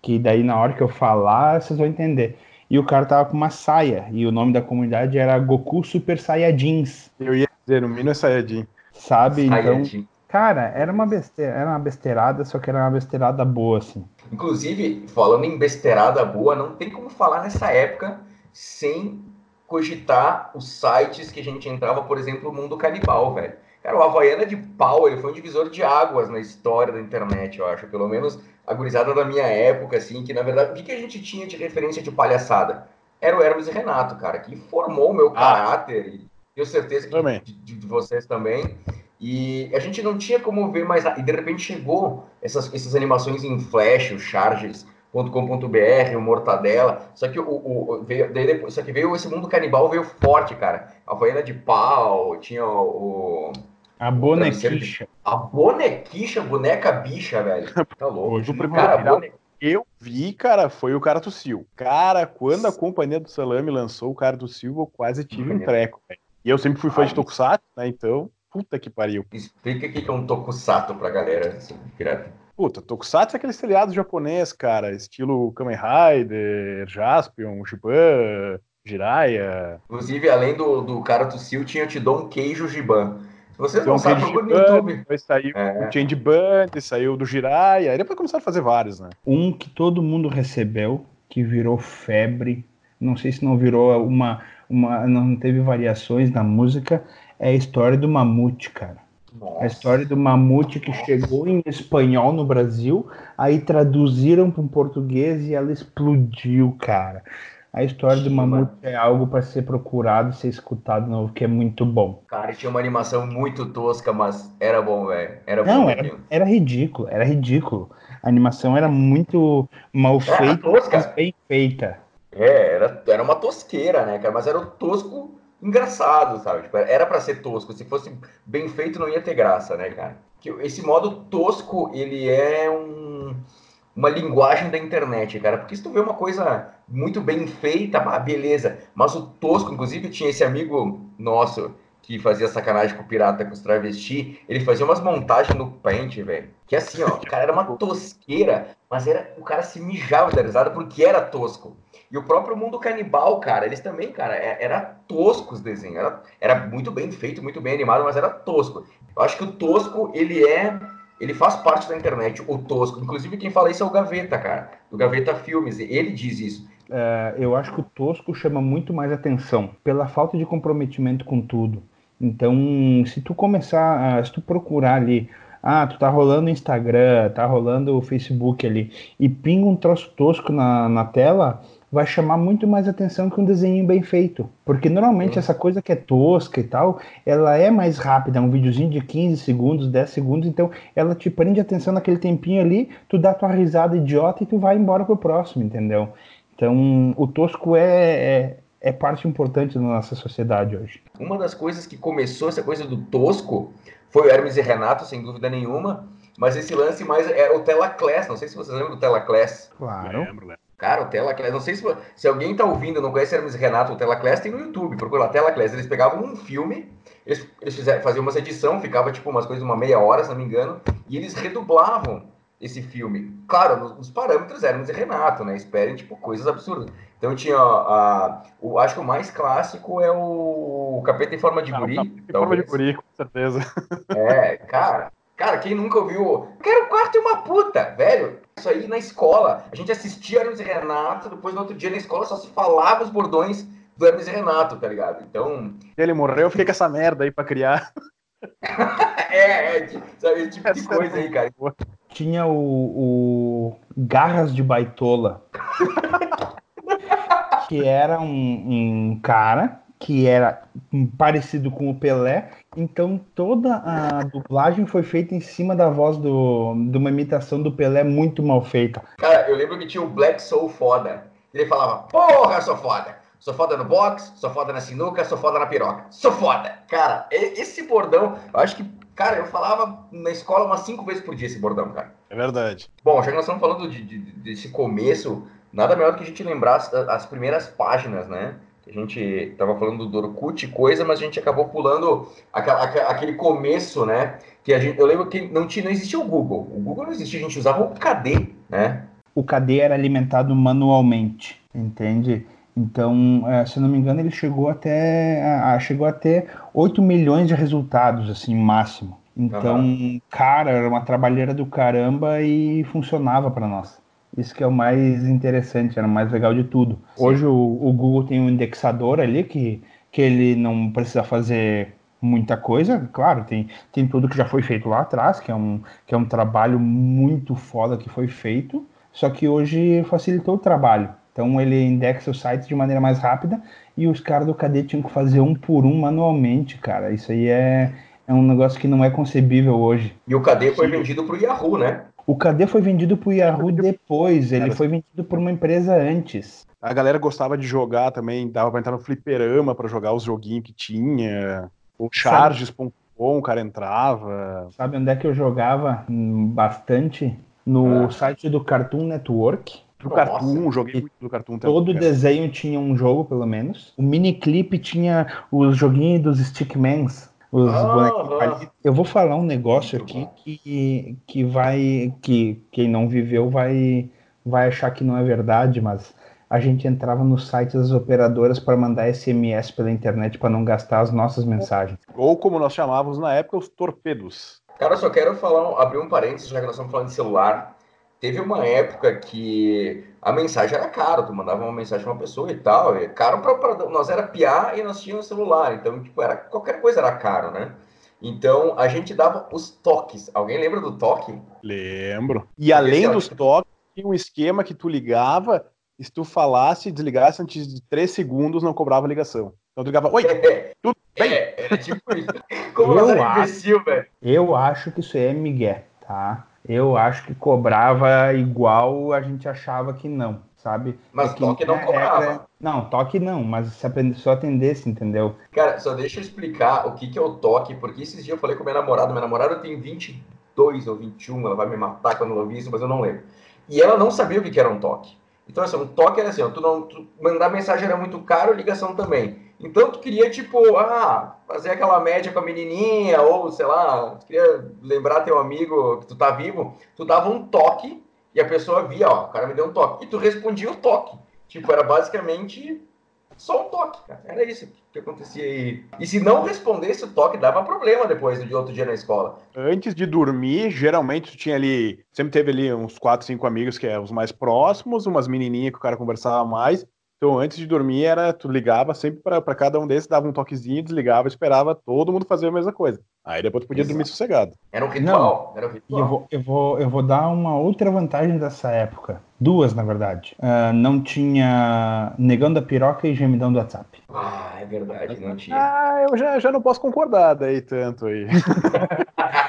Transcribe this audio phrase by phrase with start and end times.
[0.00, 2.38] Que daí na hora que eu falar, vocês vão entender.
[2.70, 6.20] E o cara tava com uma saia, e o nome da comunidade era Goku Super
[6.20, 7.10] Saiyajins.
[7.18, 8.64] Eu ia dizer, o Mino é Saiyajin.
[8.92, 9.46] Sabe?
[9.46, 9.82] Então,
[10.28, 14.04] cara, era uma besteira, era uma besteirada, só que era uma besteirada boa, assim.
[14.32, 18.20] Inclusive, falando em besteirada boa, não tem como falar nessa época
[18.52, 19.20] sem
[19.66, 23.54] cogitar os sites que a gente entrava, por exemplo, o Mundo Canibal, velho.
[23.82, 27.58] Cara, o Havaiana de pau, ele foi um divisor de águas na história da internet,
[27.58, 27.86] eu acho.
[27.88, 28.38] Pelo menos
[28.70, 31.44] a gurizada da minha época, assim, que na verdade, o que, que a gente tinha
[31.44, 32.86] de referência de palhaçada?
[33.20, 35.32] Era o Hermes e Renato, cara, que formou o meu ah.
[35.32, 38.76] caráter, e tenho certeza que de, de, vocês também.
[39.20, 41.18] E a gente não tinha como ver mais nada.
[41.18, 47.10] E de repente chegou essas, essas animações em flash, os charges, .com.br, o Mortadela.
[47.16, 50.54] Só que o, o veio, daí depois, só que veio esse mundo canibal veio forte,
[50.54, 50.94] cara.
[51.04, 53.52] A Havaiana de pau, tinha o,
[54.00, 55.06] a bonequicha.
[55.22, 57.68] A bonequicha, boneca bicha, velho.
[57.98, 58.36] Tá louco.
[58.36, 59.30] Hoje, o cara, bone...
[59.60, 61.66] eu vi, cara, foi o cara tossiu.
[61.76, 65.58] Cara, quando a companhia do Salame lançou o cara do Silva, eu quase tive um
[65.60, 66.18] treco, velho.
[66.42, 67.88] E eu sempre fui fã Ai, de Tokusatsu, né?
[67.88, 69.26] Então, puta que pariu.
[69.30, 72.30] Explica o que é um Tokusatsu pra galera, assim, direto.
[72.56, 79.78] Puta, Tokusatsu é aquele seriado japonês, cara, estilo Kamen Rider, Jaspion, Giban, Jiraiya.
[79.84, 83.28] Inclusive, além do, do cara Sil, tinha te dou um queijo Giban.
[83.60, 84.96] Vocês não sabem, procura no YouTube.
[84.96, 85.88] Depois saiu é.
[85.88, 89.10] o Change Band, saiu do Jiraiya, aí depois começaram a fazer vários, né?
[89.26, 92.64] Um que todo mundo recebeu, que virou febre,
[93.00, 97.04] não sei se não virou uma, uma não teve variações na música,
[97.38, 99.10] é a história do Mamute, cara.
[99.38, 99.62] Nossa.
[99.62, 103.08] A história do mamute que chegou em espanhol no Brasil,
[103.38, 107.22] aí traduziram para um português e ela explodiu, cara.
[107.72, 111.86] A história do mamute é algo para ser procurado, ser escutado novo, que é muito
[111.86, 112.22] bom.
[112.26, 115.38] Cara, tinha uma animação muito tosca, mas era bom, velho.
[115.46, 117.88] Era Não, bom, era, era, ridículo, era ridículo.
[118.22, 120.96] A animação era muito mal feita, tosca.
[120.96, 121.98] mas bem feita.
[122.32, 124.34] É, era, era uma tosqueira, né, cara?
[124.34, 126.62] Mas era o tosco engraçado, sabe?
[126.62, 127.72] Tipo, era para ser tosco.
[127.72, 128.12] Se fosse
[128.44, 130.16] bem feito, não ia ter graça, né, cara?
[130.40, 133.36] Que esse modo tosco, ele é um,
[133.94, 135.58] uma linguagem da internet, cara.
[135.58, 138.78] Porque se tu vê uma coisa muito bem feita, ah, beleza.
[138.94, 143.52] Mas o tosco, inclusive, tinha esse amigo nosso que fazia sacanagem com o pirata, com
[143.52, 146.50] os travesti, ele fazia umas montagens no Paint, velho.
[146.66, 150.42] Que assim, ó, o cara era uma tosqueira, mas era o cara se mijava da
[150.42, 151.76] risada porque era tosco.
[152.10, 155.98] E o próprio mundo canibal, cara, eles também, cara, é, era tosco os desenhos.
[155.98, 158.84] Era, era muito bem feito, muito bem animado, mas era tosco.
[159.16, 160.76] Eu acho que o tosco, ele é.
[161.20, 163.00] Ele faz parte da internet, o tosco.
[163.00, 164.70] Inclusive, quem fala isso é o Gaveta, cara.
[164.90, 165.78] Do Gaveta Filmes.
[165.78, 166.70] Ele diz isso.
[166.90, 171.40] É, eu acho que o tosco chama muito mais atenção pela falta de comprometimento com
[171.40, 171.82] tudo.
[172.20, 172.54] Então,
[173.06, 175.28] se tu começar, se tu procurar ali,
[175.62, 180.12] ah, tu tá rolando o Instagram, tá rolando o Facebook ali, e pinga um troço
[180.16, 184.48] tosco na, na tela, vai chamar muito mais atenção que um desenho bem feito.
[184.64, 188.50] Porque normalmente essa coisa que é tosca e tal, ela é mais rápida, é um
[188.50, 193.18] videozinho de 15 segundos, 10 segundos, então ela te prende atenção naquele tempinho ali, tu
[193.18, 196.10] dá tua risada idiota e tu vai embora pro próximo, entendeu?
[196.54, 201.02] Então o tosco é, é, é parte importante da nossa sociedade hoje.
[201.18, 203.72] Uma das coisas que começou essa coisa do tosco
[204.10, 206.06] foi o Hermes e Renato, sem dúvida nenhuma,
[206.38, 209.70] mas esse lance mais era o Telaclass, não sei se vocês lembram do Telaclass.
[209.76, 210.20] Claro.
[210.20, 210.69] Lembro, lembro.
[210.80, 211.84] Cara, o Telaclass, não sei se,
[212.16, 215.28] se alguém tá ouvindo não conhece Hermes Renato, o Telaclass tem no YouTube, procura lá,
[215.28, 215.74] Telaclass.
[215.74, 216.90] Eles pegavam um filme,
[217.26, 220.36] eles, eles fizeram, faziam uma edição, ficava tipo umas coisas, uma meia hora, se não
[220.38, 222.22] me engano, e eles redublavam
[222.58, 223.30] esse filme.
[223.46, 225.54] Claro, nos, nos parâmetros Hermes e Renato, né?
[225.54, 226.90] Esperem, tipo, coisas absurdas.
[227.18, 231.62] Então tinha, a, o, acho que o mais clássico é o, o Capeta em Forma
[231.62, 231.98] de Guri.
[231.98, 233.60] Em Forma de Guri, com certeza.
[234.08, 236.48] É, cara, Cara, quem nunca ouviu?
[236.62, 238.40] Quero um quarto e uma puta, velho.
[238.58, 239.64] Isso aí na escola.
[239.72, 243.04] A gente assistia Hermes e Renato, depois no outro dia na escola só se falava
[243.04, 243.66] os bordões
[243.96, 245.24] do Hermes e Renato, tá ligado?
[245.24, 245.72] Então.
[245.96, 247.90] Ele morreu, eu fiquei com essa merda aí pra criar.
[249.32, 249.88] é, é,
[250.18, 251.50] sabe, esse tipo de coisa aí, cara.
[252.10, 255.42] Tinha o, o Garras de Baitola.
[257.66, 260.64] que era um, um cara que era
[261.16, 266.74] parecido com o Pelé, então toda a dublagem foi feita em cima da voz do,
[266.90, 269.02] de uma imitação do Pelé muito mal feita.
[269.18, 271.26] Cara, eu lembro que tinha o Black Soul foda.
[271.52, 273.18] Ele falava, porra, sou foda.
[273.40, 276.04] Sou foda no boxe, sou foda na sinuca, sou foda na piroca.
[276.10, 276.78] Sou foda.
[276.88, 281.34] Cara, esse bordão, eu acho que, cara, eu falava na escola umas cinco vezes por
[281.34, 282.14] dia esse bordão, cara.
[282.28, 282.90] É verdade.
[283.02, 286.26] Bom, já que nós estamos falando de, de, desse começo, nada melhor do que a
[286.26, 288.56] gente lembrar as, as primeiras páginas, né?
[288.88, 294.04] A gente estava falando do Orkut e coisa, mas a gente acabou pulando aquele começo,
[294.04, 294.38] né?
[294.64, 296.68] Que a gente, eu lembro que não, tinha, não existia o Google.
[296.74, 299.04] O Google não existia, a gente usava o KD, né?
[299.34, 302.46] O KD era alimentado manualmente, entende?
[302.76, 307.48] Então, é, se eu não me engano, ele chegou até chegou a ter 8 milhões
[307.48, 309.18] de resultados, assim, máximo.
[309.36, 310.20] Então, uhum.
[310.30, 314.00] cara, era uma trabalheira do caramba e funcionava para nós.
[314.36, 316.98] Isso que é o mais interessante, era o mais legal de tudo.
[317.16, 322.56] Hoje o, o, Google tem um indexador ali que, que ele não precisa fazer muita
[322.56, 326.14] coisa, claro, tem, tem tudo que já foi feito lá atrás, que é, um, que
[326.14, 331.08] é um trabalho muito foda que foi feito, só que hoje facilitou o trabalho.
[331.32, 333.60] Então ele indexa os sites de maneira mais rápida
[333.96, 337.12] e os caras do KD tinham que fazer um por um manualmente, cara.
[337.12, 337.92] Isso aí é,
[338.26, 340.14] é um negócio que não é concebível hoje.
[340.26, 342.02] E o KD foi vendido para o Yahoo, né?
[342.30, 346.64] O KD foi vendido pro Yahoo depois, ele foi vendido por uma empresa antes.
[346.80, 350.62] A galera gostava de jogar também, dava pra entrar no fliperama para jogar os joguinhos
[350.62, 351.68] que tinha.
[351.98, 352.92] O charges.com,
[353.38, 354.68] o cara entrava.
[354.76, 357.36] Sabe onde é que eu jogava bastante?
[357.66, 358.10] No ah.
[358.12, 359.80] site do Cartoon Network.
[359.98, 360.24] Do Nossa.
[360.24, 361.74] Cartoon, joguei muito do Cartoon também.
[361.74, 363.92] Todo desenho tinha um jogo, pelo menos.
[363.96, 367.28] O miniclip tinha os joguinhos dos Stickmans.
[367.52, 372.14] Os ah, Eu vou falar um negócio aqui que, que vai.
[372.22, 374.08] que quem não viveu vai,
[374.46, 376.14] vai achar que não é verdade, mas
[376.48, 381.00] a gente entrava no site das operadoras para mandar SMS pela internet para não gastar
[381.00, 381.98] as nossas mensagens.
[382.14, 384.60] Ou como nós chamávamos na época, os torpedos.
[384.78, 387.76] Cara, só quero falar, abrir um parênteses, já que nós estamos falando de celular.
[388.18, 392.50] Teve uma época que a mensagem era caro, tu mandava uma mensagem pra uma pessoa
[392.50, 396.20] e tal, e caro pra, pra, nós era piar e nós tínhamos celular, então, tipo,
[396.20, 397.74] era, qualquer coisa era caro, né?
[398.22, 400.30] Então, a gente dava os toques.
[400.34, 401.40] Alguém lembra do toque?
[401.62, 402.46] Lembro.
[402.58, 405.64] E além assim, dos toques, tinha um esquema que tu ligava,
[405.98, 409.54] e se tu falasse e desligasse antes de três segundos, não cobrava ligação.
[409.72, 411.32] Então tu ligava, oi, é, tudo bem?
[411.32, 412.28] É, era tipo isso.
[412.74, 414.06] Como eu acho, imbecil, velho.
[414.20, 416.46] Eu acho que isso é migué, tá?
[416.72, 420.96] Eu acho que cobrava igual a gente achava que não, sabe?
[421.12, 422.20] Mas é toque não cobrava.
[422.20, 422.46] Regra...
[422.60, 425.34] Não, toque não, mas se a pessoa atendesse, entendeu?
[425.50, 428.38] Cara, só deixa eu explicar o que, que é o toque, porque esses dias eu
[428.38, 432.34] falei com minha namorada, minha namorada tem 22 ou 21, ela vai me matar quando
[432.34, 433.22] eu ouvir isso, mas eu não lembro.
[433.68, 435.16] E ela não sabia o que, que era um toque.
[435.48, 438.54] Então, assim, um toque era assim, ó, tu não, tu mandar mensagem era muito caro,
[438.54, 439.49] ligação também.
[439.60, 444.26] Então tu queria, tipo, ah, fazer aquela média com a menininha, ou sei lá, tu
[444.26, 448.02] queria lembrar teu amigo que tu tá vivo, tu dava um toque
[448.34, 450.04] e a pessoa via, ó, o cara me deu um toque.
[450.04, 451.18] E tu respondia o toque.
[451.46, 452.80] Tipo, era basicamente
[453.36, 454.22] só um toque, cara.
[454.26, 455.84] Era isso que acontecia aí.
[455.98, 459.38] E se não respondesse o toque, dava problema depois de outro dia na escola.
[459.56, 463.86] Antes de dormir, geralmente tu tinha ali, sempre teve ali uns quatro, cinco amigos que
[463.86, 466.86] é os mais próximos, umas menininhas que o cara conversava mais,
[467.22, 470.82] então, antes de dormir, era tu ligava sempre para cada um desses, dava um toquezinho,
[470.82, 472.98] desligava, esperava todo mundo fazer a mesma coisa.
[473.22, 473.92] Aí depois tu podia Exato.
[473.92, 474.52] dormir sossegado.
[474.72, 475.52] Era um ritual.
[475.52, 476.00] Não, era um ritual.
[476.00, 479.20] Eu, vou, eu, vou, eu vou dar uma outra vantagem dessa época.
[479.38, 480.34] Duas, na verdade.
[480.38, 484.02] Uh, não tinha negando a piroca e gemidão do WhatsApp.
[484.08, 485.58] Ah, é verdade, não tinha.
[485.58, 488.28] Ah, eu já, já não posso concordar daí tanto aí.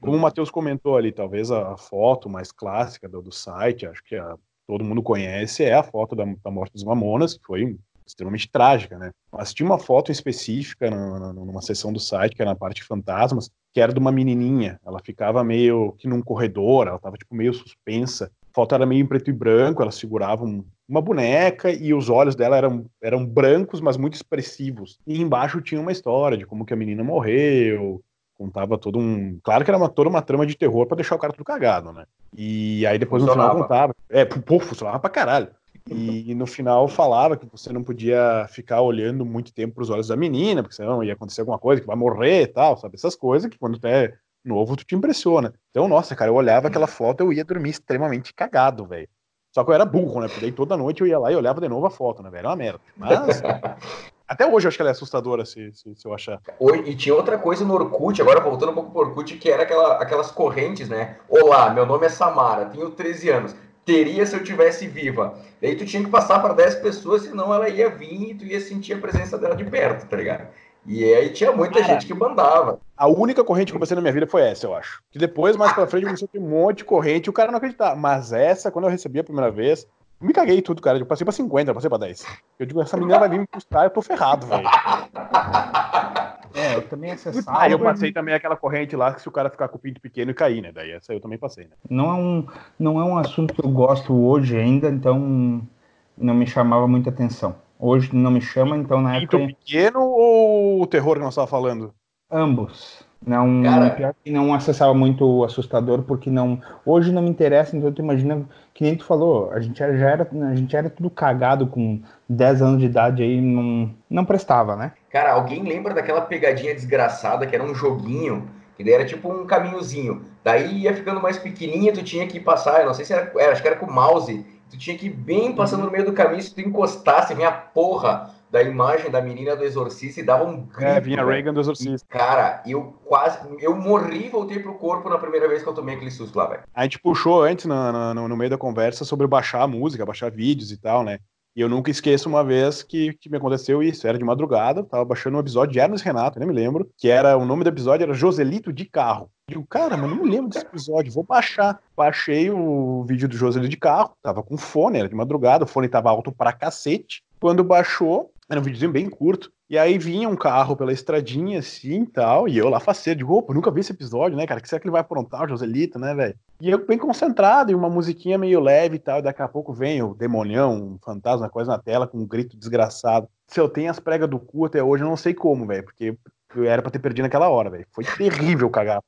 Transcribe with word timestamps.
Como 0.00 0.16
o 0.16 0.20
Matheus 0.20 0.50
comentou 0.50 0.96
ali, 0.96 1.12
talvez 1.12 1.50
a 1.50 1.76
foto 1.76 2.28
mais 2.28 2.50
clássica 2.50 3.08
do, 3.08 3.20
do 3.20 3.32
site, 3.32 3.86
acho 3.86 4.02
que 4.02 4.16
a, 4.16 4.36
todo 4.66 4.84
mundo 4.84 5.02
conhece, 5.02 5.64
é 5.64 5.74
a 5.74 5.82
foto 5.82 6.14
da, 6.14 6.24
da, 6.24 6.50
morte 6.50 6.72
dos 6.72 6.84
Mamonas, 6.84 7.36
que 7.36 7.44
foi 7.44 7.76
extremamente 8.06 8.50
trágica, 8.50 8.98
né? 8.98 9.10
Mas 9.30 9.52
tinha 9.52 9.68
uma 9.68 9.78
foto 9.78 10.10
específica 10.10 10.90
no, 10.90 11.18
no, 11.18 11.44
numa 11.44 11.60
seção 11.60 11.92
do 11.92 12.00
site, 12.00 12.34
que 12.34 12.40
era 12.40 12.50
na 12.50 12.56
parte 12.56 12.76
de 12.76 12.84
fantasmas, 12.84 13.50
que 13.72 13.80
era 13.80 13.92
de 13.92 13.98
uma 13.98 14.10
menininha. 14.10 14.80
Ela 14.84 14.98
ficava 15.04 15.44
meio 15.44 15.92
que 15.98 16.08
num 16.08 16.22
corredor, 16.22 16.86
ela 16.86 16.98
tava 16.98 17.16
tipo 17.16 17.34
meio 17.34 17.52
suspensa. 17.52 18.30
A 18.50 18.54
foto 18.54 18.74
era 18.74 18.86
meio 18.86 19.02
em 19.02 19.06
preto 19.06 19.28
e 19.28 19.32
branco, 19.32 19.82
ela 19.82 19.90
segurava 19.90 20.44
um, 20.44 20.64
uma 20.88 21.02
boneca 21.02 21.70
e 21.70 21.92
os 21.92 22.08
olhos 22.08 22.34
dela 22.34 22.56
eram, 22.56 22.86
eram 23.02 23.26
brancos, 23.26 23.80
mas 23.80 23.98
muito 23.98 24.14
expressivos. 24.14 24.98
E 25.06 25.20
embaixo 25.20 25.60
tinha 25.60 25.80
uma 25.80 25.92
história 25.92 26.38
de 26.38 26.46
como 26.46 26.64
que 26.64 26.72
a 26.72 26.76
menina 26.76 27.04
morreu, 27.04 28.02
contava 28.38 28.78
todo 28.78 28.98
um. 28.98 29.38
Claro 29.42 29.64
que 29.64 29.70
era 29.70 29.76
uma, 29.76 29.88
toda 29.88 30.08
uma 30.08 30.22
trama 30.22 30.46
de 30.46 30.56
terror 30.56 30.86
para 30.86 30.96
deixar 30.96 31.16
o 31.16 31.18
cara 31.18 31.32
tudo 31.32 31.44
cagado, 31.44 31.92
né? 31.92 32.06
E 32.36 32.86
aí 32.86 32.98
depois 32.98 33.22
no 33.22 33.32
final 33.32 33.56
contava. 33.56 33.94
É, 34.08 34.24
pô, 34.24 34.60
funcionava 34.60 35.00
pra 35.00 35.10
caralho. 35.10 35.48
E, 35.90 36.34
no 36.34 36.46
final 36.46 36.86
falava 36.86 37.34
que 37.34 37.46
você 37.50 37.72
não 37.72 37.82
podia 37.82 38.46
ficar 38.50 38.82
olhando 38.82 39.24
muito 39.24 39.54
tempo 39.54 39.74
pros 39.74 39.88
olhos 39.88 40.08
da 40.08 40.16
menina, 40.16 40.62
porque 40.62 40.76
senão 40.76 41.02
ia 41.02 41.14
acontecer 41.14 41.40
alguma 41.40 41.58
coisa, 41.58 41.80
que 41.80 41.86
vai 41.86 41.96
morrer 41.96 42.42
e 42.42 42.46
tal, 42.46 42.76
sabe? 42.76 42.94
Essas 42.94 43.16
coisas 43.16 43.50
que 43.50 43.58
quando 43.58 43.78
tu 43.78 43.86
é 43.86 44.12
novo, 44.44 44.76
tu 44.76 44.84
te 44.84 44.94
impressiona. 44.94 45.54
Então, 45.70 45.88
nossa, 45.88 46.14
cara, 46.14 46.30
eu 46.30 46.34
olhava 46.34 46.68
aquela 46.68 46.86
foto, 46.86 47.22
eu 47.22 47.32
ia 47.32 47.44
dormir 47.44 47.70
extremamente 47.70 48.34
cagado, 48.34 48.84
velho. 48.84 49.08
Só 49.50 49.64
que 49.64 49.70
eu 49.70 49.74
era 49.74 49.86
burro, 49.86 50.20
né? 50.20 50.28
Porque 50.28 50.42
daí 50.42 50.52
toda 50.52 50.76
noite 50.76 51.00
eu 51.00 51.06
ia 51.06 51.18
lá 51.18 51.32
e 51.32 51.36
olhava 51.36 51.60
de 51.60 51.68
novo 51.68 51.86
a 51.86 51.90
foto, 51.90 52.22
né, 52.22 52.28
velho? 52.28 52.40
Era 52.40 52.48
uma 52.50 52.56
merda. 52.56 52.80
Mas. 52.96 53.42
Até 54.28 54.46
hoje 54.46 54.66
eu 54.66 54.68
acho 54.68 54.76
que 54.76 54.82
ela 54.82 54.90
é 54.90 54.92
assustadora, 54.92 55.46
se, 55.46 55.72
se, 55.72 55.94
se, 55.96 56.06
eu 56.06 56.12
achar. 56.12 56.38
E 56.84 56.94
tinha 56.94 57.14
outra 57.14 57.38
coisa 57.38 57.64
no 57.64 57.72
Orkut, 57.72 58.20
agora 58.20 58.40
voltando 58.40 58.72
um 58.72 58.74
pouco 58.74 58.90
pro 58.90 59.00
Orkut, 59.00 59.38
que 59.38 59.50
era 59.50 59.62
aquela, 59.62 59.94
aquelas 59.94 60.30
correntes, 60.30 60.86
né? 60.86 61.16
Olá, 61.26 61.70
meu 61.70 61.86
nome 61.86 62.04
é 62.04 62.10
Samara, 62.10 62.66
tenho 62.66 62.90
13 62.90 63.30
anos. 63.30 63.56
Teria 63.86 64.26
se 64.26 64.36
eu 64.36 64.44
tivesse 64.44 64.86
viva. 64.86 65.38
Daí 65.62 65.74
tu 65.74 65.86
tinha 65.86 66.04
que 66.04 66.10
passar 66.10 66.40
para 66.40 66.52
10 66.52 66.74
pessoas, 66.74 67.22
senão 67.22 67.54
ela 67.54 67.70
ia 67.70 67.88
vir 67.88 68.30
e 68.30 68.34
tu 68.34 68.44
ia 68.44 68.60
sentir 68.60 68.92
a 68.92 68.98
presença 68.98 69.38
dela 69.38 69.56
de 69.56 69.64
perto, 69.64 70.06
tá 70.06 70.16
ligado? 70.18 70.48
E 70.84 71.04
aí 71.14 71.30
tinha 71.30 71.50
muita 71.50 71.80
Cara, 71.80 71.94
gente 71.94 72.06
que 72.06 72.12
mandava. 72.12 72.80
A 72.96 73.08
única 73.08 73.42
corrente 73.42 73.72
que 73.72 73.76
eu 73.76 73.80
passei 73.80 73.94
na 73.94 74.00
minha 74.02 74.12
vida 74.12 74.26
foi 74.26 74.42
essa, 74.42 74.66
eu 74.66 74.74
acho. 74.74 75.02
Que 75.10 75.18
depois, 75.18 75.56
mais 75.56 75.72
pra 75.72 75.86
frente, 75.86 76.04
começou 76.04 76.26
a 76.26 76.32
ter 76.32 76.38
um 76.38 76.48
monte 76.48 76.78
de 76.78 76.84
corrente 76.84 77.26
e 77.26 77.30
o 77.30 77.32
cara 77.32 77.50
não 77.50 77.58
acreditava. 77.58 77.96
Mas 77.96 78.32
essa, 78.32 78.70
quando 78.70 78.86
eu 78.86 78.90
recebi 78.90 79.18
a 79.18 79.24
primeira 79.24 79.50
vez, 79.50 79.86
me 80.20 80.32
caguei 80.32 80.60
tudo, 80.62 80.82
cara. 80.82 80.98
Eu 80.98 81.06
passei 81.06 81.24
pra 81.24 81.32
50, 81.32 81.70
eu 81.70 81.74
passei 81.74 81.88
pra 81.88 81.98
10. 81.98 82.26
Eu 82.58 82.66
digo, 82.66 82.82
essa 82.82 82.96
menina 82.96 83.18
vai 83.18 83.28
vir 83.28 83.40
me 83.40 83.46
custar, 83.46 83.84
eu 83.84 83.90
tô 83.90 84.02
ferrado, 84.02 84.46
velho. 84.46 84.68
É, 86.54 86.74
eu 86.76 86.88
também 86.88 87.12
acessava. 87.12 87.60
Aí 87.60 87.72
eu 87.72 87.78
passei 87.78 88.12
também 88.12 88.34
aquela 88.34 88.56
corrente 88.56 88.96
lá 88.96 89.14
que 89.14 89.22
se 89.22 89.28
o 89.28 89.32
cara 89.32 89.48
ficar 89.48 89.68
com 89.68 89.76
o 89.76 89.80
pinto 89.80 90.00
pequeno 90.00 90.30
e 90.30 90.34
cair, 90.34 90.60
né? 90.60 90.72
Daí 90.72 90.90
essa 90.90 91.12
eu 91.12 91.20
também 91.20 91.38
passei, 91.38 91.64
né? 91.64 91.70
Não 91.88 92.10
é 92.10 92.14
um, 92.14 92.46
não 92.78 93.00
é 93.00 93.04
um 93.04 93.16
assunto 93.16 93.54
que 93.54 93.64
eu 93.64 93.70
gosto 93.70 94.12
hoje 94.14 94.56
ainda, 94.56 94.88
então 94.88 95.62
não 96.16 96.34
me 96.34 96.46
chamava 96.46 96.88
muita 96.88 97.10
atenção. 97.10 97.56
Hoje 97.78 98.10
não 98.12 98.30
me 98.30 98.40
chama, 98.40 98.76
então 98.76 99.00
na 99.00 99.20
pinto 99.20 99.36
época. 99.36 99.54
pequeno 99.54 100.00
ou 100.00 100.82
o 100.82 100.86
terror 100.86 101.14
que 101.14 101.20
nós 101.20 101.30
estávamos 101.30 101.50
falando? 101.50 101.94
Ambos. 102.30 103.06
Não, 103.24 103.62
Cara... 103.62 103.90
pior 103.90 104.14
que 104.24 104.30
não 104.30 104.54
acessava 104.54 104.94
muito 104.94 105.44
assustador, 105.44 106.02
porque 106.02 106.30
não. 106.30 106.60
Hoje 106.86 107.12
não 107.12 107.22
me 107.22 107.28
interessa, 107.28 107.76
então 107.76 107.92
tu 107.92 108.00
imagina, 108.00 108.46
que 108.72 108.84
nem 108.84 108.96
tu 108.96 109.04
falou, 109.04 109.50
a 109.50 109.60
gente 109.60 109.82
era, 109.82 109.96
já 109.96 110.08
era, 110.08 110.28
a 110.50 110.54
gente 110.54 110.74
era 110.74 110.88
tudo 110.88 111.10
cagado 111.10 111.66
com 111.66 112.00
10 112.28 112.62
anos 112.62 112.78
de 112.78 112.86
idade 112.86 113.22
aí, 113.22 113.40
não, 113.40 113.94
não 114.08 114.24
prestava, 114.24 114.76
né? 114.76 114.92
Cara, 115.10 115.32
alguém 115.32 115.62
lembra 115.62 115.94
daquela 115.94 116.20
pegadinha 116.20 116.74
desgraçada 116.74 117.46
que 117.46 117.54
era 117.54 117.64
um 117.64 117.74
joguinho, 117.74 118.48
que 118.76 118.84
daí 118.84 118.94
era 118.94 119.04
tipo 119.04 119.30
um 119.30 119.44
caminhozinho. 119.46 120.22
Daí 120.44 120.82
ia 120.82 120.94
ficando 120.94 121.20
mais 121.20 121.36
pequenininha, 121.36 121.92
tu 121.92 122.02
tinha 122.02 122.26
que 122.26 122.38
passar, 122.38 122.80
eu 122.80 122.86
não 122.86 122.94
sei 122.94 123.04
se 123.04 123.12
era, 123.12 123.32
era 123.36 123.52
acho 123.52 123.60
que 123.60 123.68
era 123.68 123.76
com 123.76 123.86
o 123.86 123.92
mouse, 123.92 124.46
tu 124.70 124.78
tinha 124.78 124.96
que 124.96 125.06
ir 125.06 125.10
bem 125.10 125.54
passando 125.54 125.84
no 125.84 125.90
meio 125.90 126.04
do 126.04 126.12
caminho, 126.12 126.40
se 126.40 126.54
tu 126.54 126.60
encostasse, 126.60 127.34
vinha 127.34 127.48
a 127.48 127.52
porra 127.52 128.30
da 128.50 128.62
imagem 128.62 129.10
da 129.10 129.20
menina 129.20 129.54
do 129.54 129.64
Exorcista 129.64 130.20
e 130.20 130.24
dava 130.24 130.44
um 130.44 130.62
grito. 130.62 130.84
É, 130.84 131.00
vinha 131.00 131.24
Reagan 131.24 131.52
do 131.52 131.60
Exorcista. 131.60 132.06
Cara, 132.08 132.62
eu 132.66 132.94
quase. 133.04 133.38
Eu 133.60 133.76
morri 133.76 134.26
e 134.26 134.30
voltei 134.30 134.58
pro 134.58 134.74
corpo 134.74 135.08
na 135.08 135.18
primeira 135.18 135.48
vez 135.48 135.62
que 135.62 135.68
eu 135.68 135.74
tomei 135.74 135.94
aquele 135.94 136.10
susto 136.10 136.36
lá, 136.36 136.46
velho. 136.46 136.62
A 136.74 136.82
gente 136.82 136.98
puxou 136.98 137.42
antes, 137.42 137.66
no, 137.66 138.14
no, 138.14 138.28
no, 138.28 138.36
meio 138.36 138.50
da 138.50 138.58
conversa, 138.58 139.04
sobre 139.04 139.26
baixar 139.26 139.62
a 139.62 139.68
música, 139.68 140.06
baixar 140.06 140.30
vídeos 140.30 140.72
e 140.72 140.76
tal, 140.76 141.02
né? 141.02 141.18
E 141.54 141.60
eu 141.60 141.68
nunca 141.68 141.90
esqueço 141.90 142.28
uma 142.28 142.44
vez 142.44 142.84
que, 142.84 143.14
que 143.14 143.28
me 143.28 143.36
aconteceu 143.36 143.82
isso. 143.82 144.06
Era 144.06 144.16
de 144.16 144.24
madrugada, 144.24 144.84
tava 144.84 145.04
baixando 145.04 145.36
um 145.36 145.40
episódio 145.40 145.72
de 145.72 145.80
Hermes 145.80 146.02
Renato, 146.02 146.38
nem 146.38 146.46
me 146.46 146.54
lembro, 146.54 146.88
que 146.96 147.08
era 147.08 147.36
o 147.36 147.44
nome 147.44 147.64
do 147.64 147.68
episódio 147.68 148.04
era 148.04 148.14
Joselito 148.14 148.72
de 148.72 148.84
Carro. 148.84 149.28
Eu 149.48 149.56
digo, 149.56 149.66
cara, 149.66 149.96
mas 149.96 150.08
não 150.08 150.22
me 150.22 150.30
lembro 150.30 150.50
desse 150.50 150.64
episódio, 150.64 151.12
vou 151.12 151.24
baixar. 151.24 151.80
Baixei 151.96 152.50
o 152.50 153.02
vídeo 153.08 153.26
do 153.26 153.36
Joselito 153.36 153.70
de 153.70 153.76
Carro, 153.76 154.12
tava 154.22 154.42
com 154.42 154.56
fone, 154.56 155.00
era 155.00 155.08
de 155.08 155.16
madrugada, 155.16 155.64
o 155.64 155.66
fone 155.66 155.88
tava 155.88 156.10
alto 156.10 156.30
pra 156.30 156.52
cacete. 156.52 157.22
Quando 157.40 157.64
baixou, 157.64 158.30
era 158.48 158.60
um 158.60 158.62
videozinho 158.62 158.90
bem 158.90 159.08
curto. 159.10 159.50
E 159.68 159.76
aí 159.76 159.98
vinha 159.98 160.28
um 160.28 160.36
carro 160.36 160.74
pela 160.74 160.92
estradinha 160.92 161.58
assim 161.58 162.02
e 162.02 162.06
tal. 162.06 162.48
E 162.48 162.56
eu 162.56 162.70
lá 162.70 162.80
faceiro, 162.80 163.18
digo, 163.18 163.34
opa, 163.34 163.52
nunca 163.52 163.70
vi 163.70 163.80
esse 163.80 163.92
episódio, 163.92 164.36
né, 164.36 164.46
cara? 164.46 164.60
que 164.60 164.68
será 164.68 164.80
que 164.80 164.86
ele 164.86 164.92
vai 164.92 165.02
aprontar, 165.02 165.44
o 165.44 165.48
Joselito, 165.48 165.98
né, 165.98 166.14
velho? 166.14 166.34
E 166.60 166.70
eu 166.70 166.86
bem 166.86 166.96
concentrado, 166.96 167.70
e 167.70 167.74
uma 167.74 167.90
musiquinha 167.90 168.38
meio 168.38 168.60
leve 168.60 168.96
e 168.96 168.98
tal. 168.98 169.18
E 169.18 169.22
daqui 169.22 169.42
a 169.42 169.48
pouco 169.48 169.72
vem 169.72 170.02
o 170.02 170.14
demonião, 170.14 170.74
um 170.74 170.98
fantasma, 171.04 171.50
coisa 171.50 171.72
na 171.72 171.78
tela, 171.78 172.06
com 172.06 172.18
um 172.18 172.26
grito 172.26 172.56
desgraçado. 172.56 173.28
Se 173.46 173.60
eu 173.60 173.68
tenho 173.68 173.90
as 173.90 174.00
pregas 174.00 174.28
do 174.28 174.38
cu 174.38 174.64
até 174.64 174.82
hoje, 174.82 175.04
eu 175.04 175.08
não 175.08 175.16
sei 175.16 175.34
como, 175.34 175.66
velho. 175.66 175.84
Porque 175.84 176.16
eu 176.56 176.64
era 176.64 176.80
pra 176.80 176.90
ter 176.90 176.98
perdido 176.98 177.24
naquela 177.24 177.50
hora, 177.50 177.68
velho. 177.68 177.86
Foi 177.92 178.04
terrível 178.04 178.70
cagar. 178.70 179.02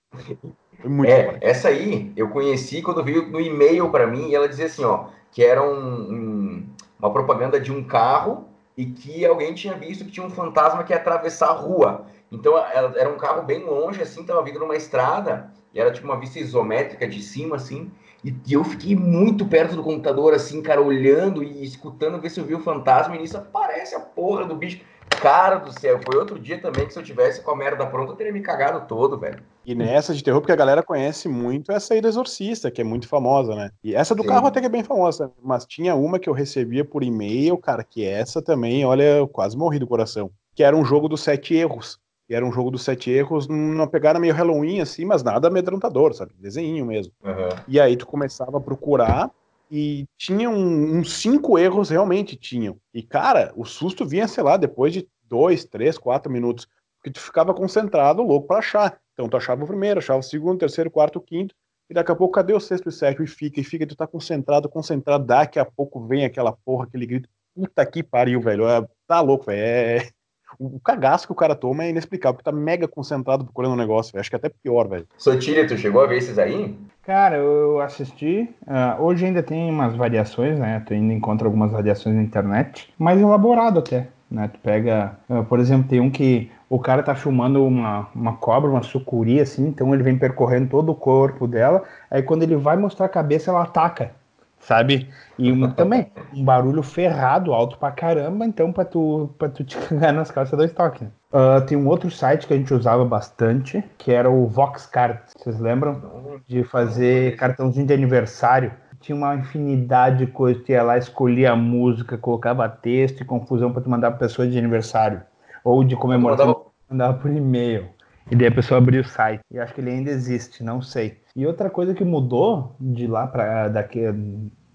Foi 0.81 0.91
muito 0.91 1.11
é, 1.11 1.39
essa 1.41 1.69
aí 1.69 2.13
eu 2.17 2.29
conheci 2.29 2.83
quando 2.83 3.05
veio 3.05 3.29
no 3.29 3.41
e-mail 3.41 3.91
para 3.91 4.07
mim 4.07 4.29
e 4.29 4.35
ela 4.35 4.49
dizia 4.49 4.67
assim, 4.67 4.85
ó, 4.85 5.09
que 5.31 5.43
era 5.43 5.63
um, 5.63 5.75
um, 5.75 6.67
uma 6.99 7.13
propaganda 7.13 7.61
de 7.61 7.71
um 7.71 7.85
carro 7.85 8.50
e 8.77 8.87
que 8.87 9.25
alguém 9.25 9.55
tinha 9.55 9.75
visto 9.75 10.05
que 10.05 10.11
tinha 10.11 10.27
um 10.27 10.31
fantasma 10.31 10.85
que 10.85 10.93
ia 10.93 10.99
atravessar 10.99 11.49
a 11.49 11.53
rua. 11.53 12.07
Então 12.31 12.57
era 12.57 13.11
um 13.11 13.17
carro 13.17 13.43
bem 13.43 13.65
longe, 13.65 14.01
assim, 14.01 14.25
tava 14.25 14.43
vindo 14.43 14.61
numa 14.61 14.77
estrada, 14.77 15.53
e 15.75 15.81
era 15.81 15.93
tipo 15.93 16.07
uma 16.07 16.19
vista 16.19 16.39
isométrica 16.39 17.07
de 17.07 17.21
cima, 17.21 17.57
assim, 17.57 17.91
e, 18.25 18.35
e 18.47 18.53
eu 18.53 18.63
fiquei 18.65 18.95
muito 18.95 19.47
perto 19.47 19.75
do 19.75 19.83
computador, 19.83 20.35
assim, 20.35 20.63
cara, 20.63 20.81
olhando 20.81 21.43
e 21.43 21.65
escutando, 21.65 22.21
ver 22.21 22.31
se 22.31 22.41
eu 22.41 22.45
vi 22.45 22.55
o 22.55 22.61
fantasma, 22.61 23.17
e 23.17 23.19
nisso 23.19 23.37
aparece 23.37 23.95
a 23.95 24.01
porra 24.01 24.45
do 24.45 24.55
bicho. 24.55 24.81
Cara 25.21 25.57
do 25.57 25.73
céu, 25.73 25.99
foi 26.05 26.19
outro 26.19 26.39
dia 26.39 26.61
também 26.61 26.87
que 26.87 26.93
se 26.93 26.99
eu 26.99 27.03
tivesse 27.03 27.43
com 27.43 27.51
a 27.51 27.57
merda 27.57 27.85
pronta, 27.85 28.13
eu 28.13 28.17
teria 28.17 28.33
me 28.33 28.41
cagado 28.41 28.87
todo, 28.87 29.19
velho. 29.19 29.43
E 29.67 29.75
nessa 29.75 30.15
de 30.15 30.23
terror, 30.23 30.41
porque 30.41 30.53
a 30.53 30.57
galera 30.57 30.83
conhece 30.83 31.29
muito 31.29 31.73
essa 31.73 31.95
aí 31.95 32.01
do 32.01 32.09
Exorcista, 32.09 32.71
que 32.71 32.81
é 32.81 32.85
muito 32.85 33.09
famosa, 33.09 33.55
né? 33.55 33.71
E 33.83 33.95
essa 33.95 34.15
do 34.15 34.23
Sim. 34.23 34.29
carro 34.29 34.47
até 34.47 34.61
que 34.61 34.67
é 34.67 34.71
bem 34.71 34.85
famosa, 34.85 35.31
mas 35.43 35.67
tinha 35.67 35.95
uma 35.95 36.19
que 36.19 36.29
eu 36.29 36.33
recebia 36.33 36.85
por 36.85 37.03
e-mail, 37.03 37.59
cara, 37.59 37.85
que 37.85 38.05
essa 38.05 38.41
também, 38.41 38.85
olha, 38.85 39.03
eu 39.03 39.29
quase 39.29 39.57
morri 39.57 39.79
do 39.79 39.87
coração. 39.87 40.31
Que 40.55 40.63
era 40.63 40.77
um 40.77 40.85
jogo 40.85 41.09
dos 41.09 41.23
sete 41.23 41.55
erros. 41.55 41.99
E 42.31 42.35
era 42.35 42.47
um 42.47 42.53
jogo 42.53 42.71
dos 42.71 42.85
sete 42.85 43.11
erros, 43.11 43.49
numa 43.49 43.89
pegada 43.89 44.21
meio 44.21 44.33
Halloween, 44.33 44.81
assim, 44.81 45.05
mas 45.05 45.21
nada 45.21 45.49
amedrontador, 45.49 46.15
sabe? 46.15 46.33
Desenho 46.39 46.87
mesmo. 46.87 47.13
Uhum. 47.25 47.49
E 47.67 47.81
aí 47.81 47.97
tu 47.97 48.07
começava 48.07 48.57
a 48.57 48.61
procurar 48.61 49.33
e 49.69 50.07
tinha 50.17 50.49
um, 50.49 50.97
uns 50.97 51.15
cinco 51.15 51.59
erros 51.59 51.91
realmente 51.91 52.37
tinham. 52.37 52.77
E, 52.95 53.03
cara, 53.03 53.53
o 53.57 53.65
susto 53.65 54.07
vinha, 54.07 54.29
sei 54.29 54.45
lá, 54.45 54.57
depois 54.57 54.93
de 54.93 55.09
dois, 55.25 55.65
três, 55.65 55.99
quatro 55.99 56.31
minutos, 56.31 56.69
porque 56.97 57.11
tu 57.11 57.21
ficava 57.21 57.53
concentrado, 57.53 58.23
louco 58.23 58.47
para 58.47 58.59
achar. 58.59 59.01
Então 59.13 59.29
tu 59.29 59.37
achava 59.37 59.65
o 59.65 59.67
primeiro, 59.67 59.99
achava 59.99 60.21
o 60.21 60.23
segundo, 60.23 60.61
terceiro, 60.61 60.89
quarto, 60.89 61.21
quinto, 61.21 61.53
e 61.91 61.95
daqui 61.95 62.13
a 62.13 62.15
pouco, 62.15 62.35
cadê 62.35 62.53
o 62.53 62.61
sexto 62.61 62.89
e 62.89 62.93
sétimo? 62.93 63.25
E 63.25 63.29
fica, 63.29 63.59
e 63.59 63.65
fica, 63.65 63.83
e 63.83 63.87
tu 63.89 63.97
tá 63.97 64.07
concentrado, 64.07 64.69
concentrado, 64.69 65.25
daqui 65.25 65.59
a 65.59 65.65
pouco 65.65 66.07
vem 66.07 66.25
aquela 66.25 66.53
porra, 66.65 66.85
aquele 66.85 67.07
grito, 67.07 67.29
puta 67.57 67.85
que 67.85 68.05
pariu, 68.05 68.41
velho, 68.41 68.69
é, 68.69 68.87
tá 69.09 69.21
louco, 69.21 69.47
velho, 69.47 69.61
é... 69.61 70.20
O 70.59 70.81
cagaço 70.81 71.27
que 71.27 71.33
o 71.33 71.37
cara 71.37 71.55
toma 71.55 71.85
é 71.85 71.91
inexplicável, 71.91 72.35
porque 72.35 72.51
tá 72.51 72.57
mega 72.57 72.89
concentrado 72.89 73.45
procurando 73.45 73.73
um 73.73 73.77
negócio, 73.77 74.13
véio. 74.13 74.21
acho 74.21 74.31
que 74.31 74.37
é 74.37 74.39
até 74.39 74.49
pior, 74.49 74.89
velho. 74.89 75.07
Sotilha, 75.17 75.67
tu 75.67 75.77
chegou 75.77 76.03
a 76.03 76.07
ver 76.07 76.19
esses 76.19 76.39
aí? 76.39 76.77
Cara, 77.03 77.37
eu 77.37 77.81
assisti. 77.81 78.49
Uh, 78.63 79.03
hoje 79.03 79.27
ainda 79.27 79.43
tem 79.43 79.71
umas 79.71 79.97
variações, 79.97 80.59
né? 80.59 80.83
Tu 80.87 80.95
ainda 80.95 81.13
encontra 81.13 81.47
algumas 81.47 81.73
variações 81.73 82.15
na 82.15 82.23
internet, 82.23 82.93
mais 82.99 83.21
elaborado 83.21 83.79
até. 83.79 84.09
Né? 84.31 84.49
Tu 84.49 84.59
pega, 84.61 85.19
uh, 85.29 85.45
por 85.45 85.59
exemplo, 85.59 85.89
tem 85.89 86.01
um 86.01 86.11
que 86.11 86.51
o 86.69 86.79
cara 86.79 87.03
tá 87.03 87.17
filmando 87.17 87.65
uma, 87.65 88.09
uma 88.15 88.35
cobra, 88.35 88.71
uma 88.71 88.83
sucuri, 88.83 89.41
assim, 89.41 89.67
então 89.67 89.93
ele 89.93 90.05
vem 90.05 90.17
percorrendo 90.17 90.69
todo 90.69 90.93
o 90.93 90.95
corpo 90.95 91.49
dela, 91.49 91.83
aí 92.09 92.23
quando 92.23 92.45
ele 92.45 92.55
vai 92.55 92.77
mostrar 92.77 93.07
a 93.07 93.09
cabeça, 93.09 93.51
ela 93.51 93.65
ataca, 93.65 94.13
sabe? 94.61 95.09
E 95.39 95.51
um, 95.51 95.69
também, 95.73 96.13
um 96.35 96.45
barulho 96.45 96.83
ferrado, 96.83 97.53
alto 97.53 97.79
pra 97.79 97.91
caramba, 97.91 98.45
então 98.45 98.73
pra 98.73 98.85
tu, 98.85 99.31
pra 99.39 99.49
tu 99.49 99.65
te 99.65 99.77
cagar 99.89 100.13
nas 100.13 100.31
calças 100.31 100.57
do 100.57 100.65
estoque. 100.65 101.05
Né? 101.05 101.11
Uh, 101.33 101.65
tem 101.65 101.79
um 101.79 101.87
outro 101.87 102.11
site 102.11 102.47
que 102.47 102.53
a 102.53 102.57
gente 102.57 102.73
usava 102.75 103.05
bastante, 103.05 103.83
que 103.97 104.13
era 104.13 104.29
o 104.29 104.47
Voxcard. 104.47 105.21
Vocês 105.27 105.59
lembram? 105.59 106.41
De 106.47 106.65
fazer 106.65 107.37
cartãozinho 107.37 107.87
de 107.87 107.95
aniversário. 107.95 108.73
Tinha 109.01 109.17
uma 109.17 109.35
infinidade 109.35 110.27
de 110.27 110.27
coisas. 110.27 110.63
Tu 110.65 110.73
ia 110.73 110.83
lá, 110.83 110.99
escolhia 110.99 111.53
a 111.53 111.57
música, 111.57 112.19
colocava 112.19 112.69
texto 112.69 113.21
e 113.21 113.25
confusão 113.25 113.73
para 113.73 113.81
tu 113.81 113.89
mandar 113.89 114.11
pra 114.11 114.19
pessoa 114.19 114.47
de 114.47 114.59
aniversário. 114.59 115.23
Ou 115.65 115.85
de 115.85 115.95
comemoração. 115.95 116.47
Mandava... 116.47 116.65
mandava 116.91 117.19
por 117.19 117.31
e-mail. 117.31 117.89
E 118.31 118.37
daí 118.37 118.49
a 118.49 118.53
pessoa 118.53 118.79
abria 118.79 119.01
o 119.01 119.05
site. 119.05 119.41
E 119.51 119.59
acho 119.59 119.73
que 119.73 119.81
ele 119.81 119.91
ainda 119.91 120.11
existe, 120.11 120.63
não 120.63 120.83
sei. 120.83 121.19
E 121.35 121.47
outra 121.47 121.71
coisa 121.71 121.95
que 121.95 122.05
mudou 122.05 122.75
de 122.81 123.07
lá 123.07 123.27
para 123.27 123.69
daqui 123.69 124.11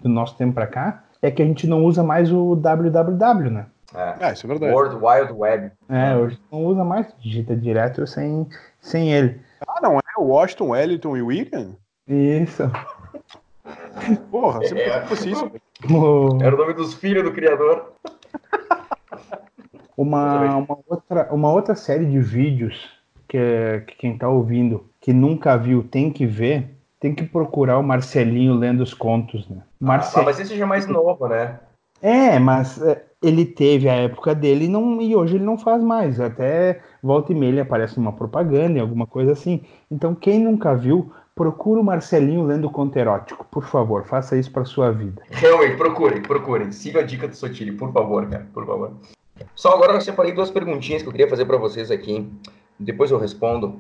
do 0.02 0.10
nosso 0.10 0.38
tempo 0.38 0.54
para 0.54 0.68
cá 0.68 1.04
é 1.22 1.30
que 1.30 1.42
a 1.42 1.46
gente 1.46 1.68
não 1.68 1.84
usa 1.84 2.04
mais 2.04 2.32
o 2.32 2.56
www, 2.56 3.50
né? 3.50 3.66
É, 3.94 4.28
é, 4.28 4.34
isso 4.34 4.46
é 4.46 4.50
verdade. 4.50 4.74
World 4.74 4.96
Wide 4.96 5.34
Web. 5.34 5.72
É, 5.90 6.16
hoje 6.16 6.40
não 6.52 6.66
usa 6.66 6.84
mais, 6.84 7.08
digita 7.20 7.56
direto 7.56 8.06
sem, 8.06 8.48
sem 8.80 9.12
ele. 9.12 9.40
Ah, 9.68 9.80
não 9.82 9.98
é 9.98 10.20
o 10.20 10.26
Washington, 10.26 10.70
Wellington 10.70 11.18
e 11.18 11.22
Wigan? 11.22 11.76
Isso. 12.08 12.64
Porra, 14.30 14.66
sempre 14.66 14.84
é. 14.84 15.02
fosse 15.02 15.32
isso. 15.32 15.52
Era 16.42 16.56
o 16.56 16.58
nome 16.58 16.74
dos 16.74 16.94
filhos 16.94 17.24
do 17.24 17.32
criador. 17.32 17.94
Uma, 19.98 20.58
uma, 20.58 20.78
outra, 20.88 21.34
uma 21.34 21.52
outra 21.52 21.74
série 21.74 22.06
de 22.06 22.20
vídeos 22.20 22.90
que, 23.30 23.84
que 23.88 23.96
quem 23.96 24.18
tá 24.18 24.28
ouvindo 24.28 24.86
que 25.06 25.14
nunca 25.14 25.56
viu 25.56 25.84
tem 25.84 26.10
que 26.10 26.26
ver, 26.26 26.68
tem 27.00 27.14
que 27.14 27.24
procurar 27.24 27.78
o 27.78 27.84
Marcelinho 27.84 28.56
lendo 28.56 28.82
os 28.82 28.92
contos, 28.92 29.48
né? 29.48 29.58
Marcel... 29.80 30.24
Ah, 30.24 30.26
mas 30.26 30.40
esse 30.40 30.58
já 30.58 30.66
é 30.66 30.68
mais 30.68 30.88
novo, 30.88 31.28
né? 31.28 31.60
É, 32.02 32.40
mas 32.40 32.82
é, 32.82 33.06
ele 33.22 33.46
teve 33.46 33.88
a 33.88 33.94
época 33.94 34.34
dele 34.34 34.66
e, 34.66 34.68
não, 34.68 35.00
e 35.00 35.16
hoje 35.16 35.36
ele 35.36 35.44
não 35.44 35.60
faz 35.60 35.84
mais. 35.84 36.20
Até 36.20 36.82
volta 37.04 37.32
e 37.32 37.36
meia 37.36 37.50
ele 37.52 37.60
aparece 37.60 38.00
numa 38.00 38.14
propaganda, 38.14 38.82
alguma 38.82 39.06
coisa 39.06 39.34
assim. 39.34 39.62
Então, 39.92 40.16
quem 40.16 40.40
nunca 40.40 40.74
viu, 40.74 41.12
procura 41.36 41.80
o 41.80 41.84
Marcelinho 41.84 42.42
lendo 42.42 42.68
conto 42.68 42.98
erótico. 42.98 43.46
Por 43.52 43.66
favor, 43.66 44.06
faça 44.06 44.36
isso 44.36 44.52
para 44.52 44.66
sua 44.66 44.92
vida. 44.92 45.22
Realmente, 45.30 45.78
procurem, 45.78 46.24
procurem. 46.24 46.72
Siga 46.72 47.02
a 47.02 47.04
dica 47.04 47.28
do 47.28 47.36
Sotiri, 47.36 47.74
por 47.74 47.94
favor, 47.94 48.28
cara, 48.28 48.48
por 48.52 48.66
favor. 48.66 48.92
Só 49.54 49.72
agora 49.72 49.94
eu 49.94 50.02
separei 50.02 50.32
duas 50.32 50.50
perguntinhas 50.50 51.04
que 51.04 51.08
eu 51.08 51.12
queria 51.12 51.30
fazer 51.30 51.46
para 51.46 51.58
vocês 51.58 51.92
aqui. 51.92 52.28
Depois 52.80 53.12
eu 53.12 53.20
respondo. 53.20 53.80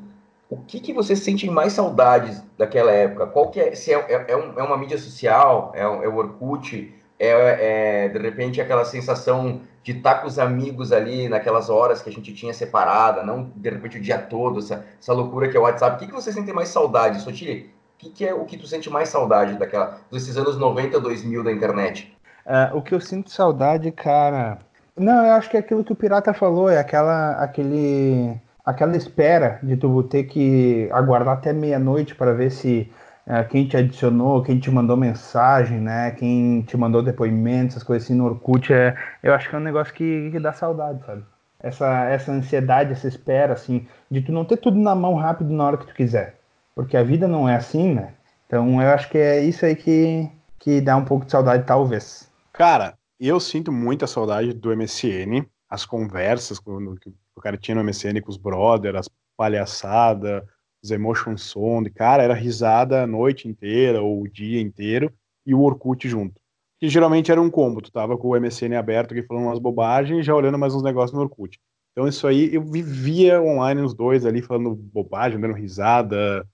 O 0.49 0.57
que, 0.57 0.79
que 0.79 0.93
vocês 0.93 1.19
sentem 1.19 1.49
mais 1.49 1.73
saudades 1.73 2.43
daquela 2.57 2.91
época? 2.91 3.27
Qual 3.27 3.49
que 3.49 3.59
é? 3.59 3.73
Se 3.75 3.93
é, 3.93 3.97
é, 3.97 4.25
é, 4.29 4.37
um, 4.37 4.59
é 4.59 4.63
uma 4.63 4.77
mídia 4.77 4.97
social? 4.97 5.71
É, 5.73 5.81
é 5.81 6.07
o 6.07 6.15
Orkut? 6.15 6.93
é, 7.19 8.05
é, 8.05 8.09
de 8.09 8.19
repente 8.19 8.61
aquela 8.61 8.85
sensação 8.85 9.61
de 9.83 9.91
estar 9.93 10.15
com 10.15 10.27
os 10.27 10.39
amigos 10.39 10.91
ali 10.91 11.29
naquelas 11.29 11.69
horas 11.69 12.01
que 12.01 12.09
a 12.09 12.13
gente 12.13 12.33
tinha 12.33 12.53
separada, 12.53 13.23
não 13.23 13.51
de 13.55 13.69
repente 13.69 13.97
o 13.97 14.01
dia 14.01 14.17
todo, 14.17 14.59
essa, 14.59 14.85
essa 14.99 15.13
loucura 15.13 15.47
que 15.47 15.55
é 15.55 15.59
o 15.59 15.63
WhatsApp. 15.63 15.95
O 15.95 15.99
que, 15.99 16.07
que 16.07 16.13
você 16.13 16.31
sente 16.31 16.51
mais 16.51 16.69
saudade, 16.69 17.21
Sotiri? 17.21 17.71
O 17.95 17.97
que, 17.97 18.09
que 18.09 18.25
é 18.25 18.33
o 18.33 18.45
que 18.45 18.57
tu 18.57 18.67
sente 18.67 18.89
mais 18.89 19.09
saudade 19.09 19.57
daquela, 19.57 19.99
desses 20.11 20.35
anos 20.37 20.57
90, 20.57 20.99
2000 20.99 21.43
da 21.43 21.51
internet? 21.51 22.13
Uh, 22.45 22.77
o 22.77 22.81
que 22.81 22.93
eu 22.93 22.99
sinto 22.99 23.29
saudade, 23.29 23.91
cara. 23.91 24.59
Não, 24.97 25.25
eu 25.25 25.33
acho 25.33 25.49
que 25.49 25.57
é 25.57 25.59
aquilo 25.59 25.83
que 25.83 25.93
o 25.93 25.95
Pirata 25.95 26.33
falou, 26.33 26.69
é 26.69 26.77
aquela, 26.77 27.31
aquele, 27.33 28.39
aquela 28.65 28.97
espera 28.97 29.59
de 29.61 29.77
tu 29.77 30.03
ter 30.03 30.23
que 30.23 30.89
aguardar 30.91 31.35
até 31.37 31.53
meia-noite 31.53 32.15
para 32.15 32.33
ver 32.33 32.49
se 32.51 32.91
é, 33.27 33.43
quem 33.43 33.67
te 33.67 33.77
adicionou, 33.77 34.41
quem 34.41 34.59
te 34.59 34.71
mandou 34.71 34.97
mensagem, 34.97 35.79
né? 35.79 36.11
Quem 36.11 36.61
te 36.63 36.75
mandou 36.77 37.01
depoimentos, 37.03 37.75
essas 37.75 37.83
coisas 37.83 38.05
assim 38.05 38.15
no 38.15 38.25
Orkut, 38.25 38.73
é, 38.73 38.95
eu 39.23 39.33
acho 39.33 39.49
que 39.49 39.55
é 39.55 39.57
um 39.57 39.61
negócio 39.61 39.93
que, 39.93 40.29
que 40.31 40.39
dá 40.39 40.53
saudade, 40.53 41.03
sabe? 41.05 41.23
Essa, 41.59 42.05
essa 42.05 42.31
ansiedade, 42.31 42.91
essa 42.91 43.07
espera, 43.07 43.53
assim, 43.53 43.87
de 44.09 44.21
tu 44.21 44.31
não 44.31 44.45
ter 44.45 44.57
tudo 44.57 44.77
na 44.77 44.93
mão 44.93 45.15
rápido 45.15 45.51
na 45.51 45.65
hora 45.65 45.77
que 45.77 45.87
tu 45.87 45.95
quiser. 45.95 46.39
Porque 46.75 46.95
a 46.97 47.03
vida 47.03 47.27
não 47.27 47.47
é 47.49 47.55
assim, 47.55 47.93
né? 47.93 48.13
Então 48.45 48.81
eu 48.81 48.89
acho 48.89 49.09
que 49.09 49.17
é 49.17 49.43
isso 49.43 49.65
aí 49.65 49.75
que, 49.75 50.29
que 50.59 50.81
dá 50.81 50.95
um 50.95 51.05
pouco 51.05 51.25
de 51.25 51.31
saudade, 51.31 51.65
talvez. 51.65 52.31
Cara, 52.53 52.93
eu 53.19 53.39
sinto 53.39 53.71
muita 53.71 54.05
saudade 54.05 54.53
do 54.53 54.75
MSN, 54.75 55.47
as 55.67 55.85
conversas 55.85 56.59
que 56.59 57.11
o 57.35 57.41
cara 57.41 57.57
tinha 57.57 57.75
no 57.75 57.83
MSN 57.83 58.21
com 58.21 58.29
os 58.29 58.37
brothers, 58.37 58.95
as 58.95 59.09
palhaçadas, 59.37 60.43
os 60.83 60.91
Emotion 60.91 61.35
Sound, 61.37 61.89
cara, 61.89 62.23
era 62.23 62.33
risada 62.33 63.03
a 63.03 63.07
noite 63.07 63.47
inteira 63.47 64.01
ou 64.01 64.21
o 64.21 64.27
dia 64.27 64.61
inteiro 64.61 65.11
e 65.45 65.53
o 65.53 65.61
Orkut 65.61 66.07
junto. 66.07 66.39
Que 66.79 66.89
geralmente 66.89 67.31
era 67.31 67.41
um 67.41 67.49
combo, 67.49 67.81
tu 67.81 67.91
tava 67.91 68.17
com 68.17 68.29
o 68.29 68.39
MSN 68.39 68.75
aberto 68.77 69.11
aqui 69.11 69.23
falando 69.23 69.45
umas 69.45 69.59
bobagens 69.59 70.19
e 70.19 70.23
já 70.23 70.35
olhando 70.35 70.57
mais 70.57 70.73
uns 70.73 70.83
negócios 70.83 71.13
no 71.13 71.21
Orkut. 71.21 71.59
Então 71.91 72.07
isso 72.07 72.27
aí, 72.27 72.53
eu 72.53 72.61
vivia 72.61 73.41
online 73.41 73.81
os 73.81 73.93
dois 73.93 74.25
ali 74.25 74.41
falando 74.41 74.75
bobagem, 74.75 75.39
dando 75.39 75.53
risada, 75.53 76.45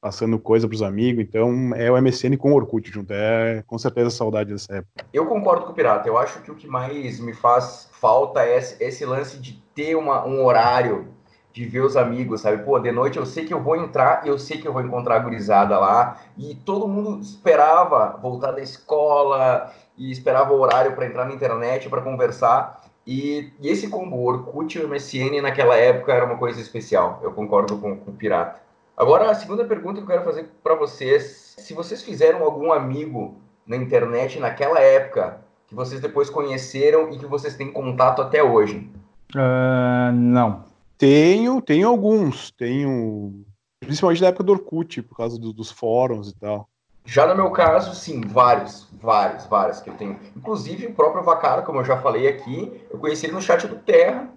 passando 0.00 0.38
coisa 0.38 0.68
pros 0.68 0.82
amigos, 0.82 1.24
então 1.24 1.72
é 1.74 1.90
o 1.90 2.00
MSN 2.00 2.36
com 2.36 2.52
o 2.52 2.54
Orkut 2.54 2.90
junto, 2.90 3.12
é 3.12 3.62
com 3.66 3.78
certeza 3.78 4.10
saudade 4.10 4.52
dessa 4.52 4.76
época. 4.76 5.04
Eu 5.12 5.26
concordo 5.26 5.66
com 5.66 5.72
o 5.72 5.74
Pirata, 5.74 6.08
eu 6.08 6.16
acho 6.16 6.40
que 6.42 6.50
o 6.50 6.54
que 6.54 6.66
mais 6.66 7.18
me 7.20 7.34
faz 7.34 7.88
falta 7.92 8.44
é 8.44 8.58
esse 8.58 9.04
lance 9.04 9.38
de 9.38 9.62
ter 9.74 9.96
uma, 9.96 10.24
um 10.24 10.44
horário 10.44 11.08
de 11.52 11.64
ver 11.64 11.80
os 11.80 11.96
amigos, 11.96 12.42
sabe? 12.42 12.62
Pô, 12.62 12.78
de 12.78 12.92
noite 12.92 13.18
eu 13.18 13.26
sei 13.26 13.44
que 13.44 13.52
eu 13.52 13.60
vou 13.60 13.74
entrar 13.74 14.24
e 14.24 14.28
eu 14.28 14.38
sei 14.38 14.60
que 14.60 14.68
eu 14.68 14.72
vou 14.72 14.80
encontrar 14.80 15.16
a 15.16 15.18
gurizada 15.18 15.76
lá. 15.76 16.20
E 16.36 16.54
todo 16.54 16.86
mundo 16.86 17.20
esperava 17.20 18.16
voltar 18.22 18.52
da 18.52 18.60
escola 18.60 19.72
e 19.96 20.12
esperava 20.12 20.52
o 20.52 20.60
horário 20.60 20.94
para 20.94 21.06
entrar 21.06 21.24
na 21.24 21.34
internet 21.34 21.88
para 21.88 22.00
conversar. 22.00 22.84
E, 23.04 23.52
e, 23.60 23.68
esse 23.68 23.88
combo 23.88 24.22
Orkut 24.22 24.78
e 24.78 24.86
MSN 24.86 25.40
naquela 25.42 25.74
época 25.76 26.12
era 26.12 26.26
uma 26.26 26.36
coisa 26.36 26.60
especial. 26.60 27.18
Eu 27.22 27.32
concordo 27.32 27.78
com, 27.78 27.96
com 27.96 28.10
o 28.12 28.14
Pirata. 28.14 28.67
Agora, 28.98 29.30
a 29.30 29.34
segunda 29.34 29.64
pergunta 29.64 29.98
que 29.98 30.02
eu 30.02 30.08
quero 30.08 30.24
fazer 30.24 30.50
para 30.60 30.74
vocês: 30.74 31.54
se 31.56 31.72
vocês 31.72 32.02
fizeram 32.02 32.42
algum 32.42 32.72
amigo 32.72 33.40
na 33.64 33.76
internet 33.76 34.40
naquela 34.40 34.80
época 34.80 35.40
que 35.68 35.74
vocês 35.74 36.00
depois 36.00 36.28
conheceram 36.28 37.08
e 37.12 37.18
que 37.18 37.24
vocês 37.24 37.54
têm 37.54 37.70
contato 37.70 38.20
até 38.20 38.42
hoje? 38.42 38.90
Uh, 39.36 40.10
não. 40.12 40.64
Tenho, 40.98 41.62
tenho 41.62 41.86
alguns. 41.86 42.50
Tenho. 42.50 43.44
Principalmente 43.78 44.20
da 44.20 44.28
época 44.28 44.42
do 44.42 44.50
Orkut, 44.50 45.00
por 45.02 45.16
causa 45.16 45.38
do, 45.38 45.52
dos 45.52 45.70
fóruns 45.70 46.30
e 46.30 46.34
tal. 46.34 46.68
Já 47.04 47.24
no 47.24 47.36
meu 47.36 47.52
caso, 47.52 47.94
sim, 47.94 48.20
vários. 48.20 48.88
vários, 49.00 49.46
vários 49.46 49.80
que 49.80 49.90
eu 49.90 49.94
tenho. 49.94 50.18
Inclusive 50.36 50.86
o 50.86 50.94
próprio 50.94 51.22
Vacaro, 51.22 51.62
como 51.62 51.78
eu 51.78 51.84
já 51.84 51.98
falei 51.98 52.26
aqui, 52.26 52.84
eu 52.90 52.98
conheci 52.98 53.26
ele 53.26 53.34
no 53.34 53.40
chat 53.40 53.64
do 53.68 53.76
Terra. 53.76 54.28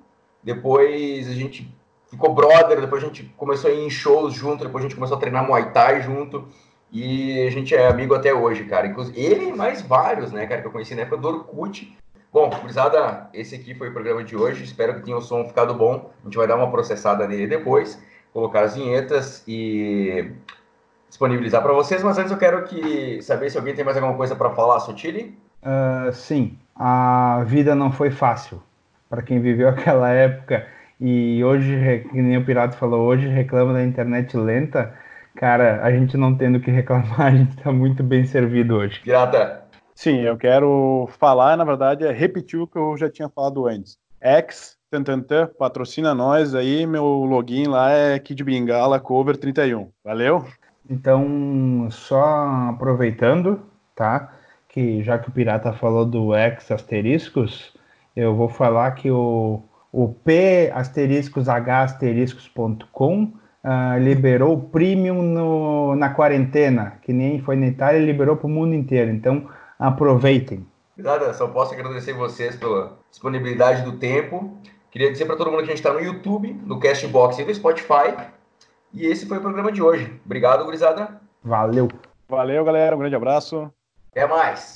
Depois 0.44 1.28
a 1.28 1.34
gente 1.34 1.68
ficou 2.12 2.36
brother, 2.36 2.82
depois 2.82 3.02
a 3.02 3.08
gente 3.08 3.24
começou 3.38 3.72
a 3.72 3.74
ir 3.74 3.86
em 3.86 3.90
shows 3.90 4.34
junto, 4.34 4.66
depois 4.66 4.84
a 4.84 4.88
gente 4.88 4.96
começou 4.96 5.16
a 5.16 5.20
treinar 5.20 5.48
Muay 5.48 5.72
Thai 5.72 6.02
junto. 6.02 6.46
E 6.92 7.48
a 7.48 7.50
gente 7.50 7.74
é 7.74 7.88
amigo 7.88 8.14
até 8.14 8.34
hoje, 8.34 8.66
cara. 8.66 8.86
Inclusive, 8.86 9.18
ele 9.18 9.46
e 9.46 9.54
mais 9.54 9.82
vários, 9.82 10.34
né, 10.34 10.46
cara, 10.46 10.62
que 10.62 10.68
eu 10.68 10.72
conheci 10.72 10.94
na 10.94 11.04
época 11.04 11.18
do 11.18 11.28
Orkut. 11.30 11.98
Bom, 12.34 12.50
gurizada, 12.50 13.30
esse 13.34 13.56
aqui 13.56 13.74
foi 13.74 13.90
o 13.90 13.94
programa 13.94 14.24
de 14.26 14.36
hoje. 14.36 14.64
Espero 14.64 14.96
que 14.96 15.02
tenha 15.02 15.16
o 15.16 15.22
som 15.22 15.46
ficado 15.46 15.74
bom. 15.74 16.12
A 16.22 16.26
gente 16.26 16.38
vai 16.38 16.46
dar 16.46 16.58
uma 16.58 16.70
processada 16.70 17.26
nele 17.26 17.48
depois, 17.48 18.02
colocar 18.34 18.62
as 18.62 18.76
vinhetas 18.76 19.42
e 19.48 20.32
disponibilizar 21.08 21.62
para 21.62 21.72
vocês. 21.72 22.04
Mas 22.04 22.18
antes 22.18 22.32
eu 22.32 22.38
quero 22.38 22.64
que 22.66 23.22
saber 23.22 23.50
se 23.50 23.58
alguém 23.58 23.74
tem 23.74 23.86
mais 23.86 23.96
alguma 23.96 24.16
coisa 24.18 24.36
para 24.36 24.50
falar, 24.50 24.82
Sotile. 24.82 25.38
Uh, 25.64 26.12
sim, 26.12 26.58
a 26.76 27.44
vida 27.46 27.74
não 27.74 27.92
foi 27.92 28.12
fácil 28.12 28.62
para 29.10 29.22
quem 29.22 29.40
viveu 29.40 29.68
aquela 29.70 30.10
época 30.10 30.68
e 31.02 31.44
hoje, 31.44 32.06
que 32.12 32.22
nem 32.22 32.38
o 32.38 32.46
Pirata 32.46 32.78
falou, 32.78 33.08
hoje 33.08 33.28
reclama 33.28 33.74
da 33.74 33.84
internet 33.84 34.38
lenta. 34.38 34.94
Cara, 35.36 35.84
a 35.84 35.92
gente 35.92 36.16
não 36.16 36.36
tendo 36.36 36.60
que 36.60 36.70
reclamar, 36.70 37.22
a 37.28 37.32
gente 37.32 37.58
está 37.58 37.72
muito 37.72 38.04
bem 38.04 38.24
servido 38.24 38.76
hoje. 38.76 39.00
Pirata, 39.02 39.62
Sim, 39.96 40.22
eu 40.22 40.38
quero 40.38 41.08
falar, 41.20 41.56
na 41.56 41.64
verdade, 41.64 42.06
é 42.06 42.12
repetir 42.12 42.60
o 42.60 42.68
que 42.68 42.78
eu 42.78 42.98
já 42.98 43.10
tinha 43.10 43.30
falado 43.30 43.68
antes. 43.68 43.98
X, 44.20 44.78
Tantantã, 44.90 45.48
patrocina 45.58 46.14
nós 46.16 46.56
aí, 46.56 46.86
meu 46.86 47.06
login 47.24 47.68
lá 47.68 47.92
é 47.92 48.20
Kid 48.20 48.44
Bengala 48.44 49.00
Cover 49.00 49.38
31. 49.38 49.92
Valeu? 50.04 50.46
Então, 50.90 51.88
só 51.92 52.70
aproveitando, 52.70 53.62
tá? 53.96 54.34
Que 54.68 55.04
já 55.04 55.18
que 55.18 55.30
o 55.30 55.32
Pirata 55.32 55.72
falou 55.72 56.06
do 56.06 56.34
X 56.34 56.72
asteriscos, 56.72 57.74
eu 58.16 58.36
vou 58.36 58.50
falar 58.50 58.92
que 58.92 59.12
o, 59.12 59.64
o 59.92 60.08
P 60.08 60.72
asteriscos 60.74 61.50
H 61.50 61.84
asteriscos.com 61.84 63.24
uh, 63.24 63.32
ah, 63.64 63.98
liberou 63.98 64.54
o 64.54 64.62
premium 64.62 65.22
no, 65.22 65.96
na 65.96 66.10
quarentena, 66.10 67.00
que 67.02 67.12
nem 67.12 67.42
foi 67.42 67.56
na 67.56 67.68
Itália, 67.68 68.00
liberou 68.00 68.36
para 68.36 68.48
o 68.48 68.50
mundo 68.50 68.74
inteiro. 68.74 69.12
Então, 69.12 69.50
aproveitem. 69.78 70.66
Nada, 70.98 71.34
só 71.34 71.48
posso 71.48 71.74
agradecer 71.74 72.14
vocês 72.14 72.56
pela 72.56 72.98
disponibilidade 73.10 73.84
do 73.84 73.98
tempo. 73.98 74.58
Queria 74.92 75.12
dizer 75.12 75.26
para 75.26 75.36
todo 75.36 75.50
mundo 75.50 75.64
que 75.64 75.72
a 75.72 75.76
gente 75.76 75.78
está 75.78 75.94
no 75.94 76.02
YouTube, 76.02 76.54
no 76.66 76.80
Castbox 76.80 77.40
e 77.40 77.46
no 77.46 77.54
Spotify. 77.54 78.14
E 78.94 79.06
esse 79.06 79.26
foi 79.26 79.38
o 79.38 79.42
programa 79.42 79.72
de 79.72 79.82
hoje. 79.82 80.20
Obrigado, 80.26 80.66
gurizada. 80.66 81.22
Valeu. 81.44 81.88
Valeu, 82.28 82.64
galera. 82.64 82.96
Um 82.96 83.00
grande 83.00 83.16
abraço. 83.16 83.72
Até 84.12 84.28
mais. 84.28 84.70